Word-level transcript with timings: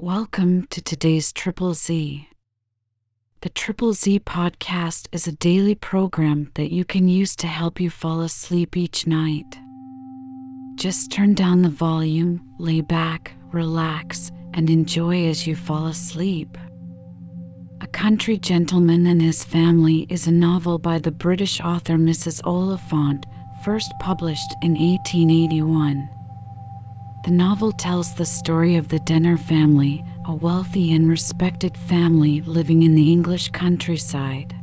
Welcome 0.00 0.68
to 0.68 0.80
today's 0.80 1.32
Triple 1.32 1.74
Z. 1.74 2.28
The 3.40 3.48
Triple 3.48 3.92
Z 3.94 4.20
podcast 4.20 5.08
is 5.10 5.26
a 5.26 5.32
daily 5.32 5.74
program 5.74 6.52
that 6.54 6.70
you 6.70 6.84
can 6.84 7.08
use 7.08 7.34
to 7.34 7.48
help 7.48 7.80
you 7.80 7.90
fall 7.90 8.20
asleep 8.20 8.76
each 8.76 9.08
night. 9.08 9.58
Just 10.76 11.10
turn 11.10 11.34
down 11.34 11.62
the 11.62 11.68
volume, 11.68 12.40
lay 12.60 12.80
back, 12.80 13.32
relax, 13.52 14.30
and 14.54 14.70
enjoy 14.70 15.26
as 15.26 15.48
you 15.48 15.56
fall 15.56 15.88
asleep. 15.88 16.56
A 17.80 17.88
Country 17.88 18.38
Gentleman 18.38 19.04
and 19.04 19.20
His 19.20 19.42
Family 19.42 20.06
is 20.08 20.28
a 20.28 20.30
novel 20.30 20.78
by 20.78 21.00
the 21.00 21.10
British 21.10 21.60
author 21.60 21.94
Mrs. 21.94 22.40
Oliphant, 22.44 23.26
first 23.64 23.92
published 23.98 24.54
in 24.62 24.74
1881. 24.74 26.08
The 27.24 27.32
novel 27.32 27.72
tells 27.72 28.14
the 28.14 28.24
story 28.24 28.76
of 28.76 28.88
the 28.88 29.00
Denner 29.00 29.36
family, 29.36 30.04
a 30.24 30.34
wealthy 30.34 30.92
and 30.92 31.08
respected 31.08 31.76
family 31.76 32.40
living 32.42 32.84
in 32.84 32.94
the 32.94 33.12
English 33.12 33.50
countryside. 33.50 34.54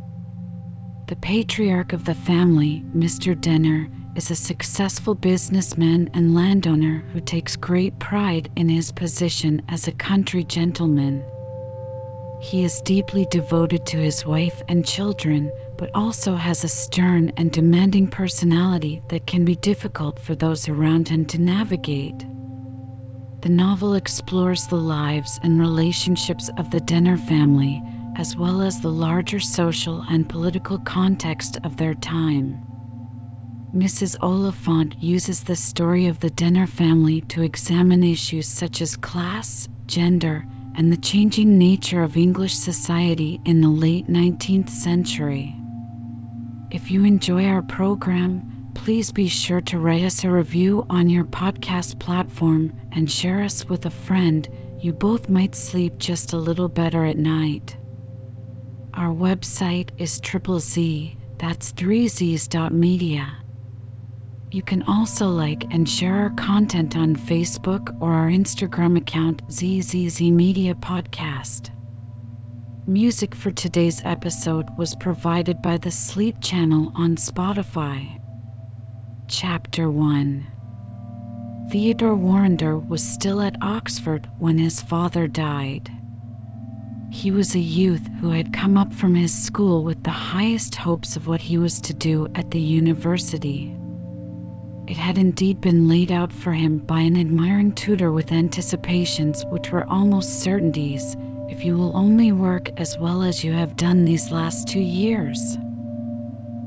The 1.07 1.17
patriarch 1.17 1.93
of 1.93 2.05
the 2.05 2.15
family, 2.15 2.83
Mr. 2.95 3.39
Denner, 3.39 3.89
is 4.15 4.31
a 4.31 4.35
successful 4.35 5.15
businessman 5.15 6.09
and 6.13 6.33
landowner 6.33 7.03
who 7.11 7.19
takes 7.19 7.57
great 7.57 7.99
pride 7.99 8.49
in 8.55 8.69
his 8.69 8.91
position 8.91 9.61
as 9.69 9.87
a 9.87 9.91
country 9.91 10.43
gentleman. 10.45 11.23
He 12.41 12.63
is 12.63 12.81
deeply 12.81 13.27
devoted 13.29 13.85
to 13.87 13.97
his 13.97 14.25
wife 14.25 14.63
and 14.69 14.85
children, 14.85 15.51
but 15.77 15.91
also 15.93 16.35
has 16.35 16.63
a 16.63 16.69
stern 16.69 17.33
and 17.37 17.51
demanding 17.51 18.07
personality 18.07 19.01
that 19.09 19.27
can 19.27 19.43
be 19.45 19.55
difficult 19.57 20.17
for 20.17 20.35
those 20.35 20.69
around 20.69 21.09
him 21.09 21.25
to 21.25 21.39
navigate. 21.39 22.25
The 23.45 23.51
novel 23.51 23.93
explores 23.93 24.65
the 24.65 24.75
lives 24.75 25.39
and 25.43 25.59
relationships 25.59 26.49
of 26.57 26.71
the 26.71 26.79
Denner 26.79 27.15
family, 27.15 27.79
as 28.15 28.35
well 28.35 28.63
as 28.63 28.79
the 28.79 28.89
larger 28.89 29.39
social 29.39 30.03
and 30.09 30.27
political 30.27 30.79
context 30.79 31.59
of 31.63 31.77
their 31.77 31.93
time. 31.93 32.57
Mrs. 33.71 34.15
Oliphant 34.19 34.95
uses 34.99 35.43
the 35.43 35.55
story 35.55 36.07
of 36.07 36.19
the 36.21 36.31
Denner 36.31 36.65
family 36.65 37.21
to 37.29 37.43
examine 37.43 38.03
issues 38.03 38.47
such 38.47 38.81
as 38.81 38.97
class, 38.97 39.69
gender, 39.87 40.47
and 40.73 40.91
the 40.91 40.97
changing 40.97 41.59
nature 41.59 42.01
of 42.01 42.17
English 42.17 42.55
society 42.55 43.39
in 43.45 43.61
the 43.61 43.69
late 43.69 44.07
19th 44.07 44.69
century. 44.69 45.53
If 46.71 46.89
you 46.89 47.05
enjoy 47.05 47.45
our 47.45 47.61
program, 47.61 48.54
please 48.75 49.11
be 49.11 49.27
sure 49.27 49.61
to 49.61 49.79
write 49.79 50.03
us 50.03 50.23
a 50.23 50.29
review 50.29 50.85
on 50.89 51.09
your 51.09 51.23
podcast 51.23 51.97
platform 51.99 52.71
and 52.91 53.09
share 53.09 53.41
us 53.41 53.67
with 53.67 53.85
a 53.85 53.89
friend. 53.89 54.47
You 54.79 54.93
both 54.93 55.29
might 55.29 55.55
sleep 55.55 55.97
just 55.97 56.33
a 56.33 56.37
little 56.37 56.69
better 56.69 57.03
at 57.05 57.17
night. 57.17 57.75
Our 58.93 59.13
website 59.13 59.89
is 59.97 60.19
triple 60.19 60.59
Z, 60.59 61.17
that's 61.39 61.71
three 61.71 62.07
Z's 62.07 62.47
dot 62.47 62.71
media. 62.71 63.33
You 64.51 64.61
can 64.61 64.83
also 64.83 65.27
like 65.29 65.65
and 65.73 65.89
share 65.89 66.15
our 66.15 66.29
content 66.29 66.95
on 66.95 67.15
Facebook 67.15 67.95
or 68.01 68.13
our 68.13 68.29
Instagram 68.29 68.97
account 68.97 69.41
ZZZ 69.51 70.21
Media 70.21 70.75
Podcast. 70.75 71.71
Music 72.87 73.33
for 73.33 73.51
today's 73.51 74.01
episode 74.05 74.69
was 74.77 74.95
provided 74.95 75.61
by 75.61 75.77
the 75.77 75.91
Sleep 75.91 76.37
Channel 76.39 76.91
on 76.95 77.15
Spotify. 77.15 78.24
Chapter 79.27 79.89
1 79.89 80.45
Theodore 81.71 82.15
Warrender 82.15 82.77
was 82.77 83.03
still 83.03 83.41
at 83.41 83.57
Oxford 83.59 84.27
when 84.37 84.59
his 84.59 84.83
father 84.83 85.27
died. 85.27 85.89
He 87.09 87.31
was 87.31 87.55
a 87.55 87.59
youth 87.59 88.07
who 88.19 88.29
had 88.29 88.53
come 88.53 88.77
up 88.77 88.93
from 88.93 89.15
his 89.15 89.33
school 89.33 89.83
with 89.83 90.03
the 90.03 90.11
highest 90.11 90.75
hopes 90.75 91.15
of 91.15 91.25
what 91.25 91.41
he 91.41 91.57
was 91.57 91.81
to 91.81 91.93
do 91.95 92.27
at 92.35 92.51
the 92.51 92.61
university. 92.61 93.75
It 94.87 94.97
had 94.97 95.17
indeed 95.17 95.59
been 95.59 95.87
laid 95.87 96.11
out 96.11 96.31
for 96.31 96.53
him 96.53 96.77
by 96.77 96.99
an 96.99 97.17
admiring 97.17 97.71
tutor 97.71 98.11
with 98.11 98.31
anticipations 98.31 99.43
which 99.49 99.71
were 99.71 99.89
almost 99.89 100.41
certainties 100.41 101.17
if 101.49 101.65
you 101.65 101.75
will 101.75 101.97
only 101.97 102.31
work 102.31 102.69
as 102.77 102.95
well 102.99 103.23
as 103.23 103.43
you 103.43 103.53
have 103.53 103.75
done 103.75 104.05
these 104.05 104.29
last 104.29 104.67
two 104.67 104.79
years. 104.79 105.57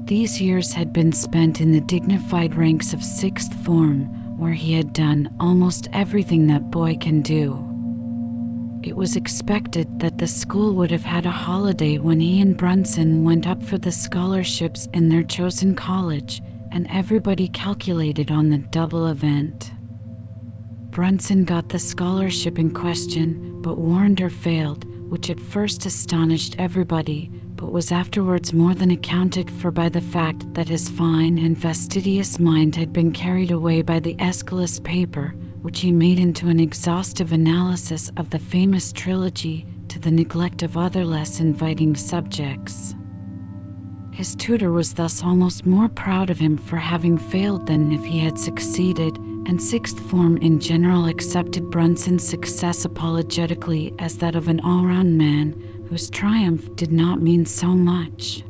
These 0.08 0.40
years 0.40 0.72
had 0.72 0.90
been 0.94 1.12
spent 1.12 1.60
in 1.60 1.70
the 1.70 1.82
dignified 1.82 2.54
ranks 2.54 2.94
of 2.94 3.04
sixth 3.04 3.52
form, 3.52 4.38
where 4.38 4.54
he 4.54 4.72
had 4.72 4.94
done 4.94 5.28
almost 5.38 5.86
everything 5.92 6.46
that 6.46 6.70
boy 6.70 6.96
can 6.98 7.20
do. 7.20 7.58
It 8.82 8.96
was 8.96 9.16
expected 9.16 10.00
that 10.00 10.16
the 10.16 10.26
school 10.26 10.74
would 10.76 10.90
have 10.92 11.04
had 11.04 11.26
a 11.26 11.30
holiday 11.30 11.98
when 11.98 12.20
he 12.20 12.40
and 12.40 12.56
Brunson 12.56 13.22
went 13.22 13.46
up 13.46 13.62
for 13.62 13.76
the 13.76 13.92
scholarships 13.92 14.88
in 14.94 15.10
their 15.10 15.24
chosen 15.24 15.74
college, 15.74 16.40
and 16.72 16.86
everybody 16.88 17.46
calculated 17.48 18.30
on 18.30 18.48
the 18.48 18.56
double 18.56 19.08
event. 19.08 19.70
Brunson 20.88 21.44
got 21.44 21.68
the 21.68 21.78
scholarship 21.78 22.58
in 22.58 22.70
question, 22.70 23.60
but 23.60 23.76
Warrender 23.76 24.30
failed, 24.30 24.86
which 25.08 25.30
at 25.30 25.40
first 25.40 25.86
astonished 25.86 26.54
everybody, 26.58 27.30
but 27.56 27.72
was 27.72 27.90
afterwards 27.90 28.52
more 28.52 28.74
than 28.74 28.90
accounted 28.90 29.50
for 29.50 29.70
by 29.70 29.88
the 29.88 30.00
fact 30.00 30.44
that 30.54 30.68
his 30.68 30.88
fine 30.88 31.38
and 31.38 31.58
fastidious 31.58 32.38
mind 32.38 32.76
had 32.76 32.92
been 32.92 33.10
carried 33.10 33.50
away 33.50 33.82
by 33.82 33.98
the 33.98 34.14
Aeschylus 34.20 34.78
paper, 34.80 35.34
which 35.62 35.80
he 35.80 35.90
made 35.90 36.18
into 36.18 36.48
an 36.48 36.60
exhaustive 36.60 37.32
analysis 37.32 38.10
of 38.16 38.30
the 38.30 38.38
famous 38.38 38.92
trilogy 38.92 39.66
to 39.88 39.98
the 39.98 40.10
neglect 40.10 40.62
of 40.62 40.76
other 40.76 41.04
less 41.04 41.40
inviting 41.40 41.96
subjects. 41.96 42.94
His 44.12 44.34
tutor 44.36 44.72
was 44.72 44.92
thus 44.94 45.22
almost 45.22 45.64
more 45.64 45.88
proud 45.88 46.28
of 46.28 46.38
him 46.38 46.56
for 46.56 46.76
having 46.76 47.16
failed 47.18 47.66
than 47.66 47.92
if 47.92 48.04
he 48.04 48.18
had 48.18 48.38
succeeded, 48.38 49.17
and 49.48 49.62
sixth 49.62 49.98
form 49.98 50.36
in 50.36 50.60
general 50.60 51.06
accepted 51.06 51.70
Brunson's 51.70 52.22
success 52.22 52.84
apologetically 52.84 53.94
as 53.98 54.18
that 54.18 54.36
of 54.36 54.46
an 54.46 54.60
all 54.60 54.84
round 54.84 55.16
man 55.16 55.56
whose 55.88 56.10
triumph 56.10 56.68
did 56.76 56.92
not 56.92 57.22
mean 57.22 57.46
so 57.46 57.68
much. 57.68 58.44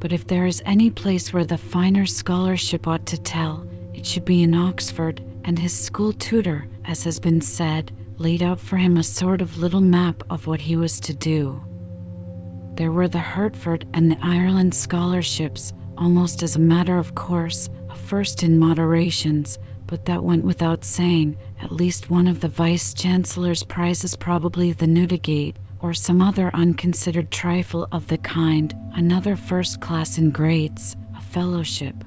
But 0.00 0.14
if 0.14 0.26
there 0.26 0.46
is 0.46 0.62
any 0.64 0.90
place 0.90 1.30
where 1.30 1.44
the 1.44 1.58
finer 1.58 2.06
scholarship 2.06 2.88
ought 2.88 3.04
to 3.06 3.18
tell, 3.18 3.66
it 3.92 4.06
should 4.06 4.24
be 4.24 4.42
in 4.42 4.54
Oxford, 4.54 5.22
and 5.44 5.58
his 5.58 5.74
school 5.74 6.14
tutor, 6.14 6.66
as 6.86 7.04
has 7.04 7.20
been 7.20 7.42
said, 7.42 7.92
laid 8.16 8.42
out 8.42 8.60
for 8.60 8.78
him 8.78 8.96
a 8.96 9.02
sort 9.02 9.42
of 9.42 9.58
little 9.58 9.82
map 9.82 10.22
of 10.30 10.46
what 10.46 10.62
he 10.62 10.74
was 10.74 11.00
to 11.00 11.12
do. 11.12 11.60
There 12.76 12.92
were 12.92 13.08
the 13.08 13.18
Hertford 13.18 13.86
and 13.92 14.10
the 14.10 14.18
Ireland 14.22 14.74
scholarships, 14.74 15.74
almost 15.98 16.42
as 16.42 16.56
a 16.56 16.60
matter 16.60 16.96
of 16.96 17.14
course, 17.14 17.68
a 17.90 17.94
first 17.94 18.42
in 18.42 18.58
moderations, 18.58 19.58
but 19.92 20.06
that 20.06 20.24
went 20.24 20.42
without 20.42 20.86
saying. 20.86 21.36
At 21.60 21.70
least 21.70 22.08
one 22.08 22.26
of 22.26 22.40
the 22.40 22.48
Vice 22.48 22.94
Chancellor's 22.94 23.62
prizes, 23.62 24.16
probably 24.16 24.72
the 24.72 24.86
Newdigate, 24.86 25.56
or 25.80 25.92
some 25.92 26.22
other 26.22 26.50
unconsidered 26.54 27.30
trifle 27.30 27.86
of 27.92 28.06
the 28.06 28.16
kind, 28.16 28.74
another 28.94 29.36
first 29.36 29.82
class 29.82 30.16
in 30.16 30.30
Greats, 30.30 30.96
a 31.14 31.20
fellowship. 31.20 32.04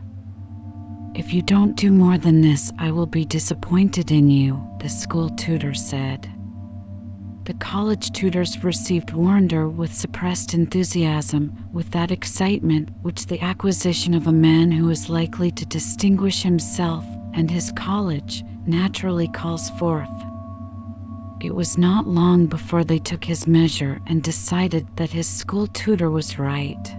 If 1.14 1.32
you 1.32 1.44
don't 1.44 1.78
do 1.78 1.92
more 1.92 2.18
than 2.18 2.42
this, 2.42 2.72
I 2.80 2.90
will 2.90 3.06
be 3.06 3.24
disappointed 3.24 4.10
in 4.10 4.32
you, 4.32 4.68
the 4.80 4.90
school 4.90 5.30
tutor 5.30 5.76
said. 5.76 6.28
The 7.44 7.54
college 7.54 8.10
tutors 8.14 8.64
received 8.64 9.14
Warrender 9.14 9.70
with 9.70 9.94
suppressed 9.94 10.56
enthusiasm, 10.56 11.56
with 11.72 11.92
that 11.92 12.10
excitement 12.10 12.90
which 13.04 13.28
the 13.28 13.44
acquisition 13.44 14.16
of 14.16 14.26
a 14.26 14.32
man 14.32 14.72
who 14.72 14.90
is 14.90 15.08
likely 15.08 15.52
to 15.52 15.68
distinguish 15.68 16.42
himself 16.42 17.06
and 17.36 17.52
his 17.52 17.72
college 17.74 18.44
naturally 18.66 19.28
calls 19.28 19.70
forth. 19.72 20.10
It 21.42 21.54
was 21.54 21.78
not 21.78 22.08
long 22.08 22.48
before 22.48 22.84
they 22.84 22.98
took 22.98 23.24
his 23.24 23.46
measure 23.46 24.02
and 24.08 24.24
decided 24.24 24.88
that 24.96 25.12
his 25.12 25.28
school 25.28 25.68
tutor 25.68 26.10
was 26.10 26.40
right. 26.40 26.96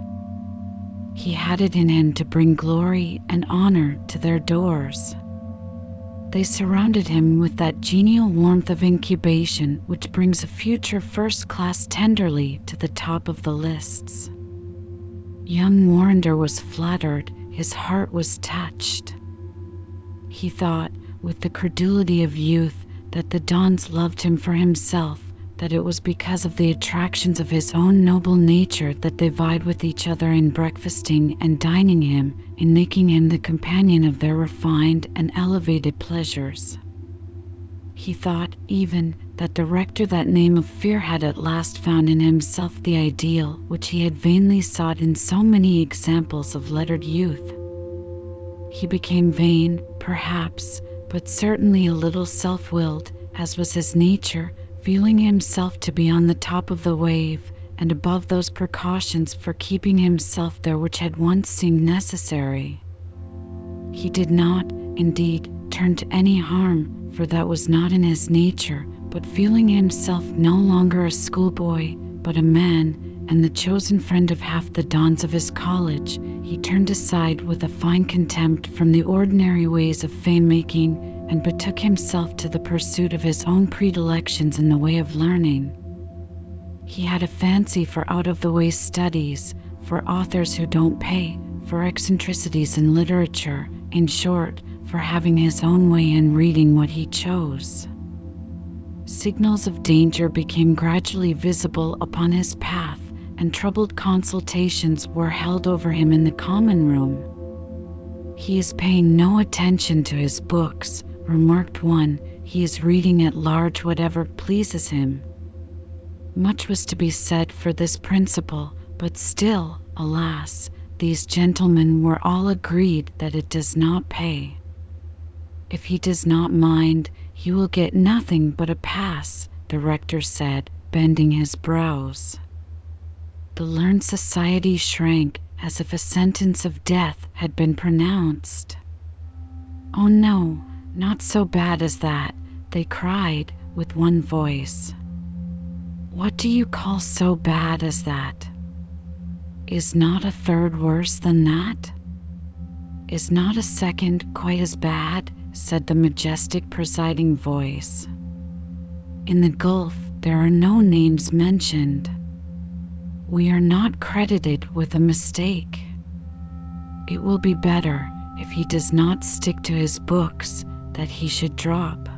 He 1.15 1.33
had 1.33 1.63
it 1.63 1.75
in 1.75 1.89
him 1.89 2.13
to 2.13 2.25
bring 2.25 2.55
glory 2.55 3.23
and 3.31 3.47
honor 3.49 3.99
to 4.09 4.19
their 4.19 4.39
doors. 4.39 5.17
They 6.31 6.43
surrounded 6.43 7.09
him 7.09 7.39
with 7.39 7.57
that 7.57 7.81
genial 7.81 8.29
warmth 8.29 8.69
of 8.69 8.83
incubation 8.83 9.81
which 9.87 10.13
brings 10.13 10.45
a 10.45 10.47
future 10.47 11.01
first 11.01 11.49
class 11.49 11.87
tenderly 11.87 12.61
to 12.67 12.77
the 12.77 12.89
top 12.89 13.29
of 13.29 13.43
the 13.43 13.53
lists. 13.53 14.29
Young 15.45 15.87
Warrender 15.87 16.37
was 16.37 16.61
flattered, 16.61 17.33
his 17.51 17.73
heart 17.73 18.13
was 18.13 18.37
touched. 18.39 19.15
He 20.39 20.51
thought, 20.51 20.93
with 21.23 21.41
the 21.41 21.49
credulity 21.49 22.23
of 22.23 22.37
youth, 22.37 22.85
that 23.13 23.31
the 23.31 23.41
Dons 23.41 23.89
loved 23.89 24.21
him 24.21 24.37
for 24.37 24.53
himself, 24.53 25.33
that 25.57 25.73
it 25.73 25.83
was 25.83 25.99
because 25.99 26.45
of 26.45 26.57
the 26.57 26.71
attractions 26.71 27.41
of 27.41 27.49
his 27.49 27.73
own 27.73 28.05
noble 28.05 28.37
nature 28.37 28.93
that 29.01 29.17
they 29.17 29.31
vied 29.31 29.65
with 29.65 29.83
each 29.83 30.07
other 30.07 30.31
in 30.31 30.51
breakfasting 30.51 31.35
and 31.41 31.59
dining 31.59 32.03
him, 32.03 32.35
in 32.59 32.75
making 32.75 33.09
him 33.09 33.31
the 33.31 33.39
companion 33.39 34.05
of 34.05 34.19
their 34.19 34.37
refined 34.37 35.07
and 35.17 35.33
elevated 35.35 35.99
pleasures. 35.99 36.77
He 37.95 38.13
thought, 38.13 38.57
even, 38.69 39.17
that 39.39 39.55
the 39.55 39.65
rector 39.65 40.05
that 40.05 40.29
name 40.29 40.59
of 40.59 40.67
fear 40.67 41.01
had 41.01 41.25
at 41.25 41.39
last 41.39 41.79
found 41.79 42.11
in 42.11 42.21
himself 42.21 42.83
the 42.83 42.99
ideal 42.99 43.63
which 43.69 43.89
he 43.89 44.05
had 44.05 44.19
vainly 44.19 44.61
sought 44.61 45.01
in 45.01 45.15
so 45.15 45.43
many 45.43 45.81
examples 45.81 46.55
of 46.55 46.71
lettered 46.71 47.05
youth. 47.05 47.56
He 48.79 48.87
became 48.87 49.33
vain, 49.33 49.81
perhaps, 49.99 50.83
but 51.09 51.29
certainly 51.29 51.87
a 51.87 51.95
little 51.95 52.27
self 52.27 52.73
willed, 52.73 53.11
as 53.35 53.57
was 53.57 53.73
his 53.73 53.97
nature, 53.97 54.53
feeling 54.83 55.17
himself 55.17 55.81
to 55.81 55.93
be 55.93 56.11
on 56.11 56.27
the 56.27 56.35
top 56.35 56.71
of 56.71 56.83
the 56.83 56.95
wave, 56.95 57.51
and 57.79 57.91
above 57.91 58.29
those 58.29 58.51
precautions 58.51 59.33
for 59.33 59.55
keeping 59.55 59.97
himself 59.97 60.61
there 60.61 60.77
which 60.77 60.99
had 60.99 61.17
once 61.17 61.49
seemed 61.49 61.81
necessary. 61.81 62.79
He 63.93 64.11
did 64.11 64.31
not, 64.31 64.71
indeed, 64.97 65.51
turn 65.71 65.97
to 65.97 66.13
any 66.13 66.39
harm, 66.39 67.13
for 67.13 67.25
that 67.29 67.49
was 67.49 67.71
not 67.71 67.93
in 67.93 68.03
his 68.03 68.29
nature, 68.29 68.85
but 69.09 69.25
feeling 69.25 69.69
himself 69.69 70.23
no 70.33 70.55
longer 70.55 71.07
a 71.07 71.11
schoolboy, 71.11 71.95
but 71.97 72.37
a 72.37 72.43
man, 72.43 73.16
and 73.29 73.43
the 73.43 73.51
chosen 73.51 73.99
friend 73.99 74.31
of 74.31 74.41
half 74.41 74.73
the 74.73 74.83
dons 74.83 75.25
of 75.25 75.33
his 75.33 75.51
college, 75.51 76.19
he 76.43 76.59
turned 76.59 76.91
aside 76.91 77.41
with 77.41 77.65
a 77.65 77.69
fine 77.69 78.05
contempt 78.05 78.69
from 78.69 78.93
the 78.93 79.03
ordinary 79.03 79.67
ways 79.67 80.05
of 80.05 80.13
fame 80.13 80.47
making 80.47 81.27
and 81.29 81.43
betook 81.43 81.79
himself 81.79 82.37
to 82.37 82.49
the 82.49 82.61
pursuit 82.61 83.13
of 83.13 83.23
his 83.23 83.45
own 83.45 83.67
predilections 83.67 84.59
in 84.59 84.69
the 84.69 84.79
way 84.79 84.99
of 84.99 85.17
learning. 85.17 85.73
He 86.87 87.03
had 87.03 87.25
a 87.25 87.27
fancy 87.27 87.85
for 87.85 88.05
out 88.11 88.29
of 88.29 88.41
the 88.41 88.53
way 88.53 88.71
studies, 88.71 89.55
for 89.83 90.09
authors 90.09 90.55
who 90.55 90.67
don't 90.67 91.01
pay, 91.01 91.37
for 91.67 91.83
eccentricities 91.83 92.79
in 92.79 92.95
literature, 92.95 93.69
in 93.91 94.07
short, 94.07 94.63
for 94.85 94.99
having 94.99 95.37
his 95.37 95.65
own 95.65 95.91
way 95.91 96.13
in 96.13 96.35
reading 96.35 96.77
what 96.77 96.91
he 96.91 97.07
chose. 97.07 97.89
Signals 99.05 99.67
of 99.67 99.83
danger 99.83 100.29
became 100.29 100.75
gradually 100.75 101.33
visible 101.33 101.97
upon 102.01 102.31
his 102.31 102.55
path, 102.57 103.01
and 103.39 103.53
troubled 103.53 103.97
consultations 103.97 105.07
were 105.09 105.31
held 105.31 105.67
over 105.67 105.93
him 105.93 106.13
in 106.13 106.25
the 106.25 106.31
common 106.31 106.87
room. 106.87 108.35
He 108.37 108.59
is 108.59 108.73
paying 108.75 109.17
no 109.17 109.39
attention 109.39 110.05
to 110.05 110.17
his 110.17 110.41
books, 110.41 111.05
remarked 111.27 111.83
one, 111.83 112.21
he 112.45 112.63
is 112.63 112.85
reading 112.85 113.23
at 113.23 113.35
large 113.35 113.85
whatever 113.85 114.25
pleases 114.25 114.89
him. 114.89 115.23
Much 116.35 116.69
was 116.69 116.87
to 116.87 116.97
be 116.97 117.11
said 117.11 117.51
for 117.51 117.73
this 117.73 117.97
principle, 117.97 118.73
but 118.99 119.17
still, 119.17 119.81
alas, 119.97 120.71
these 120.99 121.27
gentlemen 121.27 122.03
were 122.03 122.25
all 122.27 122.49
agreed 122.49 123.11
that 123.19 123.35
it 123.35 123.49
does 123.49 123.77
not 123.77 124.09
pay. 124.09 124.57
If 125.71 125.85
he 125.85 125.99
does 125.99 126.25
not 126.25 126.53
mind, 126.53 127.11
he 127.35 127.53
will 127.53 127.69
get 127.69 127.95
nothing 127.95 128.51
but 128.51 128.71
a 128.71 128.77
pass, 128.77 129.49
the 129.69 129.79
rector 129.79 130.21
said, 130.21 130.71
bending 130.93 131.33
his 131.33 131.55
brows. 131.55 132.39
The 133.57 133.65
learned 133.65 134.05
society 134.05 134.77
shrank 134.77 135.41
as 135.63 135.81
if 135.81 135.95
a 135.95 135.99
sentence 135.99 136.67
of 136.67 136.85
death 136.85 137.27
had 137.33 137.57
been 137.57 137.75
pronounced. 137.75 138.77
Oh 139.95 140.09
no, 140.09 140.63
not 140.95 141.23
so 141.23 141.47
bad 141.47 141.81
as 141.81 142.01
that, 142.01 142.35
they 142.71 142.85
cried 142.85 143.55
with 143.75 143.97
one 143.97 144.21
voice. 144.21 144.93
What 146.11 146.37
do 146.37 146.51
you 146.51 146.67
call 146.67 147.01
so 147.01 147.35
bad 147.35 147.83
as 147.83 148.03
that? 148.03 148.47
Is 149.67 149.95
not 149.95 150.27
a 150.27 150.31
third 150.31 150.79
worse 150.79 151.19
than 151.19 151.45
that? 151.45 151.91
Is 153.09 153.31
not 153.31 153.57
a 153.57 153.63
second 153.63 154.35
quite 154.35 154.61
as 154.61 154.77
bad? 154.77 155.31
said 155.53 155.87
the 155.87 155.95
majestic 155.95 156.69
presiding 156.69 157.35
voice. 157.35 158.07
In 159.25 159.41
the 159.41 159.49
Gulf, 159.49 159.97
there 160.21 160.37
are 160.37 160.51
no 160.51 160.83
names 160.83 161.33
mentioned. 161.33 162.11
We 163.29 163.51
are 163.51 163.61
not 163.61 163.99
credited 163.99 164.73
with 164.73 164.95
a 164.95 165.01
mistake. 165.01 165.81
It 167.09 167.21
will 167.21 167.39
be 167.39 167.55
better 167.55 168.09
if 168.39 168.53
he 168.53 168.63
does 168.63 168.93
not 168.93 169.25
stick 169.25 169.63
to 169.63 169.73
his 169.73 169.99
books 169.99 170.65
that 170.93 171.09
he 171.09 171.27
should 171.27 171.57
drop. 171.57 172.09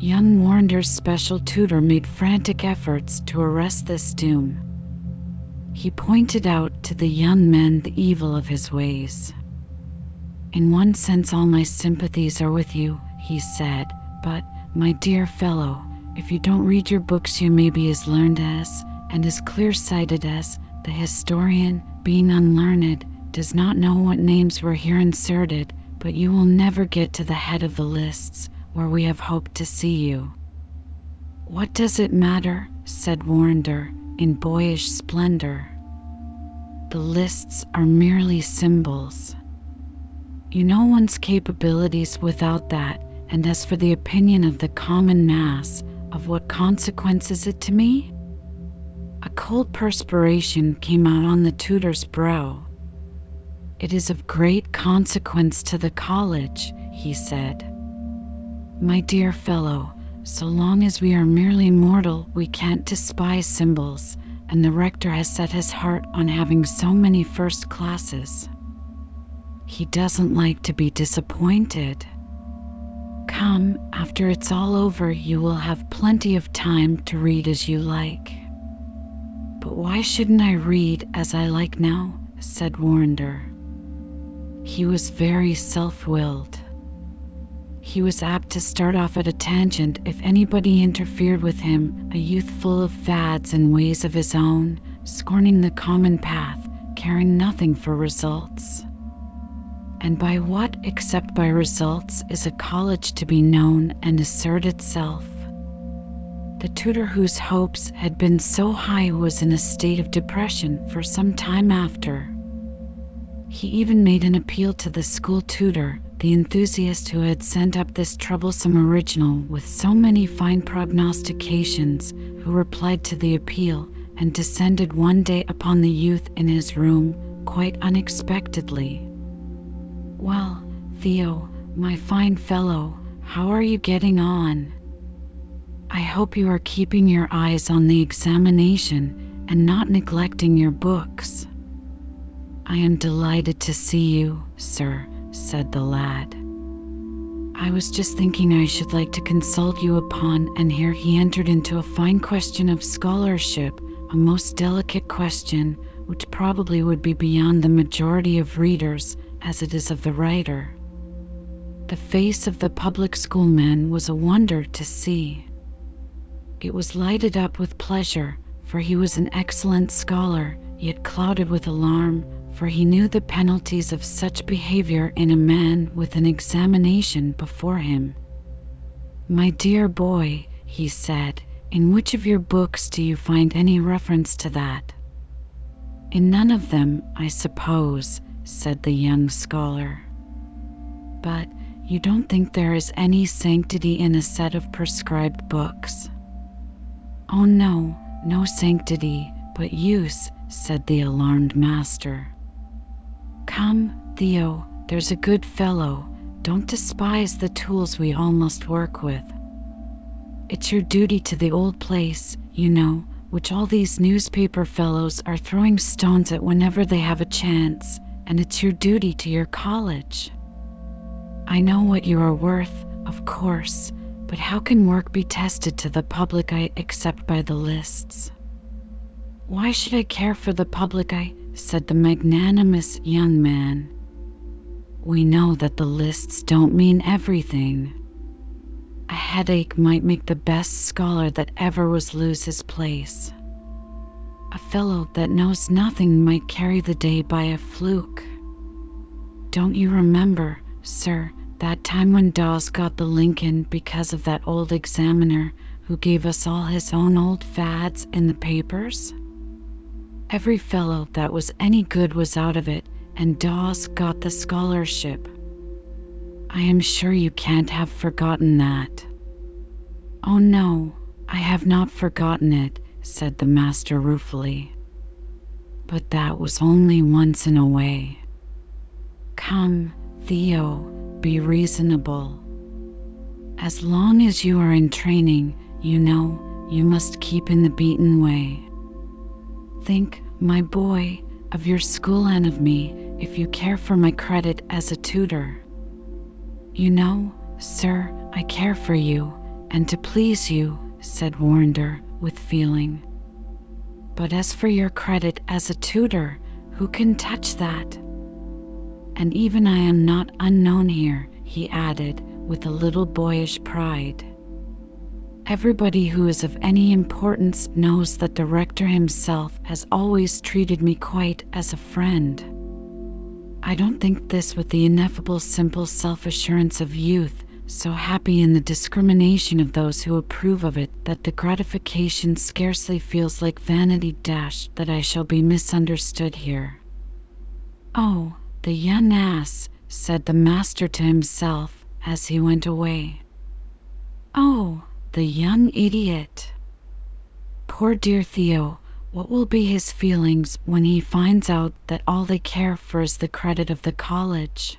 Young 0.00 0.42
Warrender's 0.42 0.90
special 0.90 1.38
tutor 1.38 1.80
made 1.80 2.08
frantic 2.08 2.64
efforts 2.64 3.20
to 3.26 3.40
arrest 3.40 3.86
this 3.86 4.14
doom. 4.14 4.58
He 5.72 5.92
pointed 5.92 6.46
out 6.46 6.82
to 6.82 6.94
the 6.94 7.08
young 7.08 7.48
men 7.48 7.80
the 7.80 8.00
evil 8.00 8.34
of 8.34 8.48
his 8.48 8.72
ways. 8.72 9.32
In 10.52 10.72
one 10.72 10.94
sense, 10.94 11.32
all 11.32 11.46
my 11.46 11.62
sympathies 11.62 12.40
are 12.40 12.50
with 12.50 12.74
you, 12.74 13.00
he 13.20 13.38
said, 13.38 13.86
but, 14.24 14.44
my 14.74 14.90
dear 14.90 15.26
fellow, 15.26 15.80
if 16.16 16.32
you 16.32 16.40
don't 16.40 16.66
read 16.66 16.90
your 16.90 17.00
books, 17.00 17.40
you 17.40 17.50
may 17.50 17.70
be 17.70 17.90
as 17.90 18.08
learned 18.08 18.40
as, 18.40 18.84
and 19.14 19.24
as 19.24 19.40
clear 19.40 19.72
sighted 19.72 20.26
as, 20.26 20.58
the 20.84 20.90
historian, 20.90 21.82
being 22.02 22.30
unlearned, 22.30 23.06
does 23.30 23.54
not 23.54 23.78
know 23.78 23.96
what 23.96 24.18
names 24.18 24.60
were 24.60 24.74
here 24.74 25.00
inserted 25.00 25.72
but 26.04 26.12
you 26.12 26.30
will 26.30 26.44
never 26.44 26.84
get 26.84 27.14
to 27.14 27.24
the 27.24 27.32
head 27.32 27.62
of 27.62 27.76
the 27.76 27.82
lists 27.82 28.50
where 28.74 28.90
we 28.90 29.04
have 29.04 29.18
hoped 29.18 29.54
to 29.54 29.64
see 29.64 29.94
you. 29.94 30.30
What 31.46 31.72
does 31.72 31.98
it 31.98 32.12
matter? 32.12 32.68
said 32.84 33.20
Warrender 33.20 33.90
in 34.18 34.34
boyish 34.34 34.86
splendor. 34.86 35.66
The 36.90 36.98
lists 36.98 37.64
are 37.72 37.86
merely 37.86 38.42
symbols. 38.42 39.34
You 40.52 40.62
know 40.62 40.84
one's 40.84 41.16
capabilities 41.16 42.20
without 42.20 42.68
that, 42.68 43.02
and 43.30 43.46
as 43.46 43.64
for 43.64 43.76
the 43.76 43.92
opinion 43.92 44.44
of 44.44 44.58
the 44.58 44.68
common 44.68 45.24
mass, 45.24 45.82
of 46.12 46.28
what 46.28 46.48
consequence 46.48 47.30
is 47.30 47.46
it 47.46 47.62
to 47.62 47.72
me? 47.72 48.12
A 49.26 49.30
cold 49.30 49.72
perspiration 49.72 50.74
came 50.74 51.06
out 51.06 51.24
on 51.24 51.44
the 51.44 51.52
tutor's 51.52 52.04
brow. 52.04 52.66
It 53.80 53.94
is 53.94 54.10
of 54.10 54.26
great 54.26 54.70
consequence 54.70 55.62
to 55.62 55.78
the 55.78 55.88
college, 55.88 56.74
he 56.92 57.14
said. 57.14 57.64
My 58.82 59.00
dear 59.00 59.32
fellow, 59.32 59.94
so 60.24 60.44
long 60.44 60.84
as 60.84 61.00
we 61.00 61.14
are 61.14 61.24
merely 61.24 61.70
mortal, 61.70 62.28
we 62.34 62.46
can't 62.46 62.84
despise 62.84 63.46
symbols, 63.46 64.18
and 64.50 64.62
the 64.62 64.72
rector 64.72 65.10
has 65.10 65.30
set 65.30 65.50
his 65.50 65.72
heart 65.72 66.04
on 66.12 66.28
having 66.28 66.66
so 66.66 66.92
many 66.92 67.22
first 67.22 67.70
classes. 67.70 68.46
He 69.64 69.86
doesn't 69.86 70.34
like 70.34 70.60
to 70.64 70.74
be 70.74 70.90
disappointed. 70.90 72.04
Come, 73.26 73.78
after 73.94 74.28
it's 74.28 74.52
all 74.52 74.76
over, 74.76 75.10
you 75.10 75.40
will 75.40 75.54
have 75.54 75.88
plenty 75.88 76.36
of 76.36 76.52
time 76.52 76.98
to 77.04 77.16
read 77.16 77.48
as 77.48 77.66
you 77.66 77.78
like. 77.78 78.43
But 79.64 79.76
why 79.78 80.02
shouldn't 80.02 80.42
I 80.42 80.52
read 80.52 81.08
as 81.14 81.32
I 81.32 81.46
like 81.46 81.80
now? 81.80 82.20
said 82.38 82.74
Warrender. 82.74 83.40
He 84.62 84.84
was 84.84 85.08
very 85.08 85.54
self 85.54 86.06
willed. 86.06 86.60
He 87.80 88.02
was 88.02 88.22
apt 88.22 88.50
to 88.50 88.60
start 88.60 88.94
off 88.94 89.16
at 89.16 89.26
a 89.26 89.32
tangent 89.32 90.00
if 90.04 90.20
anybody 90.22 90.82
interfered 90.82 91.40
with 91.40 91.58
him, 91.58 92.10
a 92.12 92.18
youth 92.18 92.50
full 92.50 92.82
of 92.82 92.92
fads 92.92 93.54
and 93.54 93.72
ways 93.72 94.04
of 94.04 94.12
his 94.12 94.34
own, 94.34 94.78
scorning 95.04 95.62
the 95.62 95.70
common 95.70 96.18
path, 96.18 96.68
caring 96.94 97.38
nothing 97.38 97.74
for 97.74 97.96
results. 97.96 98.84
And 100.02 100.18
by 100.18 100.40
what, 100.40 100.76
except 100.82 101.34
by 101.34 101.46
results, 101.46 102.22
is 102.28 102.44
a 102.46 102.50
college 102.50 103.14
to 103.14 103.24
be 103.24 103.40
known 103.40 103.94
and 104.02 104.20
assert 104.20 104.66
itself? 104.66 105.24
The 106.64 106.70
tutor 106.70 107.04
whose 107.04 107.36
hopes 107.36 107.90
had 107.90 108.16
been 108.16 108.38
so 108.38 108.72
high 108.72 109.10
was 109.10 109.42
in 109.42 109.52
a 109.52 109.58
state 109.58 110.00
of 110.00 110.10
depression 110.10 110.88
for 110.88 111.02
some 111.02 111.34
time 111.34 111.70
after. 111.70 112.26
He 113.50 113.68
even 113.68 114.02
made 114.02 114.24
an 114.24 114.34
appeal 114.34 114.72
to 114.72 114.88
the 114.88 115.02
school 115.02 115.42
tutor, 115.42 116.00
the 116.20 116.32
enthusiast 116.32 117.10
who 117.10 117.20
had 117.20 117.42
sent 117.42 117.76
up 117.76 117.92
this 117.92 118.16
troublesome 118.16 118.78
original 118.78 119.40
with 119.40 119.66
so 119.66 119.92
many 119.92 120.24
fine 120.24 120.62
prognostications, 120.62 122.12
who 122.12 122.50
replied 122.50 123.04
to 123.04 123.16
the 123.16 123.34
appeal 123.34 123.86
and 124.16 124.32
descended 124.32 124.94
one 124.94 125.22
day 125.22 125.44
upon 125.48 125.82
the 125.82 125.90
youth 125.90 126.30
in 126.34 126.48
his 126.48 126.78
room 126.78 127.44
quite 127.44 127.76
unexpectedly. 127.82 129.06
Well, 130.16 130.64
Theo, 131.00 131.46
my 131.76 131.96
fine 131.96 132.36
fellow, 132.36 132.98
how 133.20 133.48
are 133.48 133.60
you 133.60 133.76
getting 133.76 134.18
on? 134.18 134.72
I 135.90 136.00
hope 136.00 136.36
you 136.36 136.48
are 136.48 136.60
keeping 136.60 137.06
your 137.06 137.28
eyes 137.30 137.70
on 137.70 137.86
the 137.86 138.00
examination 138.00 139.46
and 139.48 139.66
not 139.66 139.90
neglecting 139.90 140.56
your 140.56 140.70
books. 140.70 141.46
I 142.66 142.76
am 142.76 142.96
delighted 142.96 143.60
to 143.60 143.74
see 143.74 144.18
you, 144.18 144.42
sir, 144.56 145.06
said 145.30 145.70
the 145.70 145.82
lad. 145.82 146.34
I 147.56 147.70
was 147.70 147.90
just 147.90 148.16
thinking 148.16 148.52
I 148.52 148.64
should 148.64 148.92
like 148.92 149.12
to 149.12 149.20
consult 149.20 149.82
you 149.82 149.96
upon, 149.96 150.48
and 150.56 150.72
here 150.72 150.92
he 150.92 151.18
entered 151.18 151.48
into 151.48 151.78
a 151.78 151.82
fine 151.82 152.18
question 152.18 152.68
of 152.68 152.82
scholarship, 152.82 153.78
a 154.10 154.16
most 154.16 154.56
delicate 154.56 155.08
question, 155.08 155.74
which 156.06 156.30
probably 156.30 156.82
would 156.82 157.02
be 157.02 157.12
beyond 157.12 157.62
the 157.62 157.68
majority 157.68 158.38
of 158.38 158.58
readers, 158.58 159.16
as 159.42 159.62
it 159.62 159.74
is 159.74 159.90
of 159.90 160.02
the 160.02 160.12
writer. 160.12 160.74
The 161.88 161.96
face 161.96 162.46
of 162.46 162.58
the 162.58 162.70
public 162.70 163.14
schoolman 163.14 163.90
was 163.90 164.08
a 164.08 164.14
wonder 164.14 164.64
to 164.64 164.84
see. 164.84 165.44
It 166.64 166.72
was 166.72 166.96
lighted 166.96 167.36
up 167.36 167.58
with 167.58 167.76
pleasure, 167.76 168.38
for 168.62 168.80
he 168.80 168.96
was 168.96 169.18
an 169.18 169.28
excellent 169.34 169.90
scholar, 169.90 170.56
yet 170.78 171.04
clouded 171.04 171.50
with 171.50 171.66
alarm, 171.66 172.24
for 172.54 172.66
he 172.68 172.86
knew 172.86 173.06
the 173.06 173.20
penalties 173.20 173.92
of 173.92 174.02
such 174.02 174.46
behavior 174.46 175.12
in 175.14 175.30
a 175.30 175.36
man 175.36 175.90
with 175.94 176.16
an 176.16 176.24
examination 176.24 177.32
before 177.32 177.76
him. 177.76 178.14
My 179.28 179.50
dear 179.50 179.88
boy, 179.88 180.46
he 180.64 180.88
said, 180.88 181.42
in 181.70 181.92
which 181.92 182.14
of 182.14 182.24
your 182.24 182.38
books 182.38 182.88
do 182.88 183.02
you 183.02 183.14
find 183.14 183.54
any 183.54 183.78
reference 183.78 184.34
to 184.38 184.48
that? 184.48 184.90
In 186.12 186.30
none 186.30 186.50
of 186.50 186.70
them, 186.70 187.02
I 187.14 187.28
suppose, 187.28 188.22
said 188.44 188.82
the 188.82 188.94
young 188.94 189.28
scholar. 189.28 190.00
But 191.20 191.46
you 191.86 191.98
don't 191.98 192.26
think 192.26 192.54
there 192.54 192.72
is 192.72 192.90
any 192.96 193.26
sanctity 193.26 193.98
in 193.98 194.14
a 194.14 194.22
set 194.22 194.54
of 194.54 194.72
prescribed 194.72 195.46
books? 195.50 196.08
Oh, 197.36 197.46
no, 197.46 197.96
no 198.24 198.44
sanctity, 198.44 199.32
but 199.56 199.72
use, 199.72 200.30
said 200.46 200.86
the 200.86 201.00
alarmed 201.00 201.56
master. 201.56 202.28
Come, 203.46 204.14
Theo, 204.14 204.64
there's 204.86 205.10
a 205.10 205.16
good 205.16 205.44
fellow. 205.44 206.08
Don't 206.42 206.68
despise 206.68 207.36
the 207.36 207.48
tools 207.48 207.98
we 207.98 208.12
all 208.12 208.30
must 208.30 208.68
work 208.68 209.02
with. 209.02 209.24
It's 210.48 210.70
your 210.70 210.82
duty 210.82 211.18
to 211.18 211.34
the 211.34 211.50
old 211.50 211.80
place, 211.80 212.36
you 212.52 212.70
know, 212.70 213.04
which 213.30 213.50
all 213.50 213.66
these 213.66 213.98
newspaper 213.98 214.64
fellows 214.64 215.20
are 215.26 215.36
throwing 215.36 215.76
stones 215.76 216.30
at 216.30 216.40
whenever 216.40 216.84
they 216.84 217.00
have 217.00 217.20
a 217.20 217.24
chance, 217.24 217.98
and 218.28 218.38
it's 218.38 218.62
your 218.62 218.70
duty 218.70 219.12
to 219.12 219.28
your 219.28 219.46
college. 219.46 220.30
I 221.48 221.60
know 221.60 221.82
what 221.82 222.04
you 222.04 222.20
are 222.20 222.32
worth, 222.32 222.86
of 223.06 223.24
course, 223.24 223.90
but 224.34 224.40
how 224.40 224.58
can 224.58 224.88
work 224.88 225.12
be 225.12 225.22
tested 225.22 225.78
to 225.78 225.88
the 225.88 226.02
public 226.02 226.52
eye 226.52 226.68
except 226.74 227.24
by 227.24 227.40
the 227.40 227.54
lists? 227.54 228.32
Why 229.46 229.70
should 229.70 229.94
I 229.94 230.02
care 230.02 230.34
for 230.34 230.52
the 230.52 230.64
public 230.64 231.12
eye? 231.12 231.32
said 231.52 231.86
the 231.86 231.94
magnanimous 231.94 232.98
young 233.04 233.40
man. 233.40 233.88
We 235.04 235.22
know 235.22 235.54
that 235.54 235.76
the 235.76 235.86
lists 235.86 236.42
don't 236.42 236.74
mean 236.74 237.00
everything. 237.02 237.94
A 239.08 239.14
headache 239.14 239.78
might 239.78 240.02
make 240.02 240.26
the 240.26 240.34
best 240.34 240.86
scholar 240.86 241.30
that 241.30 241.52
ever 241.56 241.88
was 241.88 242.12
lose 242.12 242.42
his 242.42 242.60
place. 242.60 243.32
A 244.50 244.58
fellow 244.58 245.08
that 245.14 245.30
knows 245.30 245.70
nothing 245.70 246.24
might 246.24 246.48
carry 246.48 246.80
the 246.80 246.96
day 246.96 247.22
by 247.22 247.42
a 247.44 247.56
fluke. 247.56 248.24
Don't 249.50 249.76
you 249.76 249.90
remember, 249.90 250.58
sir, 250.82 251.30
that 251.64 251.82
time 251.82 252.12
when 252.12 252.30
Dawes 252.30 252.68
got 252.68 252.98
the 252.98 253.06
Lincoln 253.06 253.62
because 253.62 254.12
of 254.12 254.24
that 254.24 254.42
old 254.46 254.70
examiner 254.70 255.50
who 255.84 255.96
gave 255.96 256.26
us 256.26 256.46
all 256.46 256.64
his 256.64 256.92
own 256.92 257.16
old 257.16 257.42
fads 257.42 258.06
in 258.12 258.26
the 258.26 258.34
papers? 258.34 259.14
Every 260.28 260.58
fellow 260.58 261.08
that 261.14 261.32
was 261.32 261.54
any 261.58 261.82
good 261.82 262.12
was 262.12 262.36
out 262.36 262.58
of 262.58 262.68
it, 262.68 262.84
and 263.16 263.38
Dawes 263.38 263.86
got 263.86 264.20
the 264.20 264.28
scholarship. 264.28 265.26
I 266.50 266.60
am 266.60 266.80
sure 266.80 267.14
you 267.14 267.30
can't 267.30 267.70
have 267.70 267.88
forgotten 267.88 268.58
that. 268.58 269.06
Oh, 270.22 270.36
no, 270.36 270.92
I 271.30 271.36
have 271.36 271.64
not 271.64 271.90
forgotten 271.90 272.52
it, 272.52 272.78
said 273.00 273.38
the 273.38 273.46
master 273.46 273.98
ruefully. 273.98 274.70
But 275.86 276.10
that 276.10 276.38
was 276.38 276.60
only 276.60 277.00
once 277.00 277.46
in 277.46 277.56
a 277.56 277.66
way. 277.66 278.18
Come, 279.36 279.94
Theo, 280.26 281.03
be 281.24 281.40
reasonable. 281.40 282.38
As 283.56 283.82
long 283.82 284.20
as 284.26 284.44
you 284.44 284.60
are 284.60 284.74
in 284.74 284.90
training, 284.90 285.56
you 285.80 285.98
know 285.98 286.68
you 286.70 286.84
must 286.84 287.18
keep 287.22 287.50
in 287.50 287.62
the 287.62 287.70
beaten 287.70 288.20
way. 288.22 288.62
Think, 289.84 290.22
my 290.38 290.60
boy, 290.60 291.22
of 291.52 291.66
your 291.66 291.78
school 291.78 292.26
and 292.26 292.46
of 292.46 292.60
me 292.60 292.94
if 293.18 293.38
you 293.38 293.48
care 293.48 293.78
for 293.78 293.96
my 293.96 294.10
credit 294.10 294.66
as 294.68 294.92
a 294.92 294.96
tutor. 294.96 295.64
You 296.74 296.90
know, 296.90 297.32
sir, 297.56 298.12
I 298.34 298.42
care 298.42 298.74
for 298.74 298.94
you, 298.94 299.32
and 299.70 299.88
to 299.88 299.96
please 299.96 300.50
you, 300.50 300.78
said 301.00 301.36
Warrender 301.36 302.02
with 302.20 302.38
feeling. 302.38 303.02
But 304.14 304.34
as 304.34 304.52
for 304.52 304.68
your 304.68 304.90
credit 304.90 305.40
as 305.48 305.70
a 305.70 305.74
tutor, 305.74 306.38
who 306.72 306.86
can 306.86 307.14
touch 307.14 307.56
that? 307.56 307.96
And 309.16 309.32
even 309.34 309.66
I 309.66 309.78
am 309.78 310.04
not 310.04 310.30
unknown 310.40 310.88
here, 310.88 311.28
he 311.44 311.68
added, 311.70 312.20
with 312.46 312.66
a 312.66 312.70
little 312.70 313.06
boyish 313.06 313.62
pride. 313.62 314.24
Everybody 315.46 316.08
who 316.08 316.26
is 316.26 316.42
of 316.42 316.56
any 316.62 316.92
importance 316.92 317.68
knows 317.76 318.16
that 318.16 318.34
the 318.34 318.46
rector 318.46 318.86
himself 318.86 319.60
has 319.62 319.86
always 319.92 320.40
treated 320.40 320.82
me 320.82 320.94
quite 320.94 321.44
as 321.52 321.72
a 321.72 321.76
friend. 321.76 322.42
I 323.62 323.74
don't 323.74 324.00
think 324.00 324.28
this 324.28 324.56
with 324.56 324.70
the 324.70 324.84
ineffable 324.84 325.38
simple 325.38 325.86
self 325.86 326.26
assurance 326.26 326.80
of 326.80 326.94
youth, 326.94 327.44
so 327.66 327.92
happy 327.92 328.40
in 328.42 328.52
the 328.52 328.60
discrimination 328.60 329.60
of 329.60 329.72
those 329.72 330.02
who 330.02 330.16
approve 330.16 330.64
of 330.64 330.76
it 330.76 330.90
that 331.04 331.24
the 331.24 331.32
gratification 331.32 332.36
scarcely 332.36 332.98
feels 332.98 333.40
like 333.40 333.58
vanity 333.58 334.12
dash 334.22 334.68
that 334.74 334.90
I 334.90 335.00
shall 335.00 335.24
be 335.24 335.40
misunderstood 335.40 336.34
here. 336.34 336.78
Oh, 337.94 338.34
the 338.64 338.72
young 338.72 339.12
ass, 339.12 339.68
said 339.88 340.24
the 340.24 340.32
master 340.32 340.88
to 340.88 341.02
himself 341.02 341.84
as 342.06 342.28
he 342.28 342.40
went 342.40 342.64
away. 342.64 343.20
Oh, 344.34 344.82
the 345.12 345.22
young 345.22 345.68
idiot! 345.74 346.50
Poor 347.66 347.94
dear 347.94 348.22
Theo, 348.22 348.78
what 349.12 349.28
will 349.28 349.44
be 349.44 349.66
his 349.66 349.92
feelings 349.92 350.56
when 350.64 350.82
he 350.84 350.98
finds 350.98 351.50
out 351.50 351.74
that 351.88 352.00
all 352.08 352.24
they 352.24 352.38
care 352.38 352.74
for 352.74 353.02
is 353.02 353.18
the 353.18 353.28
credit 353.28 353.68
of 353.68 353.82
the 353.82 353.92
college? 353.92 354.78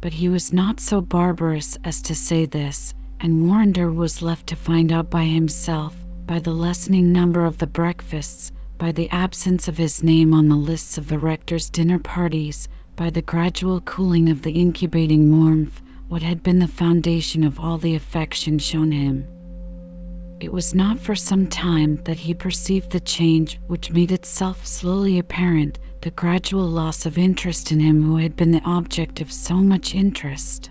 But 0.00 0.14
he 0.14 0.28
was 0.28 0.52
not 0.52 0.80
so 0.80 1.00
barbarous 1.00 1.78
as 1.84 2.02
to 2.02 2.14
say 2.16 2.44
this, 2.44 2.92
and 3.20 3.46
Warrender 3.48 3.92
was 3.92 4.20
left 4.20 4.48
to 4.48 4.56
find 4.56 4.90
out 4.90 5.10
by 5.10 5.26
himself, 5.26 5.96
by 6.26 6.40
the 6.40 6.52
lessening 6.52 7.12
number 7.12 7.44
of 7.44 7.58
the 7.58 7.68
breakfasts, 7.68 8.50
by 8.76 8.90
the 8.90 9.08
absence 9.10 9.68
of 9.68 9.76
his 9.76 10.02
name 10.02 10.34
on 10.34 10.48
the 10.48 10.56
lists 10.56 10.98
of 10.98 11.06
the 11.06 11.18
rector's 11.18 11.70
dinner 11.70 11.98
parties, 11.98 12.68
by 12.96 13.08
the 13.08 13.22
gradual 13.22 13.80
cooling 13.82 14.28
of 14.28 14.42
the 14.42 14.50
incubating 14.50 15.30
warmth, 15.38 15.80
what 16.08 16.22
had 16.22 16.42
been 16.42 16.58
the 16.58 16.66
foundation 16.66 17.44
of 17.44 17.60
all 17.60 17.78
the 17.78 17.94
affection 17.94 18.58
shown 18.58 18.90
him. 18.90 19.24
It 20.40 20.52
was 20.52 20.74
not 20.74 20.98
for 20.98 21.14
some 21.14 21.46
time 21.46 22.00
that 22.04 22.18
he 22.18 22.34
perceived 22.34 22.90
the 22.90 22.98
change 23.00 23.60
which 23.68 23.92
made 23.92 24.10
itself 24.10 24.66
slowly 24.66 25.20
apparent, 25.20 25.78
the 26.00 26.10
gradual 26.10 26.66
loss 26.68 27.06
of 27.06 27.16
interest 27.16 27.70
in 27.70 27.78
him 27.78 28.02
who 28.02 28.16
had 28.16 28.34
been 28.34 28.50
the 28.50 28.64
object 28.64 29.20
of 29.20 29.32
so 29.32 29.54
much 29.56 29.94
interest. 29.94 30.70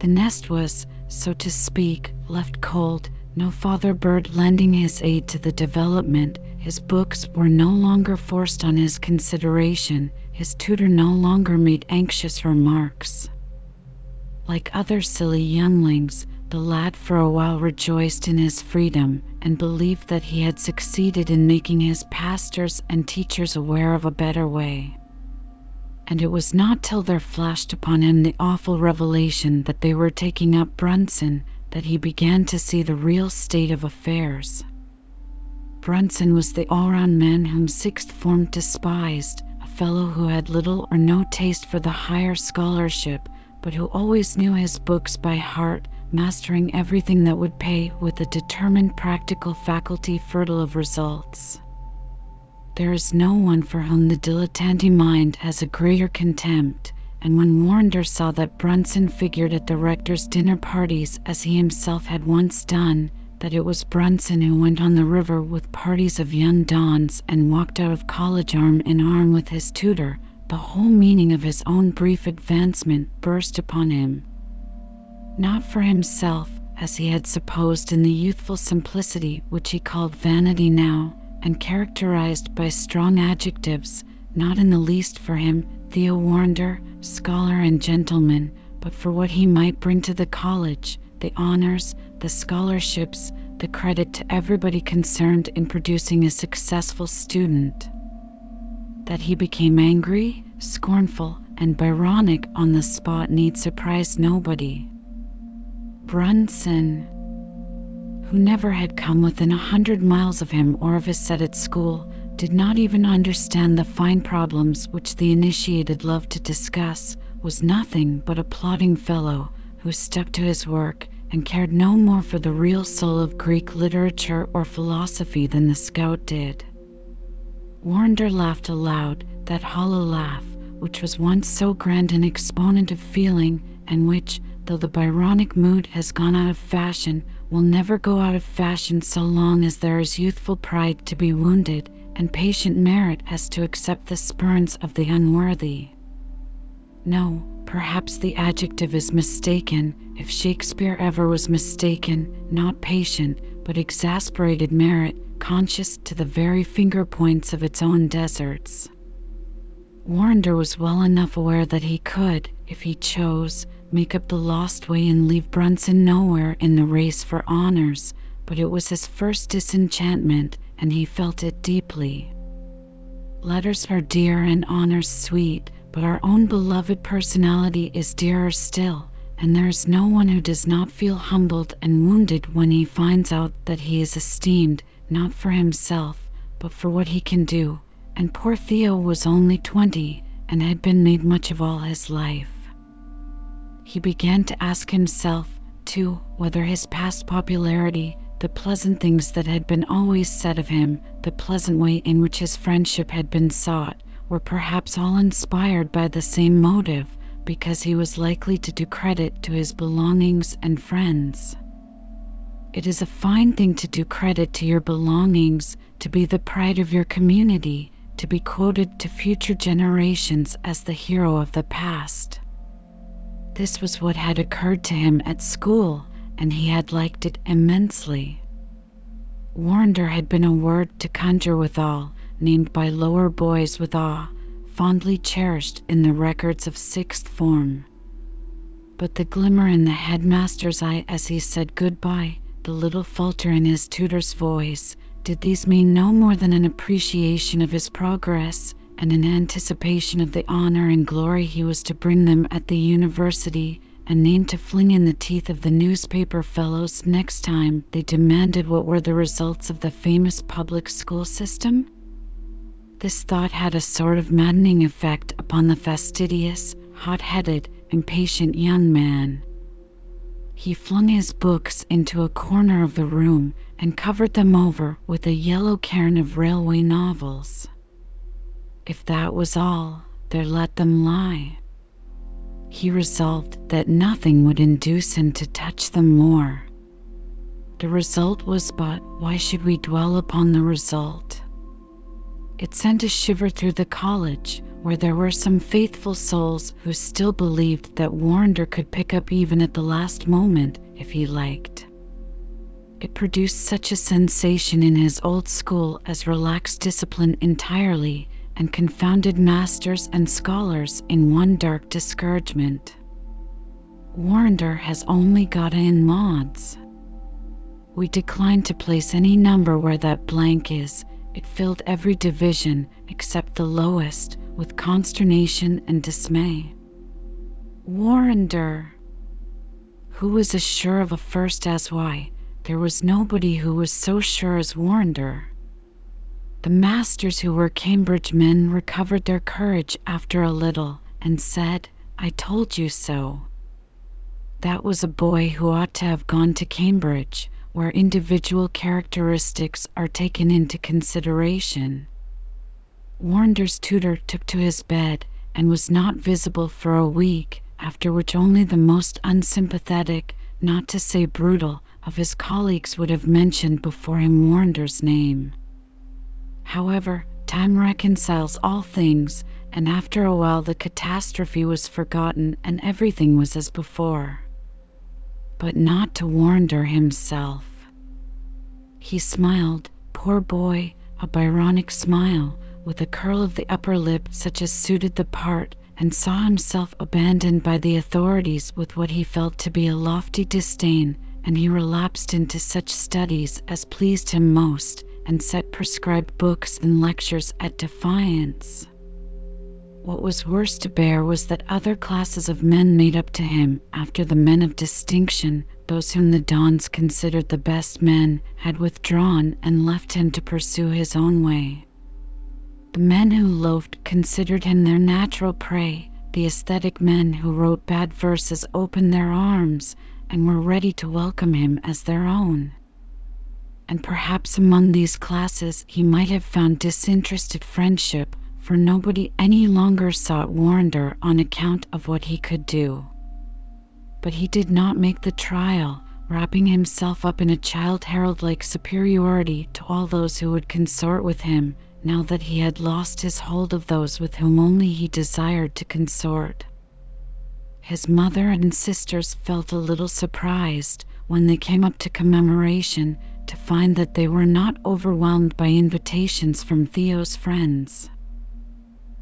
The 0.00 0.08
nest 0.08 0.48
was, 0.48 0.86
so 1.06 1.34
to 1.34 1.50
speak, 1.50 2.12
left 2.28 2.62
cold, 2.62 3.10
no 3.36 3.50
father 3.50 3.92
bird 3.92 4.34
lending 4.34 4.72
his 4.72 5.02
aid 5.02 5.28
to 5.28 5.38
the 5.38 5.52
development, 5.52 6.38
his 6.58 6.80
books 6.80 7.28
were 7.34 7.48
no 7.48 7.68
longer 7.70 8.16
forced 8.16 8.64
on 8.64 8.76
his 8.76 8.98
consideration, 8.98 10.10
his 10.32 10.54
tutor 10.56 10.88
no 10.88 11.12
longer 11.12 11.56
made 11.56 11.86
anxious 11.88 12.44
remarks. 12.44 13.28
Like 14.48 14.70
other 14.74 15.00
silly 15.00 15.42
younglings, 15.42 16.26
the 16.50 16.58
lad 16.58 16.96
for 16.96 17.16
a 17.16 17.30
while 17.30 17.60
rejoiced 17.60 18.26
in 18.26 18.38
his 18.38 18.60
freedom, 18.60 19.22
and 19.42 19.56
believed 19.56 20.08
that 20.08 20.22
he 20.24 20.40
had 20.42 20.58
succeeded 20.58 21.30
in 21.30 21.46
making 21.46 21.80
his 21.80 22.04
pastors 22.10 22.82
and 22.88 23.06
teachers 23.06 23.54
aware 23.54 23.94
of 23.94 24.04
a 24.04 24.10
better 24.10 24.48
way. 24.48 24.96
And 26.06 26.22
it 26.22 26.30
was 26.30 26.54
not 26.54 26.82
till 26.82 27.02
there 27.02 27.20
flashed 27.20 27.72
upon 27.72 28.02
him 28.02 28.22
the 28.22 28.34
awful 28.40 28.78
revelation 28.78 29.62
that 29.64 29.80
they 29.80 29.94
were 29.94 30.10
taking 30.10 30.56
up 30.56 30.76
Brunson 30.76 31.44
that 31.70 31.84
he 31.84 31.98
began 31.98 32.46
to 32.46 32.58
see 32.58 32.82
the 32.82 32.96
real 32.96 33.28
state 33.30 33.70
of 33.70 33.84
affairs. 33.84 34.64
Brunson 35.88 36.34
was 36.34 36.52
the 36.52 36.66
all 36.68 36.90
round 36.90 37.18
man 37.18 37.46
whom 37.46 37.66
sixth 37.66 38.12
form 38.12 38.44
despised, 38.44 39.42
a 39.62 39.66
fellow 39.66 40.04
who 40.04 40.28
had 40.28 40.50
little 40.50 40.86
or 40.90 40.98
no 40.98 41.24
taste 41.30 41.64
for 41.64 41.80
the 41.80 41.88
higher 41.88 42.34
scholarship 42.34 43.26
but 43.62 43.72
who 43.72 43.86
always 43.86 44.36
knew 44.36 44.52
his 44.52 44.78
books 44.78 45.16
by 45.16 45.36
heart, 45.36 45.88
mastering 46.12 46.74
everything 46.74 47.24
that 47.24 47.38
would 47.38 47.58
pay 47.58 47.90
with 48.02 48.20
a 48.20 48.26
determined 48.26 48.98
practical 48.98 49.54
faculty 49.54 50.18
fertile 50.18 50.60
of 50.60 50.76
results. 50.76 51.58
There 52.76 52.92
is 52.92 53.14
no 53.14 53.32
one 53.32 53.62
for 53.62 53.80
whom 53.80 54.08
the 54.08 54.18
dilettante 54.18 54.90
mind 54.92 55.36
has 55.36 55.62
a 55.62 55.66
greater 55.66 56.08
contempt, 56.08 56.92
and 57.22 57.38
when 57.38 57.64
Warrender 57.64 58.04
saw 58.04 58.30
that 58.32 58.58
Brunson 58.58 59.08
figured 59.08 59.54
at 59.54 59.66
the 59.66 59.78
rector's 59.78 60.26
dinner 60.26 60.58
parties 60.58 61.18
as 61.24 61.44
he 61.44 61.56
himself 61.56 62.04
had 62.04 62.26
once 62.26 62.62
done, 62.66 63.10
that 63.40 63.54
it 63.54 63.64
was 63.64 63.84
Brunson 63.84 64.40
who 64.42 64.58
went 64.58 64.80
on 64.80 64.94
the 64.94 65.04
river 65.04 65.40
with 65.40 65.70
parties 65.70 66.18
of 66.18 66.34
young 66.34 66.64
dons 66.64 67.22
and 67.28 67.50
walked 67.52 67.78
out 67.78 67.92
of 67.92 68.06
college 68.06 68.54
arm 68.56 68.80
in 68.80 69.00
arm 69.00 69.32
with 69.32 69.48
his 69.48 69.70
tutor, 69.70 70.18
the 70.48 70.56
whole 70.56 70.82
meaning 70.82 71.32
of 71.32 71.42
his 71.42 71.62
own 71.66 71.90
brief 71.90 72.26
advancement 72.26 73.08
burst 73.20 73.58
upon 73.58 73.90
him. 73.90 74.24
Not 75.38 75.62
for 75.62 75.82
himself, 75.82 76.50
as 76.78 76.96
he 76.96 77.06
had 77.08 77.26
supposed 77.26 77.92
in 77.92 78.02
the 78.02 78.10
youthful 78.10 78.56
simplicity 78.56 79.42
which 79.50 79.70
he 79.70 79.78
called 79.78 80.16
vanity 80.16 80.70
now, 80.70 81.14
and 81.42 81.60
characterized 81.60 82.54
by 82.54 82.68
strong 82.70 83.20
adjectives, 83.20 84.02
not 84.34 84.58
in 84.58 84.70
the 84.70 84.78
least 84.78 85.18
for 85.18 85.36
him, 85.36 85.64
Theo 85.90 86.16
Warrender, 86.16 86.80
scholar 87.00 87.54
and 87.60 87.80
gentleman, 87.80 88.50
but 88.80 88.92
for 88.94 89.12
what 89.12 89.30
he 89.30 89.46
might 89.46 89.78
bring 89.80 90.00
to 90.02 90.14
the 90.14 90.26
college, 90.26 90.98
the 91.20 91.32
honors, 91.36 91.94
the 92.20 92.28
scholarships, 92.28 93.30
the 93.58 93.68
credit 93.68 94.12
to 94.12 94.32
everybody 94.32 94.80
concerned 94.80 95.48
in 95.54 95.66
producing 95.66 96.24
a 96.24 96.30
successful 96.30 97.06
student. 97.06 97.88
That 99.04 99.20
he 99.20 99.36
became 99.36 99.78
angry, 99.78 100.42
scornful, 100.58 101.38
and 101.58 101.76
Byronic 101.76 102.48
on 102.56 102.72
the 102.72 102.82
spot 102.82 103.30
need 103.30 103.56
surprise 103.56 104.18
nobody. 104.18 104.88
Brunson, 106.06 107.06
who 108.24 108.38
never 108.38 108.72
had 108.72 108.96
come 108.96 109.22
within 109.22 109.52
a 109.52 109.56
hundred 109.56 110.02
miles 110.02 110.42
of 110.42 110.50
him 110.50 110.76
or 110.80 110.96
of 110.96 111.06
his 111.06 111.18
set 111.18 111.40
at 111.40 111.54
school, 111.54 112.12
did 112.34 112.52
not 112.52 112.78
even 112.78 113.06
understand 113.06 113.78
the 113.78 113.84
fine 113.84 114.20
problems 114.20 114.88
which 114.88 115.14
the 115.14 115.30
initiated 115.30 116.02
loved 116.02 116.30
to 116.30 116.40
discuss, 116.40 117.16
was 117.42 117.62
nothing 117.62 118.20
but 118.26 118.40
a 118.40 118.44
plodding 118.44 118.96
fellow 118.96 119.50
who 119.78 119.92
stuck 119.92 120.32
to 120.32 120.42
his 120.42 120.66
work 120.66 121.06
and 121.30 121.44
cared 121.44 121.72
no 121.72 121.96
more 121.96 122.22
for 122.22 122.38
the 122.38 122.52
real 122.52 122.84
soul 122.84 123.18
of 123.18 123.38
Greek 123.38 123.74
literature 123.74 124.48
or 124.52 124.64
philosophy 124.64 125.46
than 125.46 125.68
the 125.68 125.74
scout 125.74 126.24
did. 126.26 126.64
Warrender 127.82 128.30
laughed 128.30 128.68
aloud, 128.68 129.24
that 129.44 129.62
hollow 129.62 130.02
laugh, 130.02 130.44
which 130.78 131.02
was 131.02 131.18
once 131.18 131.46
so 131.48 131.74
grand 131.74 132.12
an 132.12 132.24
exponent 132.24 132.90
of 132.90 133.00
feeling, 133.00 133.62
and 133.86 134.06
which, 134.06 134.40
though 134.64 134.76
the 134.76 134.88
Byronic 134.88 135.56
mood 135.56 135.86
has 135.86 136.12
gone 136.12 136.36
out 136.36 136.50
of 136.50 136.58
fashion, 136.58 137.22
will 137.50 137.62
never 137.62 137.98
go 137.98 138.18
out 138.18 138.34
of 138.34 138.42
fashion 138.42 139.00
so 139.00 139.22
long 139.22 139.64
as 139.64 139.78
there 139.78 139.98
is 139.98 140.18
youthful 140.18 140.56
pride 140.56 141.04
to 141.06 141.16
be 141.16 141.32
wounded 141.32 141.90
and 142.18 142.32
patient 142.32 142.76
merit 142.76 143.22
has 143.24 143.48
to 143.48 143.62
accept 143.62 144.06
the 144.06 144.16
spurns 144.16 144.74
of 144.82 144.92
the 144.94 145.08
unworthy. 145.08 145.88
No, 147.04 147.57
perhaps 147.68 148.16
the 148.16 148.34
adjective 148.36 148.94
is 148.94 149.12
mistaken, 149.12 149.94
if 150.16 150.30
Shakespeare 150.30 150.96
ever 150.98 151.28
was 151.28 151.50
mistaken, 151.50 152.34
not 152.50 152.80
patient, 152.80 153.38
but 153.62 153.76
exasperated 153.76 154.72
merit, 154.72 155.14
conscious 155.38 155.98
to 156.04 156.14
the 156.14 156.24
very 156.24 156.64
finger 156.64 157.04
points 157.04 157.52
of 157.52 157.62
its 157.62 157.82
own 157.82 158.08
deserts. 158.08 158.88
Warrender 160.06 160.56
was 160.56 160.78
well 160.78 161.02
enough 161.02 161.36
aware 161.36 161.66
that 161.66 161.82
he 161.82 161.98
could, 161.98 162.48
if 162.66 162.80
he 162.80 162.94
chose, 162.94 163.66
make 163.92 164.14
up 164.14 164.28
the 164.28 164.38
lost 164.38 164.88
way 164.88 165.06
and 165.06 165.28
leave 165.28 165.50
Brunson 165.50 166.06
nowhere 166.06 166.56
in 166.60 166.74
the 166.74 166.86
race 166.86 167.22
for 167.22 167.44
honors, 167.46 168.14
but 168.46 168.58
it 168.58 168.70
was 168.70 168.88
his 168.88 169.06
first 169.06 169.50
disenchantment, 169.50 170.56
and 170.78 170.90
he 170.90 171.04
felt 171.04 171.42
it 171.42 171.60
deeply. 171.60 172.32
Letters 173.42 173.86
are 173.90 174.00
dear 174.00 174.42
and 174.42 174.64
honors 174.70 175.06
sweet, 175.06 175.70
but 176.00 176.04
our 176.04 176.20
own 176.22 176.46
beloved 176.46 177.02
personality 177.02 177.90
is 177.92 178.14
dearer 178.14 178.52
still, 178.52 179.10
and 179.36 179.56
there 179.56 179.66
is 179.66 179.88
no 179.88 180.06
one 180.06 180.28
who 180.28 180.40
does 180.40 180.64
not 180.64 180.92
feel 180.92 181.16
humbled 181.16 181.74
and 181.82 182.06
wounded 182.06 182.54
when 182.54 182.70
he 182.70 182.84
finds 182.84 183.32
out 183.32 183.52
that 183.64 183.80
he 183.80 184.00
is 184.00 184.16
esteemed, 184.16 184.80
not 185.10 185.34
for 185.34 185.50
himself, 185.50 186.30
but 186.60 186.72
for 186.72 186.88
what 186.88 187.08
he 187.08 187.20
can 187.20 187.44
do. 187.44 187.80
And 188.14 188.32
poor 188.32 188.54
Theo 188.54 188.96
was 188.96 189.26
only 189.26 189.58
twenty, 189.58 190.22
and 190.48 190.62
had 190.62 190.80
been 190.80 191.02
made 191.02 191.24
much 191.24 191.50
of 191.50 191.60
all 191.60 191.80
his 191.80 192.08
life. 192.08 192.70
He 193.82 193.98
began 193.98 194.44
to 194.44 194.62
ask 194.62 194.92
himself, 194.92 195.58
too, 195.84 196.20
whether 196.36 196.62
his 196.64 196.86
past 196.86 197.26
popularity, 197.26 198.16
the 198.38 198.48
pleasant 198.48 199.00
things 199.00 199.32
that 199.32 199.48
had 199.48 199.66
been 199.66 199.82
always 199.86 200.28
said 200.30 200.60
of 200.60 200.68
him, 200.68 201.00
the 201.22 201.32
pleasant 201.32 201.80
way 201.80 201.96
in 201.96 202.20
which 202.20 202.38
his 202.38 202.54
friendship 202.56 203.10
had 203.10 203.30
been 203.30 203.50
sought, 203.50 204.00
were 204.28 204.40
perhaps 204.40 204.98
all 204.98 205.16
inspired 205.16 205.90
by 205.90 206.06
the 206.08 206.20
same 206.22 206.60
motive, 206.60 207.06
because 207.44 207.82
he 207.82 207.94
was 207.94 208.18
likely 208.18 208.58
to 208.58 208.70
do 208.72 208.84
credit 208.84 209.42
to 209.42 209.52
his 209.52 209.72
belongings 209.72 210.56
and 210.62 210.82
friends. 210.82 211.56
It 212.74 212.86
is 212.86 213.00
a 213.00 213.06
fine 213.06 213.54
thing 213.54 213.74
to 213.76 213.88
do 213.88 214.04
credit 214.04 214.52
to 214.54 214.66
your 214.66 214.80
belongings, 214.80 215.76
to 216.00 216.10
be 216.10 216.26
the 216.26 216.38
pride 216.38 216.78
of 216.78 216.92
your 216.92 217.04
community, 217.04 217.90
to 218.18 218.26
be 218.26 218.40
quoted 218.40 218.98
to 218.98 219.08
future 219.08 219.54
generations 219.54 220.56
as 220.62 220.82
the 220.82 220.92
hero 220.92 221.36
of 221.36 221.52
the 221.52 221.62
past. 221.62 222.40
This 223.54 223.80
was 223.80 224.00
what 224.00 224.16
had 224.16 224.38
occurred 224.38 224.84
to 224.84 224.94
him 224.94 225.22
at 225.24 225.40
school, 225.40 226.04
and 226.36 226.52
he 226.52 226.68
had 226.68 226.92
liked 226.92 227.24
it 227.24 227.38
immensely. 227.46 228.42
Warrender 229.56 230.08
had 230.08 230.28
been 230.28 230.44
a 230.44 230.52
word 230.52 231.00
to 231.00 231.08
conjure 231.08 231.56
withal, 231.56 232.12
named 232.40 232.72
by 232.72 232.88
lower 232.88 233.28
boys 233.28 233.80
with 233.80 233.94
awe, 233.94 234.28
fondly 234.66 235.18
cherished 235.18 235.82
in 235.88 236.02
the 236.02 236.12
records 236.12 236.68
of 236.68 236.76
sixth 236.76 237.26
form. 237.26 237.84
But 238.96 239.16
the 239.16 239.24
glimmer 239.24 239.66
in 239.66 239.84
the 239.84 239.90
headmaster's 239.90 240.82
eye 240.82 241.04
as 241.08 241.26
he 241.26 241.40
said 241.40 241.74
good-bye, 241.74 242.38
the 242.62 242.72
little 242.72 243.02
falter 243.02 243.50
in 243.50 243.64
his 243.64 243.88
tutor's 243.88 244.34
voice, 244.34 244.94
did 245.24 245.40
these 245.40 245.66
mean 245.66 245.92
no 245.92 246.12
more 246.12 246.36
than 246.36 246.52
an 246.52 246.64
appreciation 246.64 247.60
of 247.60 247.72
his 247.72 247.88
progress 247.88 248.74
and 248.98 249.12
an 249.12 249.24
anticipation 249.24 250.20
of 250.20 250.32
the 250.32 250.44
honor 250.48 250.88
and 250.88 251.06
glory 251.06 251.44
he 251.44 251.64
was 251.64 251.82
to 251.82 251.94
bring 251.94 252.24
them 252.24 252.46
at 252.50 252.68
the 252.68 252.76
university, 252.76 253.80
a 254.06 254.14
name 254.14 254.44
to 254.44 254.56
fling 254.56 254.92
in 254.92 255.04
the 255.04 255.12
teeth 255.12 255.50
of 255.50 255.60
the 255.60 255.70
newspaper 255.70 256.42
fellows 256.42 257.04
next 257.04 257.42
time 257.42 257.84
they 257.90 258.02
demanded 258.02 258.66
what 258.66 258.86
were 258.86 259.00
the 259.00 259.14
results 259.14 259.70
of 259.70 259.80
the 259.80 259.90
famous 259.90 260.40
public 260.42 260.88
school 260.88 261.24
system? 261.24 261.84
This 263.00 263.22
thought 263.22 263.52
had 263.52 263.76
a 263.76 263.80
sort 263.80 264.18
of 264.18 264.32
maddening 264.32 264.82
effect 264.82 265.32
upon 265.38 265.68
the 265.68 265.76
fastidious, 265.76 266.74
hot 266.94 267.20
headed, 267.20 267.68
impatient 267.90 268.56
young 268.56 268.92
man. 268.92 269.44
He 270.52 270.74
flung 270.74 271.06
his 271.06 271.32
books 271.32 271.86
into 271.88 272.22
a 272.22 272.28
corner 272.28 272.82
of 272.82 272.96
the 272.96 273.06
room 273.06 273.54
and 273.78 273.96
covered 273.96 274.34
them 274.34 274.56
over 274.56 274.98
with 275.06 275.28
a 275.28 275.32
yellow 275.32 275.76
cairn 275.76 276.16
of 276.16 276.36
railway 276.38 276.82
novels. 276.82 277.68
If 278.84 279.04
that 279.04 279.32
was 279.32 279.56
all, 279.56 280.02
there 280.30 280.44
let 280.44 280.74
them 280.74 281.04
lie. 281.04 281.60
He 282.68 282.90
resolved 282.90 283.68
that 283.68 283.86
nothing 283.86 284.44
would 284.44 284.58
induce 284.58 285.14
him 285.14 285.30
to 285.34 285.46
touch 285.46 285.92
them 285.92 286.16
more. 286.16 286.64
The 287.78 287.88
result 287.88 288.44
was 288.44 288.72
but 288.72 288.98
why 289.20 289.36
should 289.36 289.64
we 289.64 289.76
dwell 289.76 290.16
upon 290.16 290.50
the 290.50 290.62
result? 290.62 291.40
It 292.58 292.74
sent 292.74 293.04
a 293.04 293.08
shiver 293.08 293.48
through 293.48 293.72
the 293.72 293.84
college, 293.84 294.64
where 294.82 294.96
there 294.96 295.14
were 295.14 295.30
some 295.30 295.60
faithful 295.60 296.14
souls 296.14 296.74
who 296.82 296.92
still 296.92 297.30
believed 297.32 297.94
that 297.94 298.12
Warrender 298.12 298.66
could 298.66 298.90
pick 298.90 299.14
up 299.14 299.30
even 299.30 299.62
at 299.62 299.74
the 299.74 299.82
last 299.82 300.26
moment 300.26 300.80
if 300.96 301.12
he 301.12 301.24
liked. 301.24 301.86
It 303.00 303.14
produced 303.14 303.60
such 303.66 303.92
a 303.92 303.96
sensation 303.96 304.82
in 304.82 304.96
his 304.96 305.20
old 305.22 305.46
school 305.46 306.00
as 306.06 306.26
relaxed 306.26 306.80
discipline 306.80 307.36
entirely 307.40 308.28
and 308.56 308.72
confounded 308.72 309.38
masters 309.38 310.08
and 310.12 310.28
scholars 310.28 311.04
in 311.08 311.32
one 311.32 311.54
dark 311.58 311.88
discouragement. 311.88 312.96
Warrender 314.16 314.76
has 314.76 315.04
only 315.04 315.46
got 315.46 315.74
in 315.74 316.04
mods. 316.04 316.76
We 317.94 318.08
decline 318.08 318.62
to 318.62 318.74
place 318.74 319.14
any 319.14 319.36
number 319.36 319.78
where 319.78 319.98
that 319.98 320.26
blank 320.26 320.72
is 320.72 321.04
it 321.38 321.46
filled 321.46 321.82
every 321.86 322.16
division 322.16 322.84
except 323.06 323.54
the 323.54 323.64
lowest 323.64 324.36
with 324.56 324.74
consternation 324.74 325.80
and 325.86 326.02
dismay. 326.02 326.74
Warrender! 327.86 328.88
Who 330.08 330.30
was 330.30 330.52
as 330.56 330.64
sure 330.64 331.00
of 331.00 331.12
a 331.12 331.16
first 331.16 331.64
as 331.64 331.92
why? 331.92 332.32
There 332.64 332.80
was 332.80 333.04
nobody 333.04 333.54
who 333.54 333.72
was 333.72 333.92
so 333.92 334.18
sure 334.18 334.56
as 334.56 334.74
Warrender. 334.74 335.44
The 336.62 336.70
masters 336.70 337.38
who 337.38 337.54
were 337.54 337.68
Cambridge 337.68 338.32
men 338.32 338.72
recovered 338.72 339.24
their 339.24 339.38
courage 339.38 339.96
after 340.08 340.42
a 340.42 340.50
little 340.50 340.98
and 341.22 341.40
said, 341.40 341.88
I 342.18 342.30
told 342.30 342.76
you 342.76 342.88
so. 342.88 343.42
That 344.62 344.82
was 344.82 345.04
a 345.04 345.08
boy 345.08 345.50
who 345.50 345.68
ought 345.68 345.94
to 345.94 346.04
have 346.04 346.26
gone 346.26 346.54
to 346.54 346.64
Cambridge 346.64 347.48
where 347.72 347.90
individual 347.90 348.68
characteristics 348.68 349.86
are 349.96 350.08
taken 350.08 350.50
into 350.50 350.78
consideration. 350.78 352.06
Warrender's 353.20 353.78
tutor 353.78 354.16
took 354.16 354.46
to 354.46 354.58
his 354.58 354.82
bed 354.82 355.26
and 355.54 355.68
was 355.68 355.90
not 355.90 356.16
visible 356.16 356.68
for 356.68 356.96
a 356.96 357.08
week, 357.08 357.62
after 357.78 358.12
which 358.12 358.34
only 358.34 358.64
the 358.64 358.76
most 358.76 359.18
unsympathetic, 359.24 360.34
not 360.60 360.88
to 360.88 360.98
say 360.98 361.26
brutal, 361.26 361.82
of 362.04 362.16
his 362.16 362.34
colleagues 362.34 362.96
would 362.96 363.10
have 363.10 363.26
mentioned 363.26 363.82
before 363.82 364.18
him 364.18 364.50
Warrender's 364.50 365.02
name. 365.02 365.52
However, 366.62 367.26
time 367.46 367.78
reconciles 367.78 368.58
all 368.62 368.82
things, 368.82 369.44
and 369.72 369.88
after 369.88 370.24
a 370.24 370.34
while 370.34 370.62
the 370.62 370.74
catastrophe 370.74 371.64
was 371.64 371.88
forgotten 371.88 372.56
and 372.64 372.80
everything 372.82 373.36
was 373.36 373.56
as 373.56 373.70
before. 373.70 374.40
But 375.60 375.74
not 375.76 376.14
to 376.14 376.24
Warrender 376.24 376.84
himself. 376.84 377.64
He 379.00 379.18
smiled, 379.18 379.90
poor 380.12 380.40
boy, 380.40 380.94
a 381.20 381.26
Byronic 381.26 381.90
smile, 381.90 382.56
with 382.84 383.00
a 383.00 383.06
curl 383.06 383.42
of 383.42 383.56
the 383.56 383.66
upper 383.68 383.98
lip 383.98 384.28
such 384.30 384.62
as 384.62 384.70
suited 384.70 385.16
the 385.16 385.24
part, 385.24 385.74
and 385.96 386.14
saw 386.14 386.44
himself 386.44 386.94
abandoned 387.00 387.64
by 387.64 387.76
the 387.78 387.96
authorities 387.96 388.72
with 388.76 388.96
what 388.96 389.10
he 389.10 389.24
felt 389.24 389.58
to 389.58 389.70
be 389.70 389.88
a 389.88 389.96
lofty 389.96 390.44
disdain, 390.44 391.16
and 391.42 391.58
he 391.58 391.68
relapsed 391.68 392.34
into 392.34 392.60
such 392.60 392.88
studies 392.88 393.60
as 393.66 393.84
pleased 393.84 394.30
him 394.30 394.54
most, 394.54 395.02
and 395.26 395.42
set 395.42 395.72
prescribed 395.72 396.38
books 396.38 396.78
and 396.78 397.00
lectures 397.00 397.52
at 397.58 397.76
defiance. 397.78 398.86
What 400.08 400.22
was 400.22 400.46
worse 400.46 400.78
to 400.78 400.88
bear 400.88 401.22
was 401.22 401.48
that 401.48 401.64
other 401.68 401.94
classes 401.94 402.48
of 402.48 402.62
men 402.62 402.96
made 402.96 403.14
up 403.14 403.28
to 403.32 403.42
him 403.42 403.82
after 403.92 404.24
the 404.24 404.34
men 404.34 404.62
of 404.62 404.74
distinction, 404.74 405.66
those 405.86 406.12
whom 406.12 406.30
the 406.30 406.40
Dons 406.40 406.88
considered 406.88 407.50
the 407.50 407.58
best 407.58 408.00
men, 408.00 408.40
had 408.56 408.78
withdrawn 408.78 409.56
and 409.62 409.84
left 409.84 410.14
him 410.14 410.30
to 410.30 410.40
pursue 410.40 410.86
his 410.86 411.14
own 411.14 411.42
way. 411.44 411.84
The 412.94 413.00
men 413.00 413.30
who 413.32 413.46
loafed 413.46 414.02
considered 414.02 414.64
him 414.64 414.82
their 414.84 414.98
natural 414.98 415.52
prey. 415.52 416.10
The 416.32 416.46
aesthetic 416.46 417.02
men 417.02 417.34
who 417.34 417.52
wrote 417.52 417.84
bad 417.84 418.14
verses 418.14 418.64
opened 418.72 419.12
their 419.12 419.30
arms 419.30 419.94
and 420.30 420.46
were 420.46 420.58
ready 420.62 420.90
to 420.94 421.10
welcome 421.10 421.52
him 421.52 421.80
as 421.84 422.02
their 422.04 422.26
own. 422.26 422.72
And 423.86 424.02
perhaps 424.02 424.56
among 424.56 424.92
these 424.92 425.16
classes 425.18 425.84
he 425.86 426.02
might 426.02 426.30
have 426.30 426.44
found 426.44 426.78
disinterested 426.78 427.62
friendship, 427.62 428.34
for 428.68 428.76
nobody 428.76 429.32
any 429.38 429.66
longer 429.66 430.12
sought 430.12 430.50
Warrender 430.50 431.16
on 431.22 431.40
account 431.40 431.86
of 431.90 432.06
what 432.06 432.26
he 432.26 432.36
could 432.36 432.66
do. 432.66 433.02
But 434.20 434.34
he 434.34 434.46
did 434.46 434.70
not 434.70 434.98
make 434.98 435.22
the 435.22 435.32
trial, 435.32 436.02
wrapping 436.28 436.66
himself 436.66 437.24
up 437.24 437.40
in 437.40 437.48
a 437.48 437.56
Childe 437.56 438.04
Harold 438.04 438.42
like 438.42 438.62
superiority 438.62 439.70
to 439.72 439.84
all 439.86 440.06
those 440.06 440.36
who 440.36 440.50
would 440.50 440.68
consort 440.68 441.24
with 441.24 441.40
him 441.40 441.76
now 442.04 442.22
that 442.24 442.42
he 442.42 442.58
had 442.58 442.78
lost 442.78 443.22
his 443.22 443.38
hold 443.38 443.72
of 443.72 443.86
those 443.86 444.20
with 444.20 444.34
whom 444.34 444.58
only 444.58 444.88
he 444.88 445.08
desired 445.08 445.74
to 445.74 445.86
consort. 445.86 446.66
His 447.80 448.06
mother 448.06 448.50
and 448.50 448.74
sisters 448.74 449.32
felt 449.32 449.72
a 449.72 449.78
little 449.78 450.08
surprised 450.08 451.06
when 451.26 451.46
they 451.46 451.56
came 451.56 451.84
up 451.84 451.96
to 452.00 452.10
commemoration 452.10 453.16
to 453.46 453.56
find 453.56 453.96
that 453.96 454.12
they 454.12 454.28
were 454.28 454.44
not 454.44 454.76
overwhelmed 454.84 455.56
by 455.56 455.68
invitations 455.68 456.62
from 456.62 456.84
Theo's 456.84 457.34
friends. 457.34 458.10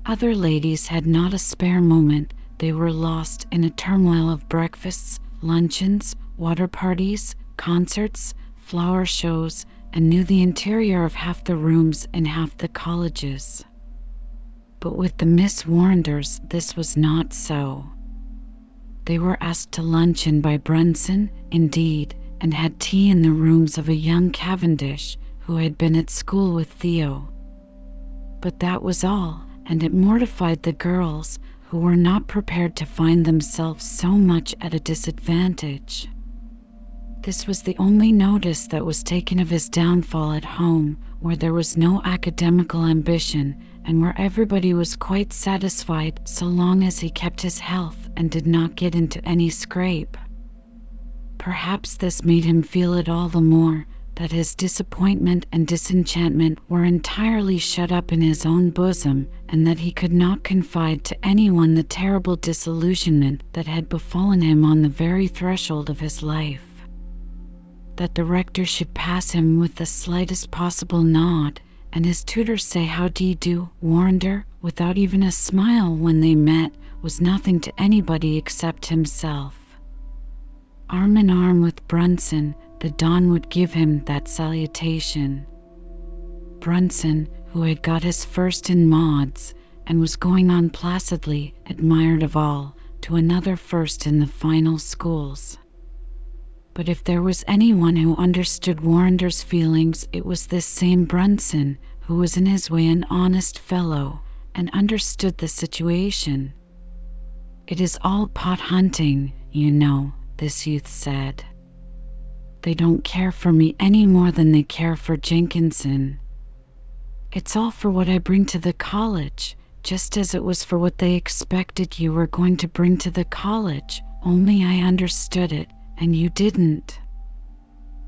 Other 0.09 0.37
ladies 0.37 0.87
had 0.87 1.05
not 1.05 1.35
a 1.35 1.39
spare 1.39 1.81
moment, 1.81 2.33
they 2.59 2.73
were 2.73 2.93
lost 2.93 3.45
in 3.51 3.65
a 3.65 3.71
turmoil 3.71 4.31
of 4.31 4.49
breakfasts, 4.49 5.19
luncheons, 5.43 6.15
water 6.37 6.69
parties, 6.69 7.35
concerts, 7.57 8.33
flower 8.55 9.05
shows, 9.05 9.67
and 9.93 10.09
knew 10.09 10.23
the 10.23 10.43
interior 10.43 11.03
of 11.03 11.15
half 11.15 11.43
the 11.43 11.57
rooms 11.57 12.07
in 12.15 12.25
half 12.25 12.57
the 12.57 12.69
colleges. 12.69 13.65
But 14.79 14.97
with 14.97 15.19
the 15.19 15.27
Miss 15.27 15.65
Warrenders 15.67 16.41
this 16.51 16.77
was 16.77 16.97
not 16.97 17.33
so. 17.33 17.87
They 19.07 19.19
were 19.19 19.43
asked 19.43 19.73
to 19.73 19.83
luncheon 19.83 20.41
by 20.41 20.59
Brunson, 20.59 21.31
indeed, 21.51 22.15
and 22.41 22.55
had 22.55 22.79
tea 22.79 23.11
in 23.11 23.23
the 23.23 23.33
rooms 23.33 23.77
of 23.77 23.89
a 23.89 23.95
young 23.97 24.31
Cavendish 24.31 25.19
who 25.41 25.57
had 25.57 25.77
been 25.77 25.97
at 25.97 26.11
school 26.11 26.55
with 26.55 26.71
Theo. 26.71 27.29
But 28.41 28.61
that 28.61 28.85
was 28.85 29.03
all, 29.03 29.41
and 29.69 29.83
it 29.83 29.93
mortified 29.93 30.63
the 30.63 30.73
girls, 30.73 31.39
who 31.69 31.79
were 31.79 31.97
not 31.97 32.29
prepared 32.29 32.77
to 32.77 32.87
find 32.87 33.25
themselves 33.25 33.85
so 33.85 34.13
much 34.13 34.55
at 34.61 34.75
a 34.75 34.79
disadvantage. 34.81 36.09
This 37.23 37.49
was 37.49 37.63
the 37.63 37.77
only 37.79 38.13
notice 38.13 38.69
that 38.69 38.87
was 38.87 39.03
taken 39.03 39.41
of 39.41 39.51
his 39.51 39.69
downfall 39.69 40.33
at 40.33 40.45
home, 40.45 40.97
where 41.19 41.35
there 41.35 41.53
was 41.53 41.77
no 41.77 42.01
academical 42.05 42.85
ambition, 42.85 43.57
and 43.85 44.01
where 44.01 44.15
everybody 44.17 44.73
was 44.73 44.95
quite 44.95 45.33
satisfied 45.33 46.21
so 46.25 46.47
long 46.47 46.85
as 46.85 47.01
he 47.01 47.11
kept 47.11 47.41
his 47.43 47.59
health 47.59 48.09
and 48.17 48.31
did 48.31 48.47
not 48.47 48.77
get 48.77 48.95
into 48.95 49.25
any 49.25 49.51
scrape. 49.51 50.17
Perhaps 51.39 51.97
this 51.97 52.25
made 52.25 52.45
him 52.45 52.63
feel 52.63 52.95
it 52.95 53.09
all 53.09 53.29
the 53.29 53.41
more 53.41 53.87
that 54.17 54.33
his 54.33 54.55
disappointment 54.55 55.47
and 55.53 55.67
disenchantment 55.67 56.59
were 56.69 56.85
entirely 56.85 57.59
shut 57.59 57.93
up 57.93 58.13
in 58.13 58.21
his 58.21 58.45
own 58.45 58.71
bosom, 58.71 59.29
and 59.49 59.67
that 59.67 59.79
he 59.79 59.93
could 59.93 60.13
not 60.13 60.43
confide 60.43 61.05
to 61.05 61.25
anyone 61.25 61.75
the 61.75 61.83
terrible 61.83 62.35
disillusionment 62.37 63.43
that 63.53 63.67
had 63.67 63.89
befallen 63.89 64.41
him 64.41 64.65
on 64.65 64.83
the 64.83 64.89
very 64.89 65.29
threshold 65.29 65.89
of 65.89 66.01
his 66.01 66.23
life 66.23 66.63
that 67.97 68.15
the 68.15 68.25
rector 68.25 68.65
should 68.65 68.93
pass 68.93 69.31
him 69.31 69.59
with 69.59 69.75
the 69.77 69.87
slightest 69.87 70.51
possible 70.51 71.03
nod, 71.03 71.59
and 71.95 72.05
his 72.05 72.23
tutor 72.25 72.59
say 72.59 72.85
how 72.85 73.09
do 73.09 73.25
you 73.25 73.35
do, 73.35 73.69
Warrender, 73.83 74.45
without 74.61 74.99
even 74.99 75.23
a 75.23 75.33
smile 75.33 75.97
when 75.97 76.21
they 76.21 76.35
met, 76.35 76.73
was 77.01 77.23
nothing 77.23 77.59
to 77.61 77.81
anybody 77.81 78.37
except 78.37 78.85
himself. 78.87 79.59
Arm 80.91 81.17
in 81.17 81.31
arm 81.31 81.63
with 81.63 81.87
Brunson, 81.89 82.55
the 82.81 82.91
Don 82.91 83.31
would 83.31 83.49
give 83.49 83.73
him 83.73 84.05
that 84.05 84.29
salutation. 84.29 85.47
Brunson, 86.61 87.29
who 87.47 87.63
had 87.63 87.83
got 87.83 88.03
his 88.03 88.25
first 88.25 88.71
in 88.71 88.89
mods, 88.89 89.55
and 89.87 90.01
was 90.01 90.17
going 90.17 90.51
on 90.51 90.69
placidly, 90.69 91.55
admired 91.67 92.23
of 92.23 92.37
all, 92.37 92.77
to 93.01 93.17
another 93.17 93.57
first 93.57 94.07
in 94.07 94.19
the 94.19 94.27
final 94.27 94.79
schools. 94.79 95.59
But 96.75 96.89
if 96.89 97.03
there 97.05 97.23
was 97.23 97.45
anyone 97.47 97.97
who 97.97 98.17
understood 98.17 98.81
Warrender's 98.81 99.43
feelings 99.43 100.07
it 100.13 100.27
was 100.27 100.47
this 100.47 100.67
same 100.67 101.05
Brunson, 101.05 101.79
who 102.01 102.17
was 102.17 102.37
in 102.37 102.47
his 102.47 102.71
way 102.71 102.87
an 102.89 103.05
honest 103.09 103.59
fellow, 103.59 104.21
and 104.55 104.71
understood 104.71 105.39
the 105.39 105.49
situation. 105.49 106.53
It 107.67 107.81
is 107.81 107.99
all 108.03 108.27
pot 108.29 108.61
hunting, 108.61 109.33
you 109.51 109.71
know, 109.71 110.13
this 110.37 110.67
youth 110.67 110.87
said. 110.87 111.45
They 112.67 112.75
don't 112.75 113.05
care 113.05 113.31
for 113.31 113.53
me 113.53 113.77
any 113.79 114.07
more 114.07 114.33
than 114.33 114.51
they 114.51 114.65
care 114.65 114.97
for 114.97 115.17
Jenkinson. 115.17 116.19
It's 117.31 117.55
all 117.55 117.71
for 117.71 117.93
what 117.93 118.09
I 118.09 118.19
bring 118.19 118.45
to 118.47 118.59
the 118.59 118.73
college, 118.73 119.57
just 119.85 120.19
as 120.19 120.35
it 120.35 120.43
was 120.43 120.65
for 120.65 120.77
what 120.77 120.99
they 120.99 121.15
expected 121.15 122.01
you 122.01 122.13
were 122.13 122.27
going 122.27 122.57
to 122.57 122.67
bring 122.67 122.97
to 122.97 123.11
the 123.13 123.25
college, 123.25 124.03
only 124.25 124.65
I 124.65 124.81
understood 124.81 125.53
it 125.53 125.69
and 125.99 126.17
you 126.17 126.29
didn't. 126.29 126.99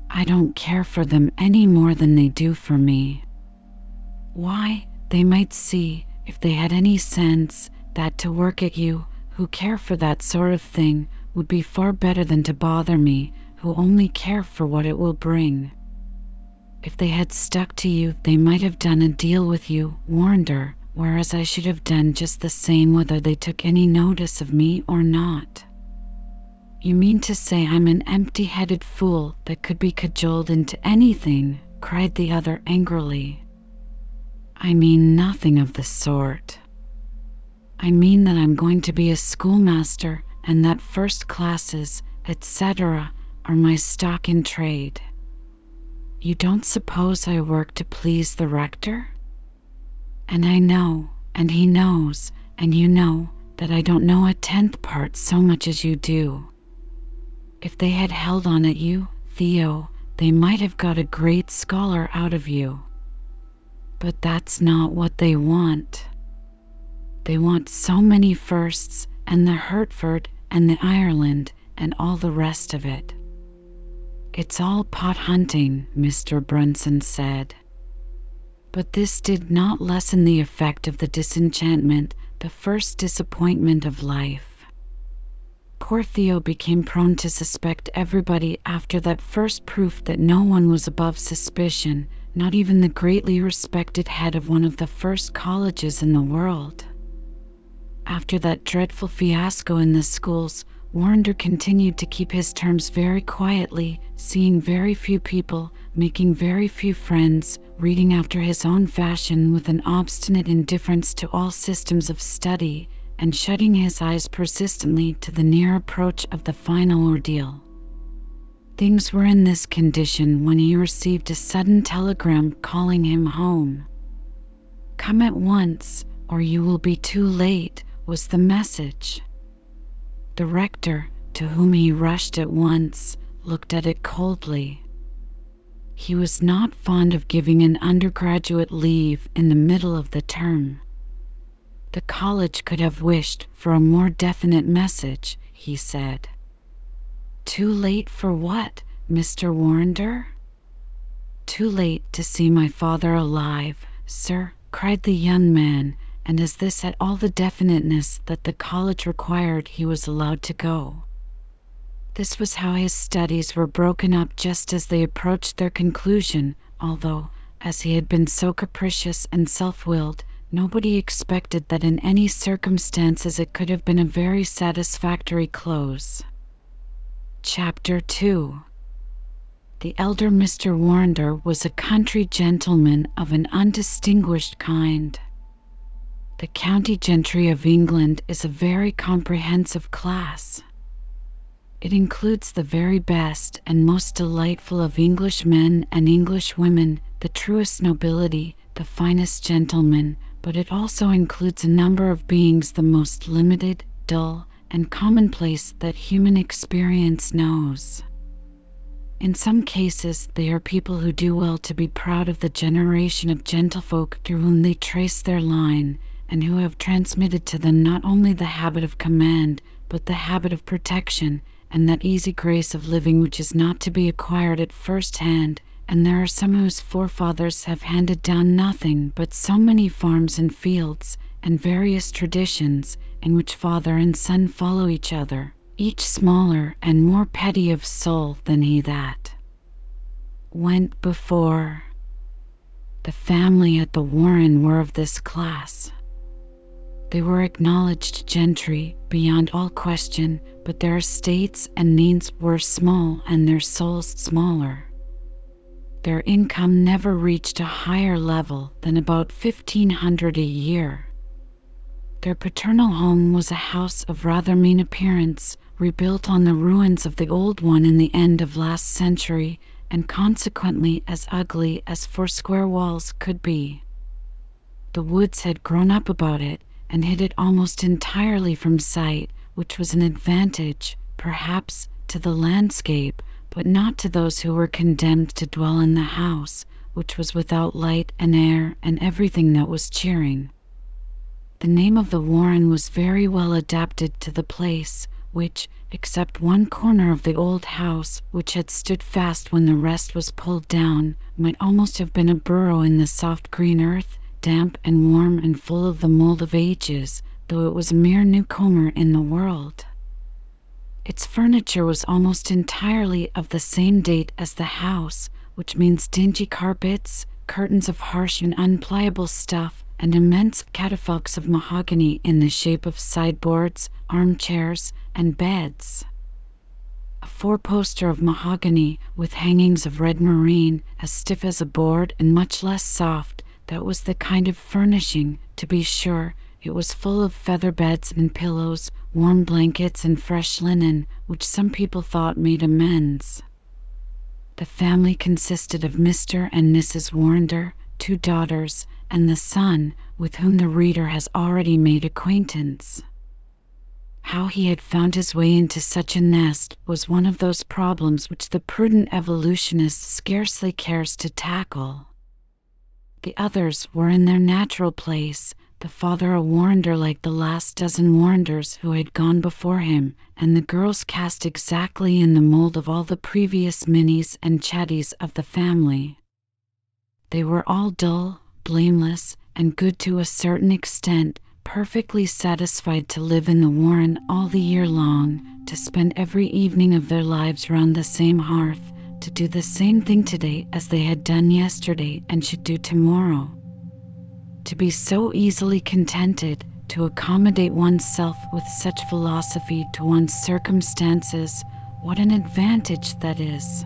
I 0.09 0.25
don't 0.25 0.53
care 0.57 0.83
for 0.83 1.05
them 1.05 1.31
any 1.37 1.65
more 1.65 1.95
than 1.95 2.15
they 2.15 2.27
do 2.27 2.53
for 2.53 2.77
me. 2.77 3.23
Why, 4.33 4.87
they 5.07 5.23
might 5.23 5.53
see, 5.53 6.05
if 6.25 6.37
they 6.37 6.51
had 6.51 6.73
any 6.73 6.97
sense, 6.97 7.69
that 7.93 8.17
to 8.17 8.29
work 8.29 8.61
at 8.61 8.75
you, 8.75 9.05
who 9.29 9.47
care 9.47 9.77
for 9.77 9.95
that 9.95 10.21
sort 10.21 10.51
of 10.51 10.61
thing, 10.61 11.07
would 11.33 11.47
be 11.47 11.61
far 11.61 11.93
better 11.93 12.25
than 12.25 12.43
to 12.43 12.53
bother 12.53 12.97
me, 12.97 13.31
who 13.61 13.75
only 13.75 14.07
care 14.07 14.41
for 14.41 14.65
what 14.65 14.85
it 14.85 14.97
will 14.97 15.13
bring. 15.13 15.69
If 16.81 16.95
they 16.95 17.09
had 17.09 17.33
stuck 17.33 17.75
to 17.77 17.89
you, 17.89 18.15
they 18.23 18.37
might 18.37 18.61
have 18.61 18.79
done 18.79 19.01
a 19.01 19.09
deal 19.09 19.45
with 19.45 19.69
you, 19.69 19.97
Warrender, 20.09 20.75
whereas 20.93 21.33
I 21.33 21.43
should 21.43 21.65
have 21.65 21.83
done 21.83 22.13
just 22.13 22.39
the 22.39 22.49
same 22.49 22.93
whether 22.93 23.19
they 23.19 23.35
took 23.35 23.65
any 23.65 23.85
notice 23.85 24.39
of 24.39 24.53
me 24.53 24.83
or 24.87 25.03
not. 25.03 25.65
You 26.81 26.95
mean 26.95 27.19
to 27.19 27.35
say 27.35 27.67
I'm 27.67 27.87
an 27.87 28.01
empty 28.03 28.45
headed 28.45 28.81
fool 28.81 29.35
that 29.43 29.61
could 29.61 29.77
be 29.77 29.91
cajoled 29.91 30.49
into 30.49 30.87
anything? 30.87 31.59
cried 31.81 32.15
the 32.15 32.31
other 32.31 32.61
angrily. 32.65 33.43
I 34.55 34.73
mean 34.73 35.17
nothing 35.17 35.59
of 35.59 35.73
the 35.73 35.83
sort. 35.83 36.57
I 37.77 37.91
mean 37.91 38.23
that 38.23 38.37
I'm 38.37 38.55
going 38.55 38.79
to 38.81 38.93
be 38.93 39.11
a 39.11 39.17
schoolmaster 39.17 40.23
and 40.45 40.63
that 40.63 40.79
first 40.79 41.27
classes, 41.27 42.01
etc., 42.25 43.11
are 43.49 43.55
my 43.55 43.75
stock 43.75 44.29
in 44.29 44.43
trade. 44.43 45.01
You 46.21 46.35
don't 46.35 46.63
suppose 46.63 47.27
I 47.27 47.41
work 47.41 47.73
to 47.73 47.83
please 47.83 48.35
the 48.35 48.47
rector? 48.47 49.07
And 50.27 50.45
I 50.45 50.59
know, 50.59 51.09
and 51.33 51.49
he 51.49 51.65
knows, 51.65 52.31
and 52.59 52.75
you 52.75 52.87
know, 52.87 53.27
that 53.57 53.71
I 53.71 53.81
don't 53.81 54.05
know 54.05 54.27
a 54.27 54.35
tenth 54.35 54.79
part 54.83 55.17
so 55.17 55.41
much 55.41 55.67
as 55.67 55.83
you 55.83 55.95
do. 55.95 56.47
If 57.59 57.75
they 57.75 57.89
had 57.89 58.11
held 58.11 58.45
on 58.45 58.65
at 58.65 58.75
you, 58.75 59.07
Theo, 59.31 59.89
they 60.17 60.31
might 60.31 60.61
have 60.61 60.77
got 60.77 60.99
a 60.99 61.03
great 61.03 61.49
scholar 61.49 62.07
out 62.13 62.35
of 62.35 62.47
you. 62.47 62.79
But 63.97 64.21
that's 64.21 64.61
not 64.61 64.91
what 64.91 65.17
they 65.17 65.35
want. 65.35 66.05
They 67.23 67.39
want 67.39 67.67
so 67.67 67.99
many 67.99 68.35
firsts, 68.35 69.07
and 69.25 69.47
the 69.47 69.53
Hertford, 69.53 70.29
and 70.51 70.69
the 70.69 70.77
Ireland, 70.83 71.51
and 71.79 71.95
all 71.97 72.15
the 72.15 72.31
rest 72.31 72.75
of 72.75 72.85
it. 72.85 73.15
It's 74.39 74.61
all 74.61 74.85
pot 74.85 75.17
hunting, 75.17 75.85
Mr. 75.97 76.39
Brunson 76.39 77.01
said. 77.01 77.53
But 78.71 78.93
this 78.93 79.19
did 79.19 79.51
not 79.51 79.81
lessen 79.81 80.23
the 80.23 80.39
effect 80.39 80.87
of 80.87 80.97
the 80.97 81.09
disenchantment 81.09 82.15
the 82.39 82.47
first 82.47 82.97
disappointment 82.97 83.83
of 83.83 84.01
life. 84.01 84.65
Poor 85.79 86.03
Theo 86.03 86.39
became 86.39 86.83
prone 86.83 87.17
to 87.17 87.29
suspect 87.29 87.89
everybody 87.93 88.57
after 88.65 89.01
that 89.01 89.19
first 89.19 89.65
proof 89.65 90.05
that 90.05 90.21
no 90.21 90.41
one 90.41 90.69
was 90.69 90.87
above 90.87 91.17
suspicion, 91.19 92.07
not 92.33 92.55
even 92.55 92.79
the 92.79 92.87
greatly 92.87 93.41
respected 93.41 94.07
head 94.07 94.35
of 94.35 94.47
one 94.47 94.63
of 94.63 94.77
the 94.77 94.87
first 94.87 95.33
colleges 95.33 96.01
in 96.01 96.13
the 96.13 96.21
world. 96.21 96.85
After 98.05 98.39
that 98.39 98.63
dreadful 98.63 99.09
fiasco 99.09 99.75
in 99.75 99.91
the 99.91 100.01
schools, 100.01 100.63
Warrender 100.91 101.37
continued 101.37 101.99
to 101.99 102.07
keep 102.07 102.31
his 102.31 102.51
terms 102.51 102.89
very 102.89 103.21
quietly, 103.21 104.01
seeing 104.15 104.59
very 104.59 104.95
few 104.95 105.19
people, 105.19 105.71
making 105.95 106.33
very 106.33 106.67
few 106.67 106.95
friends, 106.95 107.59
reading 107.77 108.15
after 108.15 108.39
his 108.39 108.65
own 108.65 108.87
fashion 108.87 109.53
with 109.53 109.69
an 109.69 109.81
obstinate 109.85 110.47
indifference 110.47 111.13
to 111.13 111.29
all 111.29 111.51
systems 111.51 112.09
of 112.09 112.19
study, 112.19 112.89
and 113.19 113.35
shutting 113.35 113.75
his 113.75 114.01
eyes 114.01 114.27
persistently 114.27 115.13
to 115.21 115.31
the 115.31 115.43
near 115.43 115.75
approach 115.75 116.25
of 116.31 116.43
the 116.43 116.53
final 116.53 117.07
ordeal. 117.07 117.61
Things 118.75 119.13
were 119.13 119.25
in 119.25 119.43
this 119.43 119.67
condition 119.67 120.43
when 120.43 120.57
he 120.57 120.75
received 120.75 121.29
a 121.29 121.35
sudden 121.35 121.83
telegram 121.83 122.53
calling 122.63 123.03
him 123.03 123.27
home. 123.27 123.85
Come 124.97 125.21
at 125.21 125.35
once, 125.35 126.03
or 126.29 126.41
you 126.41 126.63
will 126.63 126.79
be 126.79 126.95
too 126.95 127.27
late, 127.27 127.83
was 128.07 128.25
the 128.25 128.39
message. 128.39 129.21
The 130.39 130.45
rector, 130.45 131.09
to 131.33 131.49
whom 131.49 131.73
he 131.73 131.91
rushed 131.91 132.37
at 132.39 132.49
once, 132.49 133.17
looked 133.43 133.73
at 133.73 133.85
it 133.85 134.03
coldly. 134.03 134.81
He 135.93 136.15
was 136.15 136.41
not 136.41 136.73
fond 136.73 137.13
of 137.13 137.27
giving 137.27 137.61
an 137.61 137.75
undergraduate 137.81 138.71
leave 138.71 139.27
in 139.35 139.49
the 139.49 139.55
middle 139.55 139.97
of 139.97 140.11
the 140.11 140.21
term. 140.21 140.79
The 141.91 141.99
college 141.99 142.63
could 142.63 142.79
have 142.79 143.01
wished 143.01 143.47
for 143.51 143.73
a 143.73 143.81
more 143.81 144.09
definite 144.09 144.65
message, 144.65 145.37
he 145.51 145.75
said. 145.75 146.29
Too 147.43 147.67
late 147.67 148.09
for 148.09 148.31
what, 148.31 148.81
Mr. 149.11 149.53
Warrender? 149.53 150.27
Too 151.47 151.69
late 151.69 152.03
to 152.13 152.23
see 152.23 152.49
my 152.49 152.69
father 152.69 153.13
alive, 153.13 153.85
sir, 154.05 154.53
cried 154.71 155.03
the 155.03 155.13
young 155.13 155.53
man, 155.53 155.97
and 156.29 156.39
as 156.39 156.57
this 156.57 156.81
had 156.81 156.95
all 156.99 157.15
the 157.15 157.31
definiteness 157.31 158.19
that 158.27 158.43
the 158.43 158.53
college 158.53 159.07
required 159.07 159.67
he 159.67 159.83
was 159.83 160.05
allowed 160.05 160.43
to 160.43 160.53
go. 160.53 161.03
This 162.13 162.37
was 162.37 162.53
how 162.53 162.75
his 162.75 162.93
studies 162.93 163.55
were 163.55 163.65
broken 163.65 164.13
up 164.13 164.35
just 164.35 164.71
as 164.71 164.85
they 164.85 165.01
approached 165.01 165.57
their 165.57 165.71
conclusion, 165.71 166.55
although, 166.79 167.31
as 167.61 167.81
he 167.81 167.95
had 167.95 168.07
been 168.07 168.27
so 168.27 168.53
capricious 168.53 169.27
and 169.31 169.49
self 169.49 169.87
willed, 169.87 170.23
nobody 170.51 170.97
expected 170.97 171.67
that 171.69 171.83
in 171.83 171.97
any 172.01 172.27
circumstances 172.27 173.39
it 173.39 173.51
could 173.51 173.69
have 173.69 173.83
been 173.83 173.97
a 173.97 174.05
very 174.05 174.43
satisfactory 174.43 175.47
close. 175.47 176.21
Chapter 177.41 177.99
2 177.99 178.61
The 179.79 179.95
elder 179.97 180.29
Mr. 180.29 180.77
Warrender 180.77 181.43
was 181.43 181.65
a 181.65 181.71
country 181.71 182.25
gentleman 182.25 183.07
of 183.17 183.33
an 183.33 183.47
undistinguished 183.51 184.59
kind. 184.59 185.19
The 186.39 186.47
county 186.47 186.95
gentry 186.95 187.49
of 187.49 187.65
England 187.65 188.21
is 188.29 188.45
a 188.45 188.47
very 188.47 188.93
comprehensive 188.93 189.91
class. 189.91 190.63
It 191.81 191.91
includes 191.91 192.53
the 192.53 192.63
very 192.63 192.97
best 192.97 193.59
and 193.67 193.85
most 193.85 194.15
delightful 194.15 194.79
of 194.79 194.97
English 194.97 195.43
men 195.43 195.85
and 195.91 196.07
English 196.07 196.57
women, 196.57 197.01
the 197.19 197.27
truest 197.27 197.81
nobility, 197.81 198.55
the 198.75 198.85
finest 198.85 199.45
gentlemen, 199.45 200.15
but 200.41 200.55
it 200.55 200.71
also 200.71 201.09
includes 201.09 201.65
a 201.65 201.69
number 201.69 202.09
of 202.09 202.25
beings 202.25 202.71
the 202.71 202.83
most 202.83 203.27
limited, 203.27 203.83
dull, 204.07 204.47
and 204.71 204.89
commonplace 204.89 205.73
that 205.79 205.95
human 205.95 206.37
experience 206.37 207.33
knows. 207.33 208.01
In 209.19 209.35
some 209.35 209.63
cases, 209.63 210.29
they 210.35 210.47
are 210.51 210.61
people 210.61 210.99
who 210.99 211.11
do 211.11 211.35
well 211.35 211.57
to 211.57 211.73
be 211.73 211.89
proud 211.89 212.29
of 212.29 212.39
the 212.39 212.47
generation 212.47 213.29
of 213.29 213.43
gentlefolk 213.43 214.19
through 214.23 214.39
whom 214.39 214.61
they 214.61 214.73
trace 214.73 215.21
their 215.21 215.41
line, 215.41 215.99
and 216.31 216.43
who 216.43 216.57
have 216.57 216.77
transmitted 216.77 217.43
to 217.43 217.57
them 217.57 217.81
not 217.81 218.05
only 218.05 218.33
the 218.33 218.45
habit 218.45 218.83
of 218.83 218.99
command, 218.99 219.63
but 219.87 220.05
the 220.05 220.13
habit 220.13 220.53
of 220.53 220.63
protection, 220.63 221.41
and 221.71 221.89
that 221.89 222.05
easy 222.05 222.31
grace 222.31 222.75
of 222.75 222.87
living 222.87 223.19
which 223.19 223.39
is 223.39 223.55
not 223.55 223.79
to 223.79 223.89
be 223.89 224.07
acquired 224.07 224.59
at 224.59 224.71
first 224.71 225.17
hand; 225.17 225.59
and 225.87 226.05
there 226.05 226.21
are 226.21 226.27
some 226.27 226.53
whose 226.53 226.79
forefathers 226.79 227.63
have 227.63 227.81
handed 227.81 228.21
down 228.21 228.55
nothing 228.55 229.11
but 229.15 229.33
so 229.33 229.57
many 229.57 229.87
farms 229.87 230.37
and 230.37 230.53
fields, 230.53 231.17
and 231.41 231.59
various 231.59 232.11
traditions, 232.11 232.95
in 233.23 233.33
which 233.33 233.55
father 233.55 233.97
and 233.97 234.15
son 234.15 234.47
follow 234.47 234.87
each 234.87 235.11
other, 235.11 235.55
each 235.77 235.99
smaller 236.01 236.75
and 236.79 237.03
more 237.03 237.25
petty 237.25 237.71
of 237.71 237.83
soul 237.83 238.37
than 238.45 238.61
he 238.61 238.79
that 238.81 239.33
went 240.53 241.01
before. 241.01 241.81
The 243.01 243.11
family 243.11 243.79
at 243.79 243.93
the 243.93 244.03
Warren 244.03 244.61
were 244.61 244.79
of 244.79 244.93
this 244.93 245.19
class. 245.19 245.91
They 247.11 247.23
were 247.23 247.41
acknowledged 247.41 248.27
gentry, 248.27 248.95
beyond 249.09 249.49
all 249.51 249.71
question, 249.71 250.39
but 250.63 250.79
their 250.79 250.97
estates 250.97 251.67
and 251.75 251.95
means 251.95 252.31
were 252.39 252.59
small 252.59 253.23
and 253.27 253.47
their 253.47 253.59
souls 253.59 254.05
smaller. 254.05 254.85
Their 256.03 256.21
income 256.27 256.83
never 256.83 257.17
reached 257.17 257.59
a 257.59 257.65
higher 257.65 258.19
level 258.19 258.73
than 258.81 258.95
about 258.95 259.31
fifteen 259.31 259.89
hundred 259.89 260.37
a 260.37 260.43
year. 260.43 261.07
Their 262.21 262.35
paternal 262.35 262.89
home 262.89 263.33
was 263.33 263.49
a 263.49 263.55
house 263.55 264.03
of 264.03 264.23
rather 264.23 264.55
mean 264.55 264.79
appearance, 264.79 265.57
rebuilt 265.79 266.29
on 266.29 266.43
the 266.43 266.53
ruins 266.53 267.07
of 267.07 267.15
the 267.15 267.27
old 267.27 267.61
one 267.61 267.85
in 267.85 267.97
the 267.97 268.13
end 268.13 268.39
of 268.39 268.55
last 268.55 268.85
century, 268.85 269.59
and 269.89 270.07
consequently 270.07 271.01
as 271.07 271.27
ugly 271.31 271.81
as 271.87 272.05
four 272.05 272.27
square 272.27 272.67
walls 272.67 273.13
could 273.17 273.41
be. 273.41 273.81
The 274.93 275.01
woods 275.01 275.41
had 275.41 275.63
grown 275.63 275.89
up 275.89 276.07
about 276.07 276.39
it, 276.41 276.61
and 276.91 277.05
hid 277.05 277.21
it 277.21 277.35
almost 277.37 277.83
entirely 277.83 278.55
from 278.55 278.79
sight, 278.79 279.29
which 279.53 279.77
was 279.77 279.93
an 279.93 280.01
advantage, 280.01 280.97
perhaps, 281.17 281.87
to 282.07 282.17
the 282.17 282.33
landscape, 282.33 283.21
but 283.51 283.63
not 283.63 283.95
to 283.95 284.09
those 284.09 284.39
who 284.39 284.55
were 284.55 284.65
condemned 284.65 285.29
to 285.29 285.45
dwell 285.45 285.79
in 285.79 285.93
the 285.93 286.01
house, 286.01 286.65
which 286.95 287.15
was 287.15 287.35
without 287.35 287.75
light 287.75 288.11
and 288.17 288.35
air 288.35 288.75
and 288.81 288.97
everything 289.03 289.53
that 289.53 289.69
was 289.69 289.87
cheering. 289.87 290.49
The 291.59 291.67
name 291.67 291.95
of 291.95 292.09
the 292.09 292.19
Warren 292.19 292.71
was 292.71 292.89
very 292.89 293.27
well 293.27 293.53
adapted 293.53 294.19
to 294.21 294.31
the 294.31 294.41
place, 294.41 295.07
which, 295.31 295.69
except 295.91 296.41
one 296.41 296.65
corner 296.65 297.11
of 297.11 297.21
the 297.21 297.35
old 297.35 297.65
house, 297.65 298.19
which 298.31 298.55
had 298.55 298.71
stood 298.71 299.03
fast 299.03 299.51
when 299.51 299.67
the 299.67 299.75
rest 299.75 300.15
was 300.15 300.31
pulled 300.31 300.67
down, 300.67 301.15
might 301.37 301.55
almost 301.61 301.99
have 301.99 302.13
been 302.13 302.29
a 302.29 302.33
burrow 302.33 302.81
in 302.81 302.97
the 302.97 303.05
soft 303.05 303.51
green 303.51 303.79
earth 303.79 304.17
damp 304.41 304.77
and 304.85 305.11
warm 305.11 305.37
and 305.37 305.61
full 305.61 305.85
of 305.85 305.99
the 305.99 306.07
mold 306.07 306.41
of 306.41 306.55
ages, 306.55 307.21
though 307.49 307.67
it 307.67 307.73
was 307.73 307.91
a 307.91 307.93
mere 307.93 308.23
newcomer 308.23 308.87
in 308.95 309.11
the 309.11 309.19
world. 309.19 309.85
Its 311.03 311.25
furniture 311.25 311.83
was 311.83 312.05
almost 312.07 312.49
entirely 312.49 313.29
of 313.35 313.49
the 313.49 313.59
same 313.59 313.99
date 313.99 314.31
as 314.37 314.53
the 314.53 314.63
house, 314.63 315.29
which 315.55 315.75
means 315.75 316.07
dingy 316.07 316.45
carpets, 316.45 317.25
curtains 317.47 317.89
of 317.89 317.99
harsh 317.99 318.41
and 318.41 318.55
unpliable 318.57 319.27
stuff, 319.27 319.83
and 319.99 320.15
immense 320.15 320.63
catafalques 320.71 321.37
of 321.37 321.49
mahogany 321.49 322.21
in 322.23 322.39
the 322.39 322.47
shape 322.47 322.85
of 322.85 322.97
sideboards, 322.97 323.89
armchairs, 324.09 324.93
and 325.13 325.35
beds. 325.37 326.05
A 327.21 327.27
four 327.27 327.57
poster 327.57 328.07
of 328.07 328.21
mahogany, 328.21 329.01
with 329.17 329.33
hangings 329.33 329.85
of 329.85 329.99
red 329.99 330.21
moreen, 330.21 330.81
as 331.01 331.11
stiff 331.11 331.43
as 331.43 331.59
a 331.59 331.65
board 331.65 332.13
and 332.17 332.33
much 332.33 332.63
less 332.63 332.83
soft, 332.83 333.43
that 333.69 333.85
was 333.85 334.01
the 334.01 334.15
kind 334.15 334.47
of 334.47 334.57
furnishing, 334.57 335.37
to 335.55 335.67
be 335.67 335.83
sure; 335.83 336.33
it 336.63 336.71
was 336.71 336.91
full 336.91 337.21
of 337.21 337.31
feather 337.31 337.71
beds 337.71 338.11
and 338.11 338.33
pillows, 338.33 338.89
warm 339.13 339.43
blankets 339.43 340.03
and 340.03 340.19
fresh 340.19 340.59
linen, 340.59 341.05
which 341.27 341.43
some 341.43 341.69
people 341.69 342.01
thought 342.01 342.35
made 342.35 342.63
amends. 342.63 343.43
The 344.55 344.65
family 344.65 345.13
consisted 345.13 345.83
of 345.83 345.93
Mr. 345.97 346.49
and 346.51 346.75
Mrs. 346.75 347.13
Warrender, 347.13 347.73
two 347.99 348.17
daughters, 348.17 348.87
and 349.11 349.29
the 349.29 349.35
son, 349.35 349.93
with 350.17 350.37
whom 350.37 350.57
the 350.57 350.67
reader 350.67 351.09
has 351.09 351.29
already 351.35 351.77
made 351.77 352.03
acquaintance. 352.03 353.03
How 354.23 354.47
he 354.47 354.65
had 354.65 354.81
found 354.81 355.13
his 355.13 355.35
way 355.35 355.55
into 355.55 355.79
such 355.79 356.15
a 356.15 356.21
nest 356.21 356.75
was 356.87 357.07
one 357.07 357.27
of 357.27 357.37
those 357.37 357.61
problems 357.61 358.31
which 358.31 358.49
the 358.49 358.61
prudent 358.61 359.09
evolutionist 359.11 360.01
scarcely 360.01 360.71
cares 360.71 361.15
to 361.17 361.29
tackle. 361.29 362.07
The 363.29 363.37
others 363.37 363.87
were 363.93 364.09
in 364.09 364.25
their 364.25 364.39
natural 364.39 364.91
place, 364.91 365.53
the 365.81 365.87
father 365.87 366.33
a 366.33 366.41
Warrender 366.41 366.97
like 366.97 367.21
the 367.21 367.29
last 367.29 367.77
dozen 367.77 368.17
Warrenders 368.17 368.77
who 368.77 368.93
had 368.93 369.13
gone 369.13 369.39
before 369.39 369.81
him, 369.81 370.15
and 370.35 370.57
the 370.57 370.61
girls 370.63 371.03
cast 371.03 371.45
exactly 371.45 372.19
in 372.19 372.33
the 372.33 372.41
mold 372.41 372.75
of 372.75 372.89
all 372.89 373.03
the 373.03 373.15
previous 373.15 373.87
Minnies 373.87 374.35
and 374.41 374.63
Chatties 374.63 375.13
of 375.19 375.35
the 375.35 375.43
family. 375.43 376.17
They 377.29 377.43
were 377.43 377.63
all 377.69 377.91
dull, 377.91 378.41
blameless, 378.63 379.37
and 379.55 379.75
good 379.75 379.99
to 379.99 380.17
a 380.17 380.25
certain 380.25 380.71
extent, 380.71 381.39
perfectly 381.63 382.25
satisfied 382.25 383.07
to 383.09 383.21
live 383.21 383.47
in 383.47 383.61
the 383.61 383.69
Warren 383.69 384.17
all 384.27 384.47
the 384.47 384.59
year 384.59 384.87
long, 384.87 385.61
to 385.67 385.75
spend 385.77 386.13
every 386.15 386.47
evening 386.47 386.95
of 386.95 387.09
their 387.09 387.23
lives 387.23 387.69
round 387.69 387.93
the 387.93 388.03
same 388.03 388.39
hearth, 388.39 388.91
to 389.21 389.31
do 389.31 389.47
the 389.47 389.61
same 389.61 390.01
thing 390.01 390.23
today 390.23 390.65
as 390.71 390.87
they 390.87 391.03
had 391.03 391.23
done 391.23 391.51
yesterday 391.51 392.21
and 392.29 392.43
should 392.43 392.63
do 392.63 392.77
tomorrow. 392.77 393.49
To 394.65 394.75
be 394.75 394.89
so 394.89 395.33
easily 395.33 395.79
contented, 395.79 396.63
to 396.89 397.05
accommodate 397.05 397.73
oneself 397.73 398.37
with 398.53 398.63
such 398.67 399.03
philosophy 399.05 399.85
to 399.93 400.03
one's 400.05 400.33
circumstances, 400.33 401.63
what 402.01 402.17
an 402.19 402.31
advantage 402.31 403.17
that 403.19 403.39
is! 403.39 403.85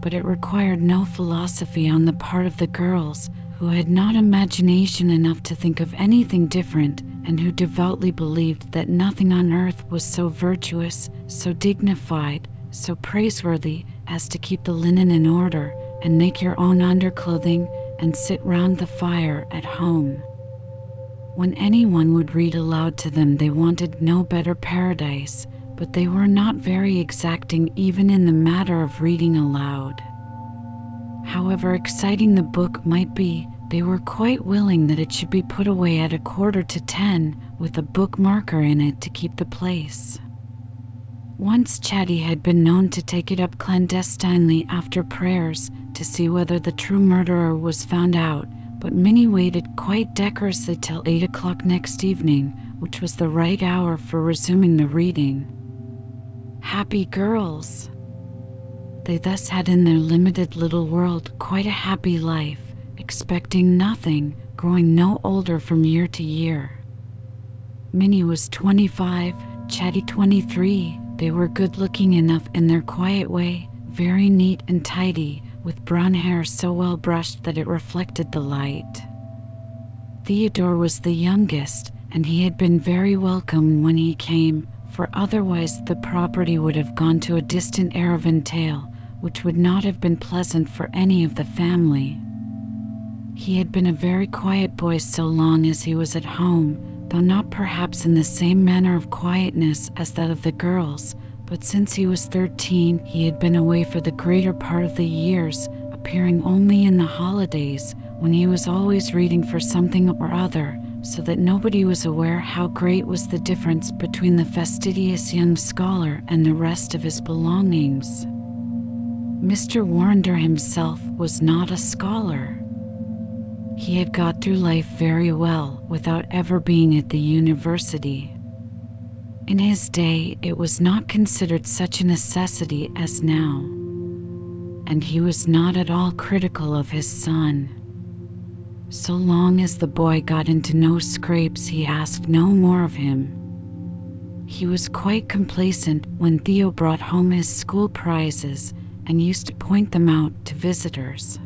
But 0.00 0.14
it 0.14 0.24
required 0.24 0.82
no 0.82 1.04
philosophy 1.04 1.88
on 1.88 2.04
the 2.04 2.12
part 2.12 2.46
of 2.46 2.56
the 2.58 2.66
girls, 2.66 3.30
who 3.58 3.68
had 3.68 3.88
not 3.88 4.16
imagination 4.16 5.10
enough 5.10 5.42
to 5.44 5.54
think 5.54 5.80
of 5.80 5.94
anything 5.94 6.46
different, 6.46 7.02
and 7.24 7.38
who 7.40 7.52
devoutly 7.52 8.10
believed 8.10 8.72
that 8.72 8.88
nothing 8.88 9.32
on 9.32 9.52
earth 9.52 9.84
was 9.90 10.04
so 10.04 10.28
virtuous, 10.28 11.10
so 11.26 11.52
dignified, 11.52 12.48
so 12.70 12.94
praiseworthy 12.96 13.84
as 14.10 14.28
to 14.28 14.38
keep 14.38 14.64
the 14.64 14.72
linen 14.72 15.10
in 15.10 15.26
order, 15.26 15.72
and 16.02 16.18
make 16.18 16.42
your 16.42 16.58
own 16.58 16.82
underclothing, 16.82 17.66
and 18.00 18.14
sit 18.14 18.44
round 18.44 18.76
the 18.76 18.86
fire 18.86 19.46
at 19.52 19.64
home. 19.64 20.22
When 21.36 21.54
anyone 21.54 22.12
would 22.14 22.34
read 22.34 22.56
aloud 22.56 22.96
to 22.98 23.10
them, 23.10 23.36
they 23.36 23.50
wanted 23.50 24.02
no 24.02 24.24
better 24.24 24.54
paradise, 24.54 25.46
but 25.76 25.92
they 25.92 26.08
were 26.08 26.26
not 26.26 26.56
very 26.56 26.98
exacting 26.98 27.70
even 27.76 28.10
in 28.10 28.26
the 28.26 28.32
matter 28.32 28.82
of 28.82 29.00
reading 29.00 29.36
aloud. 29.36 30.02
However 31.24 31.74
exciting 31.74 32.34
the 32.34 32.42
book 32.42 32.84
might 32.84 33.14
be, 33.14 33.46
they 33.70 33.82
were 33.82 34.00
quite 34.00 34.44
willing 34.44 34.88
that 34.88 34.98
it 34.98 35.12
should 35.12 35.30
be 35.30 35.42
put 35.42 35.68
away 35.68 36.00
at 36.00 36.12
a 36.12 36.18
quarter 36.18 36.64
to 36.64 36.80
ten, 36.80 37.40
with 37.60 37.78
a 37.78 37.82
bookmarker 37.82 38.68
in 38.68 38.80
it 38.80 39.00
to 39.02 39.10
keep 39.10 39.36
the 39.36 39.44
place. 39.44 40.18
Once 41.40 41.78
Chatty 41.78 42.18
had 42.18 42.42
been 42.42 42.62
known 42.62 42.90
to 42.90 43.00
take 43.00 43.32
it 43.32 43.40
up 43.40 43.56
clandestinely 43.56 44.66
after 44.68 45.02
prayers 45.02 45.70
to 45.94 46.04
see 46.04 46.28
whether 46.28 46.58
the 46.58 46.70
true 46.70 46.98
murderer 46.98 47.56
was 47.56 47.82
found 47.82 48.14
out, 48.14 48.46
but 48.78 48.92
Minnie 48.92 49.26
waited 49.26 49.66
quite 49.74 50.14
decorously 50.14 50.76
till 50.76 51.02
eight 51.06 51.22
o'clock 51.22 51.64
next 51.64 52.04
evening, 52.04 52.52
which 52.78 53.00
was 53.00 53.16
the 53.16 53.30
right 53.30 53.62
hour 53.62 53.96
for 53.96 54.20
resuming 54.20 54.76
the 54.76 54.86
reading. 54.86 55.46
Happy 56.60 57.06
girls! 57.06 57.88
They 59.06 59.16
thus 59.16 59.48
had 59.48 59.70
in 59.70 59.84
their 59.84 59.96
limited 59.96 60.56
little 60.56 60.88
world 60.88 61.32
quite 61.38 61.64
a 61.64 61.70
happy 61.70 62.18
life, 62.18 62.60
expecting 62.98 63.78
nothing, 63.78 64.34
growing 64.56 64.94
no 64.94 65.18
older 65.24 65.58
from 65.58 65.86
year 65.86 66.06
to 66.06 66.22
year. 66.22 66.70
Minnie 67.94 68.24
was 68.24 68.50
25, 68.50 69.34
Chatty 69.68 70.02
23. 70.02 70.99
They 71.20 71.30
were 71.30 71.48
good 71.48 71.76
looking 71.76 72.14
enough 72.14 72.48
in 72.54 72.66
their 72.66 72.80
quiet 72.80 73.30
way, 73.30 73.68
very 73.86 74.30
neat 74.30 74.62
and 74.66 74.82
tidy, 74.82 75.42
with 75.62 75.84
brown 75.84 76.14
hair 76.14 76.44
so 76.44 76.72
well 76.72 76.96
brushed 76.96 77.42
that 77.42 77.58
it 77.58 77.66
reflected 77.66 78.30
the 78.32 78.40
light. 78.40 79.04
Theodore 80.24 80.78
was 80.78 81.00
the 81.00 81.12
youngest, 81.12 81.92
and 82.10 82.24
he 82.24 82.44
had 82.44 82.56
been 82.56 82.80
very 82.80 83.18
welcome 83.18 83.82
when 83.82 83.98
he 83.98 84.14
came, 84.14 84.66
for 84.86 85.10
otherwise 85.12 85.82
the 85.84 85.94
property 85.94 86.58
would 86.58 86.74
have 86.76 86.94
gone 86.94 87.20
to 87.20 87.36
a 87.36 87.42
distant 87.42 87.92
Arraventail, 87.94 88.86
which 89.20 89.44
would 89.44 89.58
not 89.58 89.84
have 89.84 90.00
been 90.00 90.16
pleasant 90.16 90.70
for 90.70 90.88
any 90.94 91.22
of 91.22 91.34
the 91.34 91.44
family. 91.44 92.16
He 93.34 93.58
had 93.58 93.70
been 93.70 93.84
a 93.86 93.92
very 93.92 94.26
quiet 94.26 94.74
boy 94.78 94.96
so 94.96 95.26
long 95.26 95.66
as 95.66 95.82
he 95.82 95.94
was 95.94 96.16
at 96.16 96.24
home, 96.24 96.89
though 97.10 97.18
not 97.20 97.50
perhaps 97.50 98.04
in 98.06 98.14
the 98.14 98.22
same 98.22 98.64
manner 98.64 98.94
of 98.94 99.10
quietness 99.10 99.90
as 99.96 100.12
that 100.12 100.30
of 100.30 100.42
the 100.42 100.52
girls, 100.52 101.16
but 101.44 101.64
since 101.64 101.92
he 101.92 102.06
was 102.06 102.26
thirteen 102.26 103.00
he 103.04 103.24
had 103.24 103.36
been 103.40 103.56
away 103.56 103.82
for 103.82 104.00
the 104.00 104.12
greater 104.12 104.52
part 104.52 104.84
of 104.84 104.94
the 104.94 105.04
years, 105.04 105.68
appearing 105.90 106.40
only 106.44 106.84
in 106.84 106.96
the 106.96 107.04
holidays, 107.04 107.96
when 108.20 108.32
he 108.32 108.46
was 108.46 108.68
always 108.68 109.12
reading 109.12 109.42
for 109.42 109.58
something 109.58 110.08
or 110.08 110.32
other, 110.32 110.78
so 111.02 111.20
that 111.20 111.38
nobody 111.40 111.84
was 111.84 112.04
aware 112.04 112.38
how 112.38 112.68
great 112.68 113.04
was 113.04 113.26
the 113.26 113.40
difference 113.40 113.90
between 113.90 114.36
the 114.36 114.44
fastidious 114.44 115.34
young 115.34 115.56
scholar 115.56 116.22
and 116.28 116.46
the 116.46 116.54
rest 116.54 116.94
of 116.94 117.02
his 117.02 117.20
belongings. 117.20 118.24
Mr. 119.42 119.84
Warrender 119.84 120.36
himself 120.36 121.00
was 121.16 121.42
not 121.42 121.72
a 121.72 121.76
scholar. 121.76 122.56
He 123.80 123.96
had 123.96 124.12
got 124.12 124.42
through 124.42 124.56
life 124.56 124.86
very 124.98 125.32
well 125.32 125.82
without 125.88 126.26
ever 126.30 126.60
being 126.60 126.98
at 126.98 127.08
the 127.08 127.18
university. 127.18 128.30
In 129.46 129.58
his 129.58 129.88
day, 129.88 130.36
it 130.42 130.58
was 130.58 130.82
not 130.82 131.08
considered 131.08 131.66
such 131.66 132.02
a 132.02 132.06
necessity 132.06 132.90
as 132.94 133.22
now, 133.22 133.60
and 134.86 135.02
he 135.02 135.18
was 135.22 135.48
not 135.48 135.78
at 135.78 135.88
all 135.90 136.12
critical 136.12 136.76
of 136.76 136.90
his 136.90 137.08
son. 137.08 137.70
So 138.90 139.14
long 139.14 139.62
as 139.62 139.78
the 139.78 139.86
boy 139.86 140.20
got 140.20 140.50
into 140.50 140.76
no 140.76 140.98
scrapes, 140.98 141.66
he 141.66 141.86
asked 141.86 142.28
no 142.28 142.48
more 142.48 142.84
of 142.84 142.92
him. 142.94 144.44
He 144.46 144.66
was 144.66 144.90
quite 144.90 145.30
complacent 145.30 146.06
when 146.18 146.38
Theo 146.38 146.70
brought 146.70 147.00
home 147.00 147.30
his 147.30 147.48
school 147.48 147.88
prizes 147.88 148.74
and 149.06 149.22
used 149.22 149.46
to 149.46 149.54
point 149.54 149.92
them 149.92 150.10
out 150.10 150.34
to 150.44 150.54
visitors. 150.54 151.38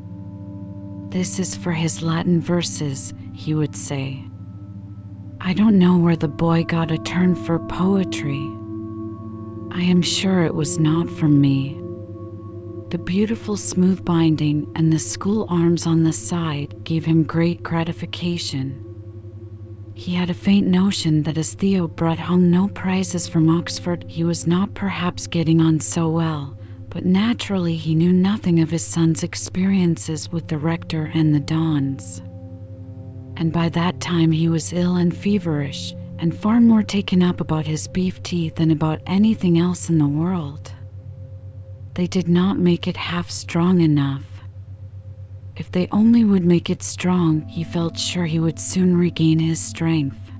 This 1.14 1.38
is 1.38 1.54
for 1.54 1.70
his 1.70 2.02
Latin 2.02 2.40
verses, 2.40 3.14
he 3.32 3.54
would 3.54 3.76
say. 3.76 4.20
I 5.40 5.52
don't 5.52 5.78
know 5.78 5.96
where 5.96 6.16
the 6.16 6.26
boy 6.26 6.64
got 6.64 6.90
a 6.90 6.98
turn 6.98 7.36
for 7.36 7.60
poetry. 7.60 8.42
I 9.70 9.82
am 9.82 10.02
sure 10.02 10.42
it 10.42 10.56
was 10.56 10.80
not 10.80 11.08
from 11.08 11.40
me. 11.40 11.80
The 12.90 12.98
beautiful 12.98 13.56
smooth 13.56 14.04
binding 14.04 14.66
and 14.74 14.92
the 14.92 14.98
school 14.98 15.46
arms 15.48 15.86
on 15.86 16.02
the 16.02 16.12
side 16.12 16.74
gave 16.82 17.04
him 17.04 17.22
great 17.22 17.62
gratification. 17.62 18.80
He 19.94 20.14
had 20.14 20.30
a 20.30 20.34
faint 20.34 20.66
notion 20.66 21.22
that 21.22 21.38
as 21.38 21.54
Theo 21.54 21.86
brought 21.86 22.18
home 22.18 22.50
no 22.50 22.66
prizes 22.66 23.28
from 23.28 23.48
Oxford, 23.48 24.04
he 24.08 24.24
was 24.24 24.48
not 24.48 24.74
perhaps 24.74 25.28
getting 25.28 25.60
on 25.60 25.78
so 25.78 26.10
well, 26.10 26.56
but 26.94 27.04
naturally 27.04 27.74
he 27.74 27.92
knew 27.92 28.12
nothing 28.12 28.60
of 28.60 28.70
his 28.70 28.84
son's 28.84 29.24
experiences 29.24 30.30
with 30.30 30.46
the 30.46 30.56
rector 30.56 31.10
and 31.12 31.34
the 31.34 31.40
Dons. 31.40 32.22
And 33.36 33.52
by 33.52 33.68
that 33.70 33.98
time 34.00 34.30
he 34.30 34.48
was 34.48 34.72
ill 34.72 34.94
and 34.94 35.14
feverish, 35.14 35.92
and 36.20 36.32
far 36.32 36.60
more 36.60 36.84
taken 36.84 37.20
up 37.20 37.40
about 37.40 37.66
his 37.66 37.88
beef 37.88 38.22
tea 38.22 38.50
than 38.50 38.70
about 38.70 39.02
anything 39.08 39.58
else 39.58 39.90
in 39.90 39.98
the 39.98 40.06
world. 40.06 40.72
They 41.94 42.06
did 42.06 42.28
not 42.28 42.60
make 42.60 42.86
it 42.86 42.96
half 42.96 43.28
strong 43.28 43.80
enough. 43.80 44.24
If 45.56 45.72
they 45.72 45.88
only 45.90 46.22
would 46.22 46.44
make 46.44 46.70
it 46.70 46.84
strong, 46.84 47.42
he 47.48 47.64
felt 47.64 47.98
sure 47.98 48.24
he 48.24 48.38
would 48.38 48.60
soon 48.60 48.96
regain 48.96 49.40
his 49.40 49.58
strength. 49.58 50.30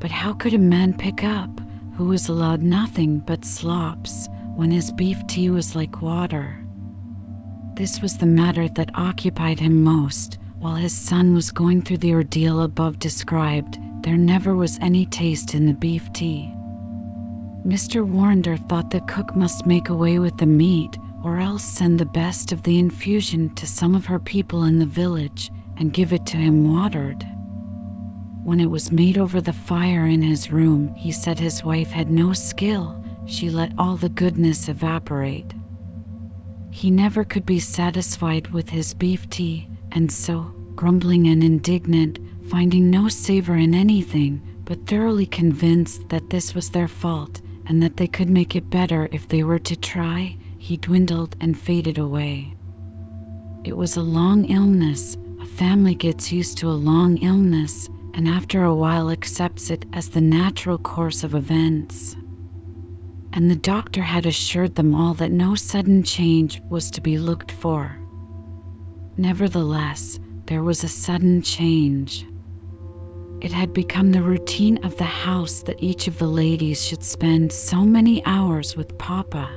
But 0.00 0.10
how 0.10 0.32
could 0.32 0.54
a 0.54 0.58
man 0.58 0.92
pick 0.94 1.22
up 1.22 1.60
who 1.94 2.06
was 2.06 2.28
allowed 2.28 2.62
nothing 2.62 3.20
but 3.20 3.44
slops 3.44 4.28
when 4.56 4.70
his 4.70 4.90
beef 4.90 5.24
tea 5.26 5.50
was 5.50 5.76
like 5.76 6.00
water. 6.00 6.58
This 7.74 8.00
was 8.00 8.16
the 8.16 8.24
matter 8.24 8.68
that 8.70 8.90
occupied 8.94 9.60
him 9.60 9.82
most. 9.84 10.38
While 10.58 10.76
his 10.76 10.94
son 10.96 11.34
was 11.34 11.52
going 11.52 11.82
through 11.82 11.98
the 11.98 12.14
ordeal 12.14 12.62
above 12.62 12.98
described, 12.98 13.78
there 14.00 14.16
never 14.16 14.56
was 14.56 14.78
any 14.80 15.04
taste 15.04 15.54
in 15.54 15.66
the 15.66 15.74
beef 15.74 16.10
tea. 16.14 16.50
Mr. 17.66 18.02
Warrender 18.02 18.56
thought 18.56 18.90
the 18.90 19.02
cook 19.02 19.36
must 19.36 19.66
make 19.66 19.90
away 19.90 20.18
with 20.18 20.38
the 20.38 20.46
meat, 20.46 20.96
or 21.22 21.38
else 21.38 21.62
send 21.62 22.00
the 22.00 22.06
best 22.06 22.50
of 22.50 22.62
the 22.62 22.78
infusion 22.78 23.54
to 23.56 23.66
some 23.66 23.94
of 23.94 24.06
her 24.06 24.18
people 24.18 24.64
in 24.64 24.78
the 24.78 24.86
village 24.86 25.50
and 25.76 25.92
give 25.92 26.14
it 26.14 26.24
to 26.24 26.38
him 26.38 26.72
watered. 26.72 27.26
When 28.42 28.60
it 28.60 28.70
was 28.70 28.90
made 28.90 29.18
over 29.18 29.42
the 29.42 29.52
fire 29.52 30.06
in 30.06 30.22
his 30.22 30.50
room, 30.50 30.94
he 30.94 31.12
said 31.12 31.38
his 31.38 31.62
wife 31.62 31.90
had 31.90 32.10
no 32.10 32.32
skill 32.32 33.02
she 33.28 33.50
let 33.50 33.72
all 33.76 33.96
the 33.96 34.08
goodness 34.08 34.68
evaporate. 34.68 35.52
He 36.70 36.90
never 36.92 37.24
could 37.24 37.44
be 37.44 37.58
satisfied 37.58 38.48
with 38.48 38.70
his 38.70 38.94
beef 38.94 39.28
tea, 39.28 39.68
and 39.90 40.12
so, 40.12 40.52
grumbling 40.76 41.26
and 41.26 41.42
indignant, 41.42 42.20
finding 42.48 42.88
no 42.88 43.08
savor 43.08 43.56
in 43.56 43.74
anything, 43.74 44.40
but 44.64 44.86
thoroughly 44.86 45.26
convinced 45.26 46.08
that 46.08 46.30
this 46.30 46.54
was 46.54 46.70
their 46.70 46.86
fault 46.86 47.40
and 47.66 47.82
that 47.82 47.96
they 47.96 48.06
could 48.06 48.30
make 48.30 48.54
it 48.54 48.70
better 48.70 49.08
if 49.10 49.26
they 49.26 49.42
were 49.42 49.58
to 49.58 49.74
try, 49.74 50.36
he 50.58 50.76
dwindled 50.76 51.34
and 51.40 51.58
faded 51.58 51.98
away. 51.98 52.54
It 53.64 53.76
was 53.76 53.96
a 53.96 54.02
long 54.02 54.44
illness. 54.44 55.16
A 55.40 55.46
family 55.46 55.96
gets 55.96 56.30
used 56.30 56.58
to 56.58 56.70
a 56.70 56.82
long 56.92 57.16
illness 57.18 57.88
and 58.14 58.28
after 58.28 58.62
a 58.62 58.74
while 58.74 59.10
accepts 59.10 59.70
it 59.70 59.84
as 59.92 60.10
the 60.10 60.20
natural 60.20 60.78
course 60.78 61.24
of 61.24 61.34
events 61.34 62.16
and 63.36 63.50
the 63.50 63.56
doctor 63.56 64.02
had 64.02 64.24
assured 64.24 64.74
them 64.74 64.94
all 64.94 65.12
that 65.12 65.30
no 65.30 65.54
sudden 65.54 66.02
change 66.02 66.62
was 66.70 66.90
to 66.90 67.02
be 67.02 67.18
looked 67.18 67.52
for. 67.52 67.94
Nevertheless, 69.18 70.18
there 70.46 70.62
was 70.62 70.82
a 70.82 70.88
sudden 70.88 71.42
change. 71.42 72.26
It 73.42 73.52
had 73.52 73.74
become 73.74 74.10
the 74.10 74.22
routine 74.22 74.82
of 74.84 74.96
the 74.96 75.04
house 75.04 75.62
that 75.64 75.82
each 75.82 76.08
of 76.08 76.16
the 76.16 76.26
ladies 76.26 76.82
should 76.82 77.04
spend 77.04 77.52
so 77.52 77.84
many 77.84 78.24
hours 78.24 78.74
with 78.74 78.96
Papa. 78.96 79.50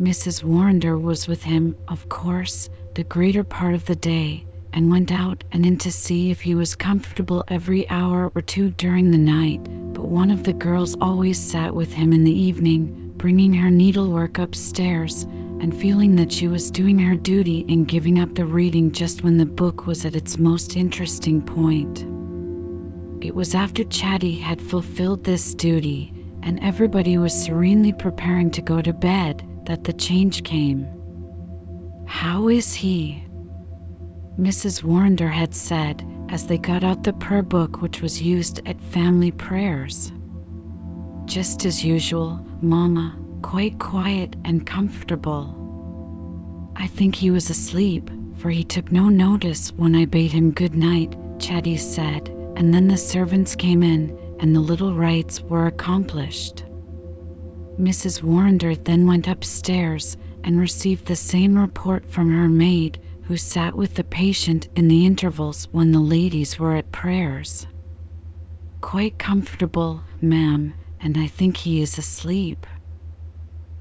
Mrs. 0.00 0.42
Warrender 0.42 0.98
was 0.98 1.28
with 1.28 1.42
him, 1.42 1.76
of 1.88 2.08
course, 2.08 2.70
the 2.94 3.04
greater 3.04 3.44
part 3.44 3.74
of 3.74 3.84
the 3.84 3.94
day, 3.96 4.46
and 4.74 4.90
went 4.90 5.12
out 5.12 5.44
and 5.52 5.64
in 5.64 5.78
to 5.78 5.90
see 5.90 6.30
if 6.30 6.40
he 6.40 6.54
was 6.56 6.74
comfortable 6.74 7.44
every 7.46 7.88
hour 7.88 8.30
or 8.34 8.42
two 8.42 8.70
during 8.70 9.10
the 9.10 9.16
night, 9.16 9.62
but 9.94 10.08
one 10.08 10.32
of 10.32 10.42
the 10.42 10.52
girls 10.52 10.96
always 11.00 11.38
sat 11.38 11.72
with 11.72 11.92
him 11.92 12.12
in 12.12 12.24
the 12.24 12.38
evening, 12.38 13.12
bringing 13.16 13.54
her 13.54 13.70
needlework 13.70 14.38
upstairs 14.38 15.22
and 15.22 15.74
feeling 15.80 16.16
that 16.16 16.32
she 16.32 16.48
was 16.48 16.72
doing 16.72 16.98
her 16.98 17.14
duty 17.14 17.64
in 17.68 17.84
giving 17.84 18.18
up 18.18 18.34
the 18.34 18.44
reading 18.44 18.90
just 18.90 19.22
when 19.22 19.38
the 19.38 19.46
book 19.46 19.86
was 19.86 20.04
at 20.04 20.16
its 20.16 20.38
most 20.38 20.76
interesting 20.76 21.40
point. 21.40 22.04
It 23.24 23.34
was 23.34 23.54
after 23.54 23.84
Chatty 23.84 24.34
had 24.34 24.60
fulfilled 24.60 25.22
this 25.22 25.54
duty 25.54 26.12
and 26.42 26.58
everybody 26.62 27.16
was 27.16 27.32
serenely 27.32 27.92
preparing 27.92 28.50
to 28.50 28.60
go 28.60 28.82
to 28.82 28.92
bed 28.92 29.42
that 29.66 29.84
the 29.84 29.92
change 29.92 30.42
came. 30.42 30.86
How 32.06 32.48
is 32.48 32.74
he? 32.74 33.23
Mrs. 34.38 34.82
Warrender 34.82 35.28
had 35.30 35.54
said 35.54 36.04
as 36.28 36.48
they 36.48 36.58
got 36.58 36.82
out 36.82 37.04
the 37.04 37.12
prayer 37.12 37.44
book 37.44 37.80
which 37.80 38.02
was 38.02 38.20
used 38.20 38.60
at 38.66 38.80
family 38.80 39.30
prayers. 39.30 40.10
Just 41.24 41.64
as 41.64 41.84
usual, 41.84 42.44
Mama, 42.60 43.16
quite 43.42 43.78
quiet 43.78 44.34
and 44.44 44.66
comfortable. 44.66 45.54
I 46.74 46.88
think 46.88 47.14
he 47.14 47.30
was 47.30 47.48
asleep, 47.48 48.10
for 48.34 48.50
he 48.50 48.64
took 48.64 48.90
no 48.90 49.08
notice 49.08 49.72
when 49.76 49.94
I 49.94 50.04
bade 50.04 50.32
him 50.32 50.50
good 50.50 50.74
night, 50.74 51.14
Chatty 51.38 51.76
said, 51.76 52.28
and 52.56 52.74
then 52.74 52.88
the 52.88 52.96
servants 52.96 53.54
came 53.54 53.84
in 53.84 54.18
and 54.40 54.52
the 54.52 54.60
little 54.60 54.94
rites 54.94 55.42
were 55.42 55.68
accomplished. 55.68 56.64
Mrs. 57.78 58.20
Warrender 58.20 58.74
then 58.74 59.06
went 59.06 59.28
upstairs 59.28 60.16
and 60.42 60.58
received 60.58 61.06
the 61.06 61.14
same 61.14 61.56
report 61.56 62.04
from 62.10 62.32
her 62.32 62.48
maid 62.48 62.98
who 63.26 63.36
sat 63.38 63.74
with 63.74 63.94
the 63.94 64.04
patient 64.04 64.68
in 64.76 64.86
the 64.86 65.06
intervals 65.06 65.66
when 65.72 65.92
the 65.92 66.00
ladies 66.00 66.58
were 66.58 66.76
at 66.76 66.92
prayers. 66.92 67.66
Quite 68.82 69.18
comfortable, 69.18 70.02
ma'am, 70.20 70.74
and 71.00 71.16
I 71.16 71.26
think 71.26 71.56
he 71.56 71.80
is 71.80 71.96
asleep. 71.96 72.66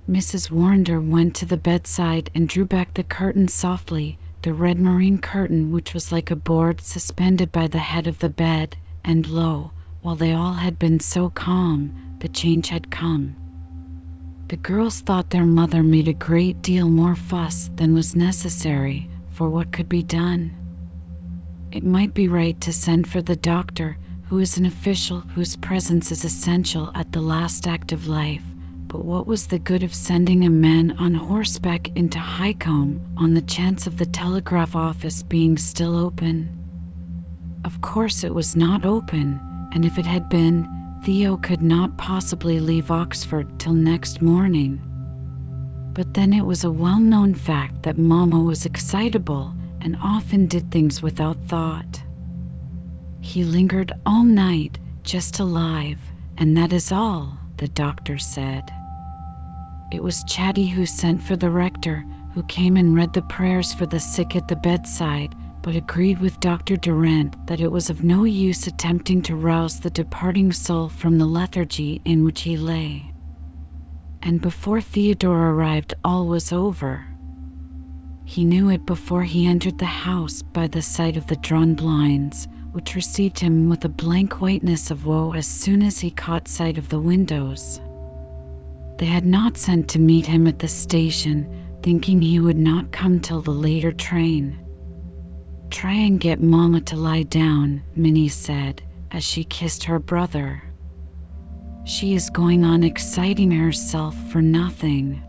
Mrs. 0.09 0.49
Warrender 0.49 1.01
went 1.01 1.35
to 1.35 1.45
the 1.45 1.57
bedside 1.57 2.29
and 2.33 2.47
drew 2.47 2.65
back 2.65 2.93
the 2.93 3.03
curtain 3.03 3.49
softly, 3.49 4.17
the 4.43 4.53
red 4.53 4.79
moreen 4.79 5.17
curtain 5.17 5.71
which 5.71 5.93
was 5.93 6.11
like 6.11 6.31
a 6.31 6.35
board 6.37 6.79
suspended 6.79 7.51
by 7.51 7.67
the 7.67 7.79
head 7.79 8.07
of 8.07 8.19
the 8.19 8.29
bed, 8.29 8.77
and 9.03 9.27
lo, 9.27 9.71
while 10.01 10.15
they 10.15 10.33
all 10.33 10.53
had 10.53 10.79
been 10.79 10.99
so 10.99 11.29
calm, 11.29 12.17
the 12.19 12.29
change 12.29 12.69
had 12.69 12.89
come. 12.91 13.35
The 14.47 14.57
girls 14.57 15.01
thought 15.01 15.29
their 15.31 15.45
mother 15.45 15.83
made 15.83 16.07
a 16.07 16.13
great 16.13 16.61
deal 16.61 16.89
more 16.89 17.15
fuss 17.15 17.69
than 17.75 17.93
was 17.93 18.15
necessary, 18.15 19.09
for 19.33 19.49
what 19.49 19.71
could 19.71 19.89
be 19.89 20.03
done. 20.03 20.51
It 21.71 21.83
might 21.83 22.13
be 22.13 22.27
right 22.27 22.59
to 22.61 22.71
send 22.71 23.07
for 23.07 23.21
the 23.21 23.35
doctor, 23.35 23.97
who 24.29 24.39
is 24.39 24.57
an 24.57 24.65
official 24.65 25.21
whose 25.21 25.55
presence 25.55 26.11
is 26.11 26.23
essential 26.23 26.91
at 26.93 27.11
the 27.11 27.21
last 27.21 27.67
act 27.67 27.91
of 27.91 28.07
life. 28.07 28.43
But 28.87 29.05
what 29.05 29.25
was 29.25 29.47
the 29.47 29.57
good 29.57 29.81
of 29.81 29.93
sending 29.93 30.45
a 30.45 30.51
man 30.51 30.91
on 30.99 31.15
horseback 31.15 31.89
into 31.97 32.19
Highcombe 32.19 33.01
on 33.17 33.33
the 33.33 33.41
chance 33.41 33.87
of 33.87 33.97
the 33.97 34.05
telegraph 34.05 34.75
office 34.75 35.23
being 35.23 35.57
still 35.57 35.97
open? 35.97 36.47
Of 37.65 37.81
course, 37.81 38.23
it 38.23 38.35
was 38.35 38.55
not 38.55 38.85
open, 38.85 39.39
and 39.71 39.83
if 39.83 39.97
it 39.97 40.05
had 40.05 40.29
been, 40.29 40.69
Theo 41.03 41.37
could 41.37 41.63
not 41.63 41.97
possibly 41.97 42.59
leave 42.59 42.91
Oxford 42.91 43.59
till 43.59 43.73
next 43.73 44.21
morning. 44.21 44.79
But 45.95 46.15
then 46.15 46.33
it 46.33 46.43
was 46.47 46.63
a 46.63 46.71
well 46.71 46.99
known 46.99 47.35
fact 47.35 47.83
that 47.83 47.99
Mamma 47.99 48.39
was 48.39 48.65
excitable 48.65 49.53
and 49.79 49.95
often 50.01 50.47
did 50.47 50.71
things 50.71 51.03
without 51.03 51.37
thought. 51.45 52.01
He 53.21 53.43
lingered 53.43 53.91
all 54.03 54.23
night, 54.23 54.79
just 55.03 55.39
alive, 55.39 55.99
and 56.35 56.57
that 56.57 56.73
is 56.73 56.91
all, 56.91 57.37
the 57.57 57.67
doctor 57.67 58.17
said. 58.17 58.73
It 59.91 60.01
was 60.01 60.23
Chatty 60.23 60.65
who 60.65 60.87
sent 60.87 61.21
for 61.21 61.35
the 61.35 61.51
rector, 61.51 62.03
who 62.31 62.41
came 62.41 62.75
and 62.75 62.95
read 62.95 63.13
the 63.13 63.21
prayers 63.21 63.71
for 63.71 63.85
the 63.85 63.99
sick 63.99 64.35
at 64.35 64.47
the 64.47 64.55
bedside, 64.55 65.35
but 65.61 65.75
agreed 65.75 66.17
with 66.17 66.39
Dr. 66.39 66.75
Durant 66.75 67.35
that 67.45 67.61
it 67.61 67.71
was 67.71 67.91
of 67.91 68.03
no 68.03 68.23
use 68.23 68.65
attempting 68.65 69.21
to 69.21 69.35
rouse 69.35 69.79
the 69.79 69.91
departing 69.91 70.51
soul 70.53 70.89
from 70.89 71.19
the 71.19 71.27
lethargy 71.27 72.01
in 72.03 72.23
which 72.25 72.41
he 72.41 72.57
lay 72.57 73.12
and 74.25 74.39
before 74.39 74.79
Theodore 74.79 75.49
arrived, 75.49 75.93
all 76.03 76.27
was 76.27 76.53
over. 76.53 77.05
He 78.23 78.45
knew 78.45 78.69
it 78.69 78.85
before 78.85 79.23
he 79.23 79.45
entered 79.45 79.77
the 79.77 79.85
house 79.85 80.41
by 80.41 80.67
the 80.67 80.81
sight 80.81 81.17
of 81.17 81.27
the 81.27 81.35
drawn 81.35 81.75
blinds, 81.75 82.47
which 82.71 82.95
received 82.95 83.37
him 83.39 83.67
with 83.67 83.83
a 83.83 83.89
blank 83.89 84.39
whiteness 84.41 84.89
of 84.89 85.05
woe 85.05 85.33
as 85.33 85.45
soon 85.45 85.81
as 85.81 85.99
he 85.99 86.09
caught 86.09 86.47
sight 86.47 86.77
of 86.77 86.87
the 86.87 87.01
windows. 87.01 87.81
They 88.97 89.07
had 89.07 89.25
not 89.25 89.57
sent 89.57 89.89
to 89.89 89.99
meet 89.99 90.25
him 90.25 90.47
at 90.47 90.59
the 90.59 90.69
station, 90.69 91.45
thinking 91.81 92.21
he 92.21 92.39
would 92.39 92.57
not 92.57 92.93
come 92.93 93.19
till 93.19 93.41
the 93.41 93.51
later 93.51 93.91
train. 93.91 94.57
Try 95.69 95.95
and 95.95 96.17
get 96.17 96.41
Mamma 96.41 96.79
to 96.81 96.95
lie 96.95 97.23
down, 97.23 97.81
Minnie 97.93 98.29
said, 98.29 98.81
as 99.11 99.25
she 99.25 99.43
kissed 99.43 99.83
her 99.83 99.99
brother. 99.99 100.63
She 101.85 102.13
is 102.13 102.29
going 102.29 102.63
on 102.63 102.81
exciting 102.81 103.51
herself 103.51 104.15
for 104.29 104.41
nothing. 104.41 105.21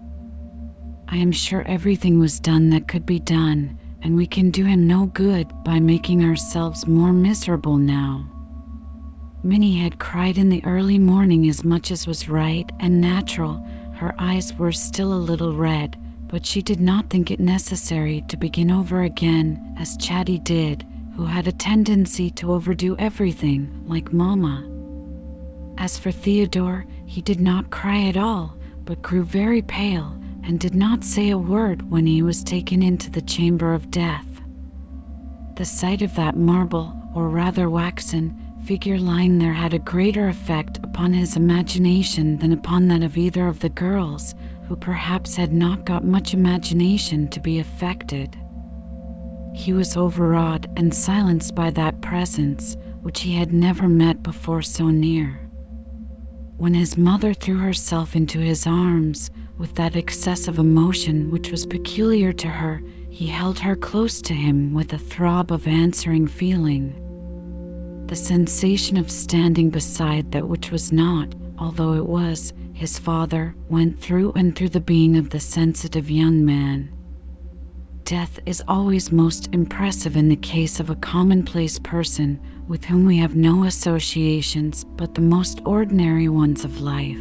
I 1.08 1.16
am 1.16 1.32
sure 1.32 1.62
everything 1.62 2.20
was 2.20 2.38
done 2.38 2.70
that 2.70 2.86
could 2.86 3.04
be 3.04 3.18
done, 3.18 3.76
and 4.02 4.14
we 4.14 4.26
can 4.26 4.52
do 4.52 4.64
him 4.64 4.86
no 4.86 5.06
good 5.06 5.48
by 5.64 5.80
making 5.80 6.22
ourselves 6.22 6.86
more 6.86 7.12
miserable 7.12 7.76
now. 7.76 8.26
Minnie 9.42 9.78
had 9.78 9.98
cried 9.98 10.38
in 10.38 10.48
the 10.48 10.64
early 10.64 10.98
morning 10.98 11.48
as 11.48 11.64
much 11.64 11.90
as 11.90 12.06
was 12.06 12.28
right 12.28 12.70
and 12.78 13.00
natural. 13.00 13.66
Her 13.94 14.14
eyes 14.16 14.56
were 14.56 14.70
still 14.70 15.12
a 15.12 15.26
little 15.26 15.56
red, 15.56 15.96
but 16.28 16.46
she 16.46 16.62
did 16.62 16.80
not 16.80 17.10
think 17.10 17.32
it 17.32 17.40
necessary 17.40 18.22
to 18.28 18.36
begin 18.36 18.70
over 18.70 19.02
again 19.02 19.74
as 19.76 19.96
Chatty 19.96 20.38
did, 20.38 20.86
who 21.16 21.24
had 21.24 21.48
a 21.48 21.52
tendency 21.52 22.30
to 22.30 22.52
overdo 22.52 22.96
everything, 22.96 23.84
like 23.86 24.12
Mamma. 24.12 24.73
As 25.76 25.98
for 25.98 26.12
Theodore, 26.12 26.86
he 27.04 27.20
did 27.20 27.40
not 27.40 27.70
cry 27.70 28.02
at 28.02 28.16
all, 28.16 28.56
but 28.84 29.02
grew 29.02 29.24
very 29.24 29.60
pale 29.60 30.16
and 30.44 30.60
did 30.60 30.74
not 30.74 31.02
say 31.02 31.30
a 31.30 31.38
word 31.38 31.90
when 31.90 32.06
he 32.06 32.22
was 32.22 32.44
taken 32.44 32.82
into 32.82 33.10
the 33.10 33.20
chamber 33.22 33.74
of 33.74 33.90
death. 33.90 34.40
The 35.56 35.64
sight 35.64 36.00
of 36.02 36.14
that 36.14 36.36
marble, 36.36 36.94
or 37.14 37.28
rather 37.28 37.68
waxen, 37.68 38.36
figure 38.64 38.98
lying 38.98 39.38
there 39.38 39.52
had 39.52 39.74
a 39.74 39.78
greater 39.78 40.28
effect 40.28 40.78
upon 40.82 41.12
his 41.12 41.36
imagination 41.36 42.38
than 42.38 42.52
upon 42.52 42.88
that 42.88 43.02
of 43.02 43.16
either 43.16 43.48
of 43.48 43.60
the 43.60 43.68
girls, 43.68 44.34
who 44.68 44.76
perhaps 44.76 45.36
had 45.36 45.52
not 45.52 45.84
got 45.84 46.04
much 46.04 46.34
imagination 46.34 47.28
to 47.28 47.40
be 47.40 47.58
affected. 47.58 48.36
He 49.54 49.72
was 49.72 49.96
overawed 49.96 50.70
and 50.76 50.94
silenced 50.94 51.54
by 51.54 51.70
that 51.70 52.00
presence, 52.00 52.76
which 53.02 53.20
he 53.20 53.34
had 53.34 53.52
never 53.52 53.88
met 53.88 54.22
before 54.22 54.62
so 54.62 54.88
near. 54.90 55.40
When 56.56 56.74
his 56.74 56.96
mother 56.96 57.34
threw 57.34 57.58
herself 57.58 58.14
into 58.14 58.38
his 58.38 58.64
arms 58.64 59.28
with 59.58 59.74
that 59.74 59.96
excess 59.96 60.46
of 60.46 60.60
emotion 60.60 61.32
which 61.32 61.50
was 61.50 61.66
peculiar 61.66 62.32
to 62.34 62.46
her, 62.48 62.80
he 63.10 63.26
held 63.26 63.58
her 63.58 63.74
close 63.74 64.22
to 64.22 64.34
him 64.34 64.72
with 64.72 64.92
a 64.92 64.98
throb 64.98 65.50
of 65.50 65.66
answering 65.66 66.28
feeling. 66.28 66.94
The 68.06 68.14
sensation 68.14 68.96
of 68.96 69.10
standing 69.10 69.70
beside 69.70 70.30
that 70.30 70.48
which 70.48 70.70
was 70.70 70.92
not, 70.92 71.34
although 71.58 71.94
it 71.94 72.06
was, 72.06 72.52
his 72.72 73.00
father, 73.00 73.56
went 73.68 73.98
through 74.00 74.32
and 74.36 74.54
through 74.54 74.68
the 74.68 74.80
being 74.80 75.16
of 75.16 75.30
the 75.30 75.40
sensitive 75.40 76.08
young 76.08 76.44
man. 76.44 76.88
Death 78.04 78.38
is 78.46 78.62
always 78.68 79.10
most 79.10 79.48
impressive 79.52 80.16
in 80.16 80.28
the 80.28 80.36
case 80.36 80.78
of 80.78 80.88
a 80.88 80.94
commonplace 80.96 81.80
person 81.80 82.38
with 82.68 82.84
whom 82.84 83.04
we 83.04 83.18
have 83.18 83.36
no 83.36 83.64
associations 83.64 84.84
but 84.96 85.14
the 85.14 85.20
most 85.20 85.60
ordinary 85.66 86.28
ones 86.28 86.64
of 86.64 86.80
life. 86.80 87.18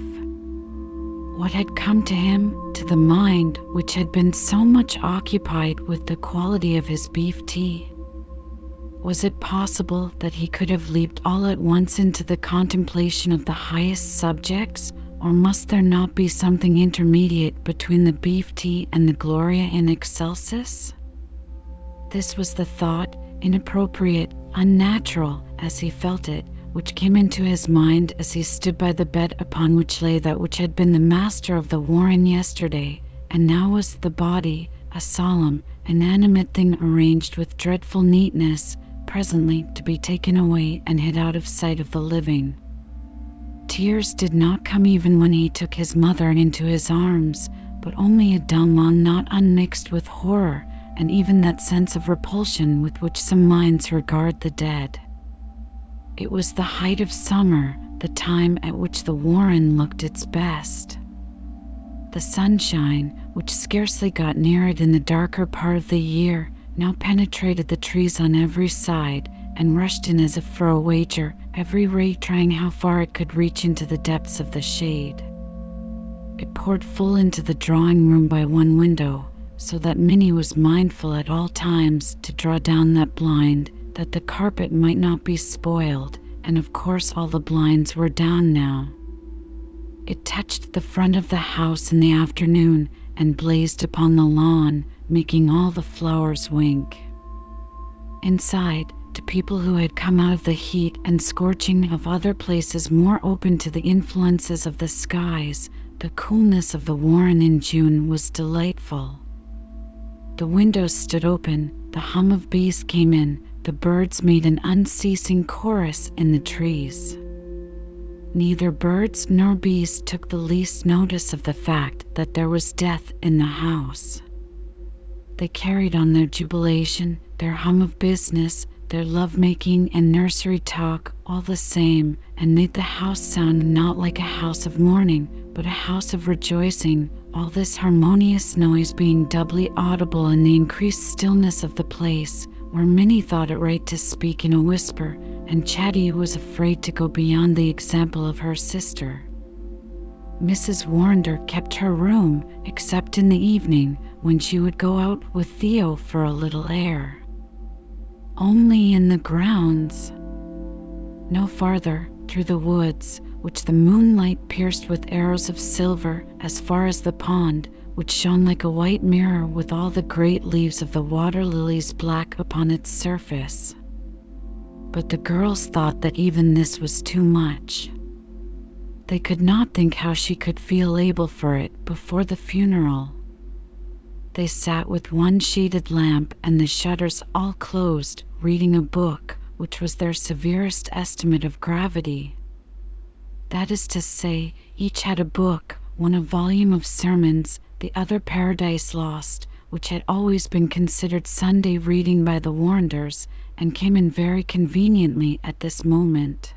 What 1.38 1.52
had 1.52 1.76
come 1.76 2.04
to 2.04 2.14
him, 2.14 2.56
to 2.76 2.86
the 2.86 2.96
mind 2.96 3.60
which 3.74 3.94
had 3.94 4.12
been 4.12 4.32
so 4.32 4.64
much 4.64 4.98
occupied 5.00 5.80
with 5.82 6.06
the 6.06 6.16
quality 6.16 6.78
of 6.78 6.88
his 6.88 7.10
beef 7.10 7.46
tea? 7.46 7.92
Was 9.04 9.26
it 9.26 9.40
possible 9.42 10.12
that 10.20 10.34
he 10.34 10.48
could 10.48 10.70
have 10.70 10.90
leaped 10.90 11.20
all 11.26 11.46
at 11.46 11.60
once 11.60 12.00
into 12.00 12.24
the 12.24 12.38
contemplation 12.38 13.34
of 13.34 13.44
the 13.44 13.52
highest 13.52 14.16
subjects, 14.16 14.94
or 15.20 15.34
must 15.34 15.68
there 15.68 15.82
not 15.82 16.16
be 16.16 16.30
something 16.30 16.78
intermediate 16.78 17.64
between 17.66 18.06
the 18.06 18.14
beef 18.14 18.56
tea 18.56 18.88
and 18.94 19.10
the 19.10 19.14
Gloria 19.14 19.64
in 19.64 19.90
Excelsis? 19.90 20.94
This 22.12 22.38
was 22.38 22.54
the 22.54 22.66
thought, 22.66 23.18
inappropriate 23.42 24.34
unnatural 24.56 25.44
as 25.60 25.80
he 25.80 25.90
felt 25.90 26.30
it, 26.30 26.46
which 26.74 26.96
came 26.96 27.16
into 27.16 27.44
his 27.44 27.68
mind 27.68 28.14
as 28.20 28.32
he 28.32 28.44
stood 28.44 28.78
by 28.78 28.92
the 28.92 29.06
bed 29.06 29.34
upon 29.40 29.76
which 29.76 30.02
lay 30.02 30.20
that 30.20 30.40
which 30.40 30.58
had 30.58 30.76
been 30.76 30.92
the 30.92 31.00
master 31.00 31.56
of 31.56 31.70
the 31.70 31.80
warren 31.80 32.26
yesterday, 32.26 33.02
and 33.32 33.48
now 33.48 33.72
was 33.72 33.96
the 33.96 34.10
body, 34.10 34.70
a 34.92 35.02
solemn, 35.02 35.64
inanimate 35.88 36.54
thing 36.54 36.76
arranged 36.82 37.38
with 37.38 37.58
dreadful 37.58 38.02
neatness, 38.04 38.78
presently 39.08 39.66
to 39.76 39.84
be 39.84 39.98
taken 39.98 40.38
away 40.38 40.82
and 40.86 41.00
hid 41.00 41.18
out 41.18 41.36
of 41.36 41.48
sight 41.48 41.80
of 41.80 41.90
the 41.92 42.02
living. 42.02 42.56
Tears 43.68 44.14
did 44.14 44.34
not 44.34 44.64
come 44.64 44.86
even 44.86 45.20
when 45.20 45.34
he 45.34 45.50
took 45.50 45.74
his 45.74 45.96
mother 45.96 46.30
into 46.30 46.64
his 46.66 46.92
arms, 46.92 47.50
but 47.82 47.94
only 47.98 48.36
a 48.36 48.40
dumb 48.40 48.76
one 48.76 49.02
not 49.02 49.28
unmixed 49.32 49.92
with 49.92 50.08
horror, 50.08 50.66
and 50.98 51.10
even 51.10 51.42
that 51.42 51.62
sense 51.62 51.96
of 51.96 52.10
repulsion 52.10 52.82
with 52.82 53.02
which 53.02 53.18
some 53.18 53.48
minds 53.48 53.92
regard 53.92 54.40
the 54.40 54.52
dead. 54.52 55.00
It 56.18 56.32
was 56.32 56.54
the 56.54 56.62
height 56.62 57.02
of 57.02 57.12
summer, 57.12 57.76
the 58.00 58.08
time 58.10 58.60
at 58.64 58.78
which 58.78 59.04
the 59.04 59.16
Warren 59.16 59.78
looked 59.78 60.04
its 60.04 60.26
best. 60.26 61.00
The 62.12 62.22
sunshine, 62.22 63.20
which 63.34 63.50
scarcely 63.50 64.12
got 64.12 64.38
near 64.38 64.68
it 64.68 64.82
in 64.82 64.92
the 64.92 65.00
darker 65.00 65.46
part 65.48 65.78
of 65.78 65.88
the 65.88 66.00
year, 66.00 66.52
now 66.78 66.94
penetrated 67.00 67.68
the 67.68 67.78
trees 67.78 68.20
on 68.20 68.36
every 68.36 68.68
side 68.68 69.30
and 69.56 69.76
rushed 69.76 70.08
in 70.08 70.20
as 70.20 70.38
if 70.38 70.44
for 70.44 70.68
a 70.68 70.80
wager, 70.80 71.34
every 71.54 71.88
ray 71.88 72.14
trying 72.14 72.52
how 72.52 72.70
far 72.70 73.02
it 73.02 73.14
could 73.14 73.36
reach 73.36 73.66
into 73.66 73.86
the 73.86 73.98
depths 73.98 74.40
of 74.40 74.52
the 74.52 74.62
shade. 74.62 75.24
It 76.38 76.54
poured 76.54 76.84
full 76.84 77.16
into 77.16 77.42
the 77.42 77.54
drawing 77.54 78.10
room 78.10 78.28
by 78.28 78.46
one 78.46 78.78
window, 78.78 79.26
so 79.66 79.80
that 79.80 79.98
Minnie 79.98 80.34
was 80.34 80.58
mindful 80.58 81.14
at 81.14 81.30
all 81.30 81.48
times 81.48 82.18
to 82.24 82.34
draw 82.34 82.58
down 82.60 82.96
that 82.96 83.16
blind 83.16 83.72
that 83.94 84.12
the 84.12 84.20
carpet 84.20 84.74
might 84.74 84.98
not 84.98 85.24
be 85.24 85.38
spoiled, 85.38 86.20
and 86.44 86.58
of 86.58 86.74
course 86.74 87.14
all 87.16 87.28
the 87.28 87.40
blinds 87.40 87.96
were 87.96 88.10
down 88.10 88.52
now. 88.52 88.90
It 90.06 90.26
touched 90.26 90.74
the 90.74 90.82
front 90.82 91.16
of 91.16 91.30
the 91.30 91.38
house 91.38 91.94
in 91.94 92.02
the 92.02 92.12
afternoon 92.12 92.90
and 93.16 93.38
blazed 93.38 93.86
upon 93.86 94.18
the 94.18 94.26
lawn, 94.26 94.84
making 95.08 95.50
all 95.50 95.72
the 95.72 95.82
flowers 95.82 96.52
wink. 96.52 96.98
Inside, 98.22 98.92
to 99.14 99.22
people 99.22 99.60
who 99.60 99.76
had 99.76 99.96
come 99.96 100.20
out 100.20 100.34
of 100.34 100.44
the 100.44 100.52
heat 100.52 100.98
and 101.06 101.22
scorching 101.22 101.90
of 101.94 102.06
other 102.06 102.34
places 102.34 102.92
more 102.92 103.22
open 103.24 103.58
to 103.60 103.72
the 103.72 103.80
influences 103.80 104.66
of 104.66 104.78
the 104.78 104.90
skies, 104.90 105.70
the 106.00 106.10
coolness 106.10 106.74
of 106.74 106.84
the 106.84 106.96
Warren 106.96 107.42
in 107.42 107.62
June 107.62 108.10
was 108.10 108.30
delightful. 108.30 109.20
The 110.36 110.48
windows 110.48 110.96
stood 110.96 111.26
open, 111.26 111.72
the 111.92 112.00
hum 112.00 112.32
of 112.32 112.50
bees 112.50 112.84
came 112.84 113.14
in, 113.14 113.40
the 113.62 113.72
birds 113.72 114.24
made 114.24 114.48
an 114.48 114.60
unceasing 114.64 115.44
chorus 115.44 116.12
in 116.18 116.32
the 116.32 116.40
trees. 116.40 117.16
Neither 118.34 118.72
birds 118.72 119.30
nor 119.30 119.54
bees 119.54 120.02
took 120.02 120.28
the 120.30 120.38
least 120.38 120.88
notice 120.88 121.34
of 121.34 121.44
the 121.44 121.54
fact 121.54 122.06
that 122.16 122.34
there 122.34 122.50
was 122.50 122.74
death 122.74 123.14
in 123.22 123.38
the 123.38 123.44
house. 123.46 124.24
They 125.38 125.50
carried 125.50 125.96
on 125.96 126.14
their 126.14 126.26
jubilation, 126.26 127.20
their 127.38 127.52
hum 127.54 127.84
of 127.84 128.00
business, 128.00 128.66
their 128.90 129.06
love 129.06 129.38
making 129.38 129.90
and 129.94 130.12
nursery 130.12 130.58
talk 130.58 131.14
all 131.28 131.42
the 131.42 131.56
same, 131.56 132.18
and 132.38 132.56
made 132.56 132.74
the 132.74 132.82
house 132.82 133.22
sound 133.22 133.72
not 133.72 134.00
like 134.00 134.18
a 134.18 134.24
house 134.24 134.66
of 134.66 134.80
mourning, 134.80 135.28
but 135.54 135.68
a 135.68 135.70
house 135.70 136.16
of 136.16 136.28
rejoicing, 136.28 137.12
all 137.34 137.50
this 137.50 137.76
harmonious 137.76 138.56
noise 138.58 138.94
being 138.94 139.26
doubly 139.26 139.70
audible 139.76 140.28
in 140.28 140.44
the 140.44 140.56
increased 140.56 141.02
stillness 141.04 141.64
of 141.64 141.74
the 141.76 141.84
place, 141.84 142.48
where 142.72 142.86
Minnie 142.86 143.22
thought 143.22 143.50
it 143.50 143.58
right 143.58 143.84
to 143.88 143.98
speak 143.98 144.46
in 144.46 144.54
a 144.54 144.62
whisper, 144.62 145.18
and 145.48 145.68
Chatty 145.68 146.12
was 146.12 146.36
afraid 146.36 146.84
to 146.84 146.92
go 146.92 147.08
beyond 147.08 147.56
the 147.56 147.70
example 147.70 148.26
of 148.26 148.38
her 148.38 148.54
sister. 148.54 149.24
Mrs. 150.44 150.86
Warrender 150.86 151.38
kept 151.48 151.74
her 151.76 151.94
room, 151.94 152.44
except 152.66 153.18
in 153.18 153.30
the 153.30 153.46
evening, 153.46 153.98
when 154.22 154.38
she 154.38 154.60
would 154.60 154.78
go 154.78 155.00
out 155.00 155.24
with 155.34 155.48
Theo 155.48 155.96
for 155.96 156.24
a 156.24 156.34
little 156.34 156.72
air. 156.72 157.18
Only 158.38 158.94
in 158.94 159.10
the 159.10 159.18
grounds. 159.18 160.12
No 161.32 161.48
farther, 161.48 162.10
through 162.28 162.44
the 162.44 162.58
woods, 162.58 163.22
which 163.44 163.66
the 163.66 163.74
moonlight 163.74 164.48
pierced 164.48 164.88
with 164.88 165.12
arrows 165.12 165.50
of 165.50 165.60
silver 165.60 166.26
as 166.40 166.62
far 166.62 166.88
as 166.88 167.02
the 167.02 167.12
pond, 167.12 167.68
which 167.94 168.10
shone 168.10 168.46
like 168.46 168.64
a 168.64 168.70
white 168.70 169.04
mirror 169.04 169.46
with 169.46 169.74
all 169.74 169.90
the 169.90 170.02
great 170.02 170.46
leaves 170.46 170.82
of 170.82 170.94
the 170.94 171.02
water 171.02 171.44
lilies 171.44 171.92
black 171.92 172.40
upon 172.40 172.72
its 172.72 172.90
surface. 172.90 173.76
But 174.92 175.10
the 175.10 175.18
girls 175.18 175.66
thought 175.66 176.00
that 176.02 176.16
even 176.16 176.54
this 176.54 176.80
was 176.80 177.02
too 177.02 177.22
much. 177.22 177.92
They 179.08 179.20
could 179.20 179.42
not 179.42 179.74
think 179.74 179.94
how 179.94 180.14
she 180.14 180.36
could 180.36 180.58
feel 180.58 180.98
able 180.98 181.28
for 181.28 181.58
it 181.58 181.84
before 181.84 182.24
the 182.24 182.38
funeral. 182.38 183.12
They 184.36 184.48
sat 184.48 184.88
with 184.88 185.12
one 185.12 185.40
sheeted 185.42 185.92
lamp 185.92 186.34
and 186.46 186.62
the 186.62 186.66
shutters 186.66 187.22
all 187.36 187.52
closed, 187.60 188.24
reading 188.40 188.78
a 188.78 188.82
book, 188.82 189.38
which 189.58 189.82
was 189.82 189.96
their 189.96 190.14
severest 190.14 190.88
estimate 190.94 191.44
of 191.44 191.60
gravity. 191.60 192.38
That 193.54 193.70
is 193.70 193.86
to 193.90 194.02
say, 194.02 194.56
each 194.78 195.04
had 195.04 195.20
a 195.20 195.24
book, 195.24 195.78
one 195.96 196.16
a 196.16 196.22
volume 196.22 196.74
of 196.74 196.88
sermons, 196.88 197.60
the 197.82 197.92
other 197.94 198.20
Paradise 198.20 198.96
Lost, 198.96 199.46
which 199.70 199.90
had 199.90 200.04
always 200.08 200.48
been 200.48 200.68
considered 200.68 201.28
Sunday 201.28 201.78
reading 201.78 202.26
by 202.26 202.40
the 202.40 202.52
Warrenders, 202.52 203.28
and 203.56 203.76
came 203.76 203.96
in 203.96 204.10
very 204.10 204.42
conveniently 204.42 205.40
at 205.44 205.60
this 205.60 205.86
moment. 205.86 206.56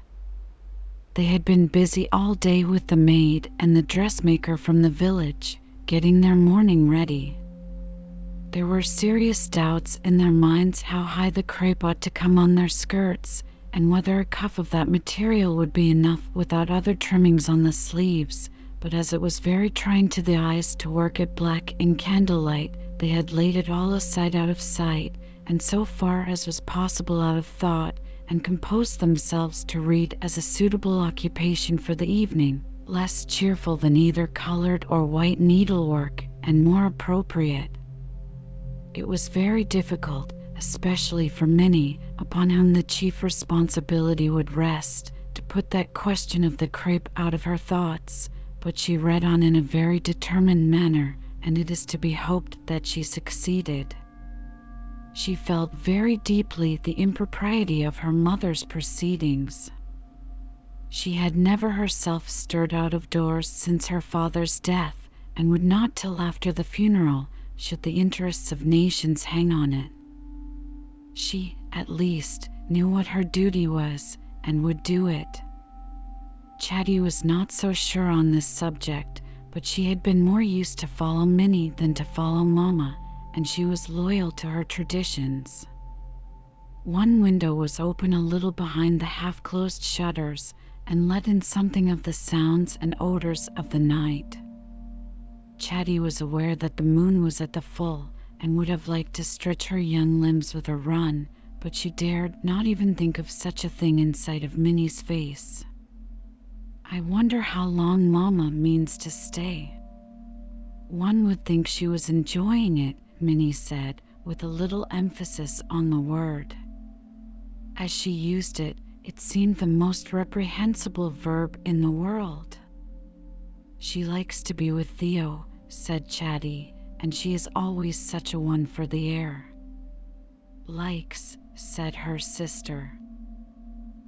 They 1.12 1.24
had 1.26 1.44
been 1.44 1.66
busy 1.66 2.09
all 2.12 2.34
day 2.34 2.64
with 2.64 2.86
the 2.86 2.97
maid 2.97 3.51
and 3.61 3.76
the 3.76 3.82
dressmaker 3.82 4.57
from 4.57 4.80
the 4.80 4.88
village, 4.88 5.61
getting 5.84 6.22
their 6.22 6.34
mourning 6.34 6.88
ready. 6.88 7.36
There 8.53 8.66
were 8.66 8.80
serious 8.80 9.49
doubts 9.49 10.01
in 10.03 10.16
their 10.16 10.32
minds 10.32 10.80
how 10.80 11.03
high 11.03 11.28
the 11.28 11.42
crepe 11.42 11.84
ought 11.84 12.01
to 12.01 12.11
come 12.11 12.38
on 12.38 12.55
their 12.55 12.68
skirts, 12.70 13.42
and 13.76 13.90
whether 13.90 14.18
a 14.18 14.24
cuff 14.24 14.58
of 14.58 14.70
that 14.70 14.88
material 14.88 15.54
would 15.54 15.72
be 15.72 15.90
enough 15.90 16.22
without 16.32 16.70
other 16.70 16.94
trimmings 16.94 17.46
on 17.48 17.62
the 17.62 17.70
sleeves 17.70 18.48
but 18.80 18.94
as 18.94 19.12
it 19.12 19.20
was 19.20 19.38
very 19.38 19.68
trying 19.68 20.08
to 20.08 20.22
the 20.22 20.36
eyes 20.36 20.74
to 20.74 20.88
work 20.88 21.20
it 21.20 21.34
black 21.36 21.74
in 21.78 21.94
candlelight, 21.94 22.74
they 22.98 23.08
had 23.08 23.32
laid 23.32 23.56
it 23.56 23.68
all 23.68 23.92
aside 23.94 24.34
out 24.36 24.48
of 24.48 24.60
sight, 24.60 25.14
and 25.46 25.60
so 25.60 25.84
far 25.84 26.22
as 26.22 26.46
was 26.46 26.60
possible 26.60 27.20
out 27.20 27.36
of 27.36 27.44
thought, 27.46 27.98
and 28.28 28.44
composed 28.44 29.00
themselves 29.00 29.64
to 29.64 29.80
read 29.80 30.16
as 30.22 30.38
a 30.38 30.42
suitable 30.42 30.98
occupation 31.00 31.76
for 31.76 31.94
the 31.94 32.10
evening, 32.10 32.64
less 32.86 33.24
cheerful 33.24 33.76
than 33.76 33.96
either 33.96 34.26
colored 34.26 34.86
or 34.88 35.04
white 35.04 35.40
needlework, 35.40 36.24
and 36.42 36.64
more 36.64 36.86
appropriate. 36.86 37.76
It 38.94 39.06
was 39.06 39.28
very 39.28 39.64
difficult, 39.64 40.32
especially 40.59 41.28
for 41.28 41.46
Minnie, 41.46 42.00
upon 42.18 42.50
whom 42.50 42.72
the 42.72 42.82
chief 42.82 43.22
responsibility 43.22 44.30
would 44.30 44.52
rest, 44.52 45.12
to 45.34 45.42
put 45.42 45.70
that 45.70 45.92
question 45.92 46.44
of 46.44 46.57
the 46.57 46.68
crepe 46.68 47.09
out 47.16 47.34
of 47.34 47.44
her 47.44 47.59
thoughts 47.59 48.30
but 48.66 48.76
she 48.76 48.96
read 48.96 49.22
on 49.22 49.44
in 49.44 49.54
a 49.54 49.61
very 49.61 50.00
determined 50.00 50.68
manner, 50.68 51.16
and 51.40 51.57
it 51.57 51.70
is 51.70 51.86
to 51.86 51.96
be 51.98 52.11
hoped 52.11 52.66
that 52.66 52.84
she 52.84 53.00
succeeded. 53.00 53.94
She 55.12 55.36
felt 55.36 55.72
very 55.72 56.16
deeply 56.16 56.80
the 56.82 56.94
impropriety 56.94 57.84
of 57.84 57.98
her 57.98 58.11
mother's 58.11 58.64
proceedings. 58.64 59.70
She 60.88 61.12
had 61.12 61.36
never 61.36 61.70
herself 61.70 62.28
stirred 62.28 62.74
out 62.74 62.92
of 62.92 63.09
doors 63.09 63.48
since 63.48 63.86
her 63.86 64.00
father's 64.00 64.59
death, 64.59 64.96
and 65.36 65.48
would 65.50 65.62
not 65.62 65.94
till 65.94 66.20
after 66.20 66.50
the 66.50 66.64
funeral, 66.64 67.28
should 67.54 67.82
the 67.84 68.00
interests 68.00 68.50
of 68.50 68.66
nations 68.66 69.22
hang 69.22 69.52
on 69.52 69.72
it. 69.72 69.92
She, 71.18 71.56
at 71.72 71.88
least, 71.88 72.50
knew 72.68 72.90
what 72.90 73.06
her 73.06 73.24
duty 73.24 73.66
was, 73.66 74.18
and 74.44 74.62
would 74.62 74.82
do 74.82 75.06
it. 75.06 75.40
Chatty 76.60 77.00
was 77.00 77.24
not 77.24 77.50
so 77.50 77.72
sure 77.72 78.10
on 78.10 78.32
this 78.32 78.44
subject, 78.44 79.22
but 79.50 79.64
she 79.64 79.84
had 79.86 80.02
been 80.02 80.22
more 80.22 80.42
used 80.42 80.78
to 80.80 80.86
follow 80.86 81.24
Minnie 81.24 81.70
than 81.70 81.94
to 81.94 82.04
follow 82.04 82.44
Mamma, 82.44 82.98
and 83.32 83.48
she 83.48 83.64
was 83.64 83.88
loyal 83.88 84.30
to 84.32 84.46
her 84.48 84.62
traditions. 84.62 85.66
One 86.84 87.22
window 87.22 87.54
was 87.54 87.80
open 87.80 88.12
a 88.12 88.20
little 88.20 88.52
behind 88.52 89.00
the 89.00 89.06
half 89.06 89.42
closed 89.42 89.82
shutters, 89.82 90.52
and 90.86 91.08
let 91.08 91.26
in 91.26 91.40
something 91.40 91.88
of 91.88 92.02
the 92.02 92.12
sounds 92.12 92.76
and 92.82 92.94
odors 93.00 93.48
of 93.56 93.70
the 93.70 93.78
night. 93.78 94.36
Chatty 95.56 95.98
was 95.98 96.20
aware 96.20 96.54
that 96.56 96.76
the 96.76 96.82
moon 96.82 97.22
was 97.22 97.40
at 97.40 97.54
the 97.54 97.62
full, 97.62 98.10
and 98.41 98.57
would 98.57 98.68
have 98.68 98.89
liked 98.89 99.14
to 99.14 99.24
stretch 99.24 99.68
her 99.68 99.78
young 99.78 100.20
limbs 100.20 100.55
with 100.55 100.68
a 100.68 100.76
run, 100.76 101.28
but 101.61 101.74
she 101.74 101.91
dared 101.91 102.45
not 102.45 102.66
even 102.66 102.95
think 102.95 103.18
of 103.18 103.30
such 103.30 103.64
a 103.64 103.68
thing 103.68 103.99
in 103.99 104.14
sight 104.14 104.45
of 104.45 104.59
Minnie's 104.59 105.03
face. 105.03 105.64
I 106.84 107.01
wonder 107.01 107.41
how 107.41 107.66
long 107.66 108.11
Mamma 108.11 108.51
means 108.51 108.99
to 108.99 109.11
stay. 109.11 109.74
One 110.89 111.24
would 111.24 111.45
think 111.45 111.66
she 111.66 111.89
was 111.89 112.09
enjoying 112.09 112.78
it, 112.78 112.97
Minnie 113.20 113.53
said, 113.53 114.01
with 114.24 114.43
a 114.45 114.49
little 114.49 114.87
emphasis 114.91 115.61
on 115.68 115.91
the 115.91 115.99
word. 115.99 116.55
As 117.76 117.91
she 117.91 118.12
used 118.12 118.61
it, 118.61 118.78
it 119.03 119.18
seemed 119.18 119.57
the 119.57 119.66
most 119.66 120.12
reprehensible 120.12 121.11
verb 121.11 121.59
in 121.64 121.80
the 121.80 121.91
world. 121.91 122.57
She 123.78 124.05
likes 124.05 124.45
to 124.45 124.55
be 124.55 124.70
with 124.72 124.91
Theo, 124.91 125.47
said 125.68 126.09
Chatty, 126.09 126.72
and 127.01 127.14
she 127.14 127.34
is 127.34 127.49
always 127.55 127.99
such 127.99 128.34
a 128.34 128.40
one 128.40 128.66
for 128.66 128.86
the 128.86 129.11
air. 129.11 129.44
Likes, 130.66 131.36
said 131.55 131.94
her 131.94 132.18
sister. 132.18 132.92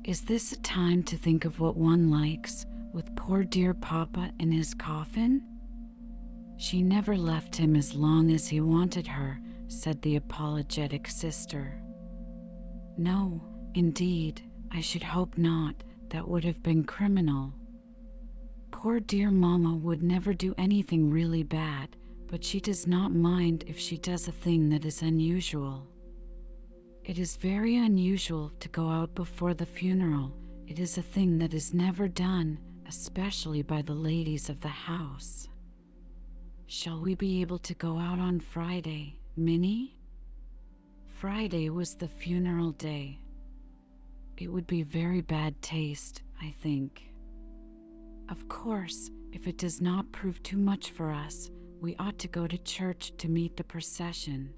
Is 0.05 0.22
this 0.22 0.53
a 0.53 0.61
time 0.61 1.03
to 1.05 1.16
think 1.16 1.45
of 1.45 1.61
what 1.61 1.76
one 1.76 2.11
likes, 2.11 2.66
with 2.93 3.14
poor 3.14 3.45
dear 3.45 3.74
Papa 3.74 4.32
in 4.39 4.51
his 4.51 4.74
coffin? 4.74 5.43
She 6.57 6.82
never 6.82 7.16
left 7.16 7.55
him 7.55 7.76
as 7.76 7.95
long 7.95 8.30
as 8.30 8.49
he 8.49 8.61
wanted 8.61 9.07
her, 9.07 9.41
said 9.68 10.03
the 10.03 10.16
apologetic 10.16 11.07
sister. 11.09 11.80
No, 12.97 13.41
indeed, 13.74 14.43
I 14.70 14.80
should 14.80 15.03
hope 15.03 15.39
not. 15.39 15.84
That 16.09 16.26
would 16.26 16.45
have 16.45 16.62
been 16.62 16.84
criminal. 16.84 17.53
Poor 18.70 18.99
dear 18.99 19.30
Mamma 19.30 19.74
would 19.76 20.03
never 20.03 20.32
do 20.32 20.55
anything 20.57 21.11
really 21.11 21.43
bad, 21.43 21.95
but 22.29 22.45
she 22.45 22.61
does 22.61 22.87
not 22.87 23.12
mind 23.12 23.64
if 23.66 23.79
she 23.79 23.97
does 23.97 24.29
a 24.29 24.33
thing 24.33 24.68
that 24.68 24.85
is 24.85 25.03
unusual. 25.03 25.87
It 27.03 27.18
is 27.18 27.37
very 27.37 27.76
unusual 27.76 28.53
to 28.61 28.68
go 28.68 28.89
out 28.89 29.14
before 29.14 29.55
the 29.55 29.64
funeral. 29.64 30.37
It 30.66 30.79
is 30.79 30.99
a 30.99 31.03
thing 31.03 31.39
that 31.39 31.55
is 31.55 31.72
never 31.72 32.07
done, 32.07 32.59
especially 32.87 33.62
by 33.62 33.81
the 33.81 33.95
ladies 33.95 34.51
of 34.51 34.61
the 34.61 34.68
house. 34.68 35.49
Shall 36.66 37.01
we 37.01 37.14
be 37.14 37.41
able 37.41 37.59
to 37.61 37.74
go 37.74 37.99
out 37.99 38.18
on 38.18 38.41
Friday, 38.41 39.18
Minnie? 39.37 39.99
Friday 41.07 41.70
was 41.70 41.95
the 41.95 42.09
funeral 42.09 42.72
day. 42.72 43.18
It 44.37 44.53
would 44.53 44.66
be 44.66 44.83
very 44.83 45.22
bad 45.22 45.61
taste, 45.62 46.22
I 46.43 46.55
think. 46.62 47.03
Of 48.29 48.49
course, 48.49 49.11
if 49.33 49.49
it 49.49 49.57
does 49.57 49.81
not 49.81 50.12
prove 50.12 50.43
too 50.43 50.59
much 50.59 50.91
for 50.91 51.11
us, 51.11 51.51
we 51.81 51.95
ought 51.97 52.18
to 52.18 52.29
go 52.29 52.47
to 52.47 52.59
church 52.59 53.12
to 53.18 53.29
meet 53.29 53.57
the 53.57 53.62
procession. 53.62 54.53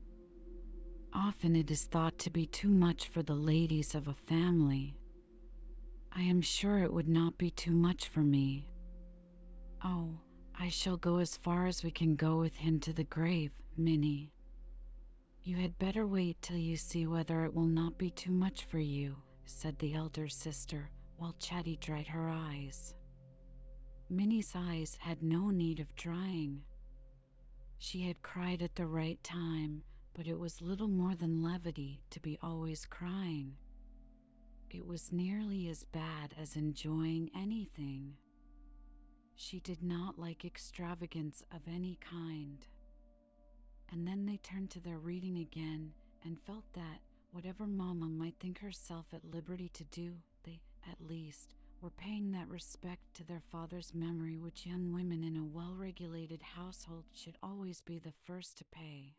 Often 1.12 1.56
it 1.56 1.70
is 1.70 1.84
thought 1.84 2.18
to 2.20 2.30
be 2.30 2.46
too 2.46 2.70
much 2.70 3.08
for 3.08 3.22
the 3.22 3.34
ladies 3.34 3.94
of 3.94 4.08
a 4.08 4.14
family. 4.14 4.96
I 6.12 6.22
am 6.22 6.40
sure 6.40 6.78
it 6.78 6.92
would 6.92 7.08
not 7.08 7.36
be 7.36 7.50
too 7.50 7.72
much 7.72 8.08
for 8.08 8.22
me. 8.22 8.68
Oh, 9.84 10.18
I 10.58 10.68
shall 10.70 10.96
go 10.96 11.18
as 11.18 11.36
far 11.36 11.66
as 11.66 11.84
we 11.84 11.90
can 11.90 12.16
go 12.16 12.38
with 12.38 12.54
him 12.54 12.80
to 12.80 12.92
the 12.92 13.04
grave, 13.04 13.52
Minnie. 13.76 14.32
You 15.42 15.56
had 15.56 15.78
better 15.78 16.06
wait 16.06 16.40
till 16.40 16.58
you 16.58 16.76
see 16.76 17.06
whether 17.06 17.44
it 17.44 17.54
will 17.54 17.66
not 17.66 17.98
be 17.98 18.10
too 18.10 18.32
much 18.32 18.64
for 18.64 18.78
you, 18.78 19.16
said 19.44 19.78
the 19.78 19.94
elder 19.94 20.28
sister, 20.28 20.90
while 21.16 21.34
Chatty 21.38 21.76
dried 21.76 22.06
her 22.06 22.28
eyes. 22.28 22.94
Minnie's 24.08 24.52
eyes 24.54 24.96
had 24.96 25.22
no 25.22 25.50
need 25.50 25.80
of 25.80 25.94
drying. 25.96 26.62
She 27.82 28.02
had 28.02 28.20
cried 28.20 28.60
at 28.60 28.74
the 28.74 28.86
right 28.86 29.20
time, 29.24 29.82
but 30.12 30.26
it 30.26 30.38
was 30.38 30.60
little 30.60 30.86
more 30.86 31.14
than 31.14 31.42
levity 31.42 32.02
to 32.10 32.20
be 32.20 32.38
always 32.42 32.84
crying. 32.84 33.56
It 34.68 34.86
was 34.86 35.10
nearly 35.12 35.66
as 35.68 35.84
bad 35.84 36.34
as 36.36 36.56
enjoying 36.56 37.30
anything. 37.34 38.18
She 39.34 39.60
did 39.60 39.82
not 39.82 40.18
like 40.18 40.44
extravagance 40.44 41.42
of 41.52 41.62
any 41.66 41.96
kind. 42.02 42.66
And 43.90 44.06
then 44.06 44.26
they 44.26 44.36
turned 44.36 44.70
to 44.72 44.80
their 44.80 44.98
reading 44.98 45.38
again 45.38 45.94
and 46.22 46.38
felt 46.38 46.70
that, 46.74 47.00
whatever 47.32 47.66
Mamma 47.66 48.10
might 48.10 48.38
think 48.40 48.58
herself 48.58 49.06
at 49.14 49.24
liberty 49.24 49.70
to 49.70 49.84
do, 49.84 50.12
they, 50.44 50.60
at 50.86 51.00
least, 51.00 51.54
were 51.80 51.90
paying 51.90 52.30
that 52.32 52.48
respect 52.48 53.02
to 53.14 53.24
their 53.24 53.42
father's 53.50 53.94
memory 53.94 54.36
which 54.36 54.66
young 54.66 54.92
women 54.92 55.24
in 55.24 55.36
a 55.36 55.44
well 55.44 55.74
regulated 55.74 56.42
household 56.42 57.04
should 57.14 57.36
always 57.42 57.80
be 57.80 57.98
the 57.98 58.12
first 58.26 58.58
to 58.58 58.64
pay. 58.66 59.14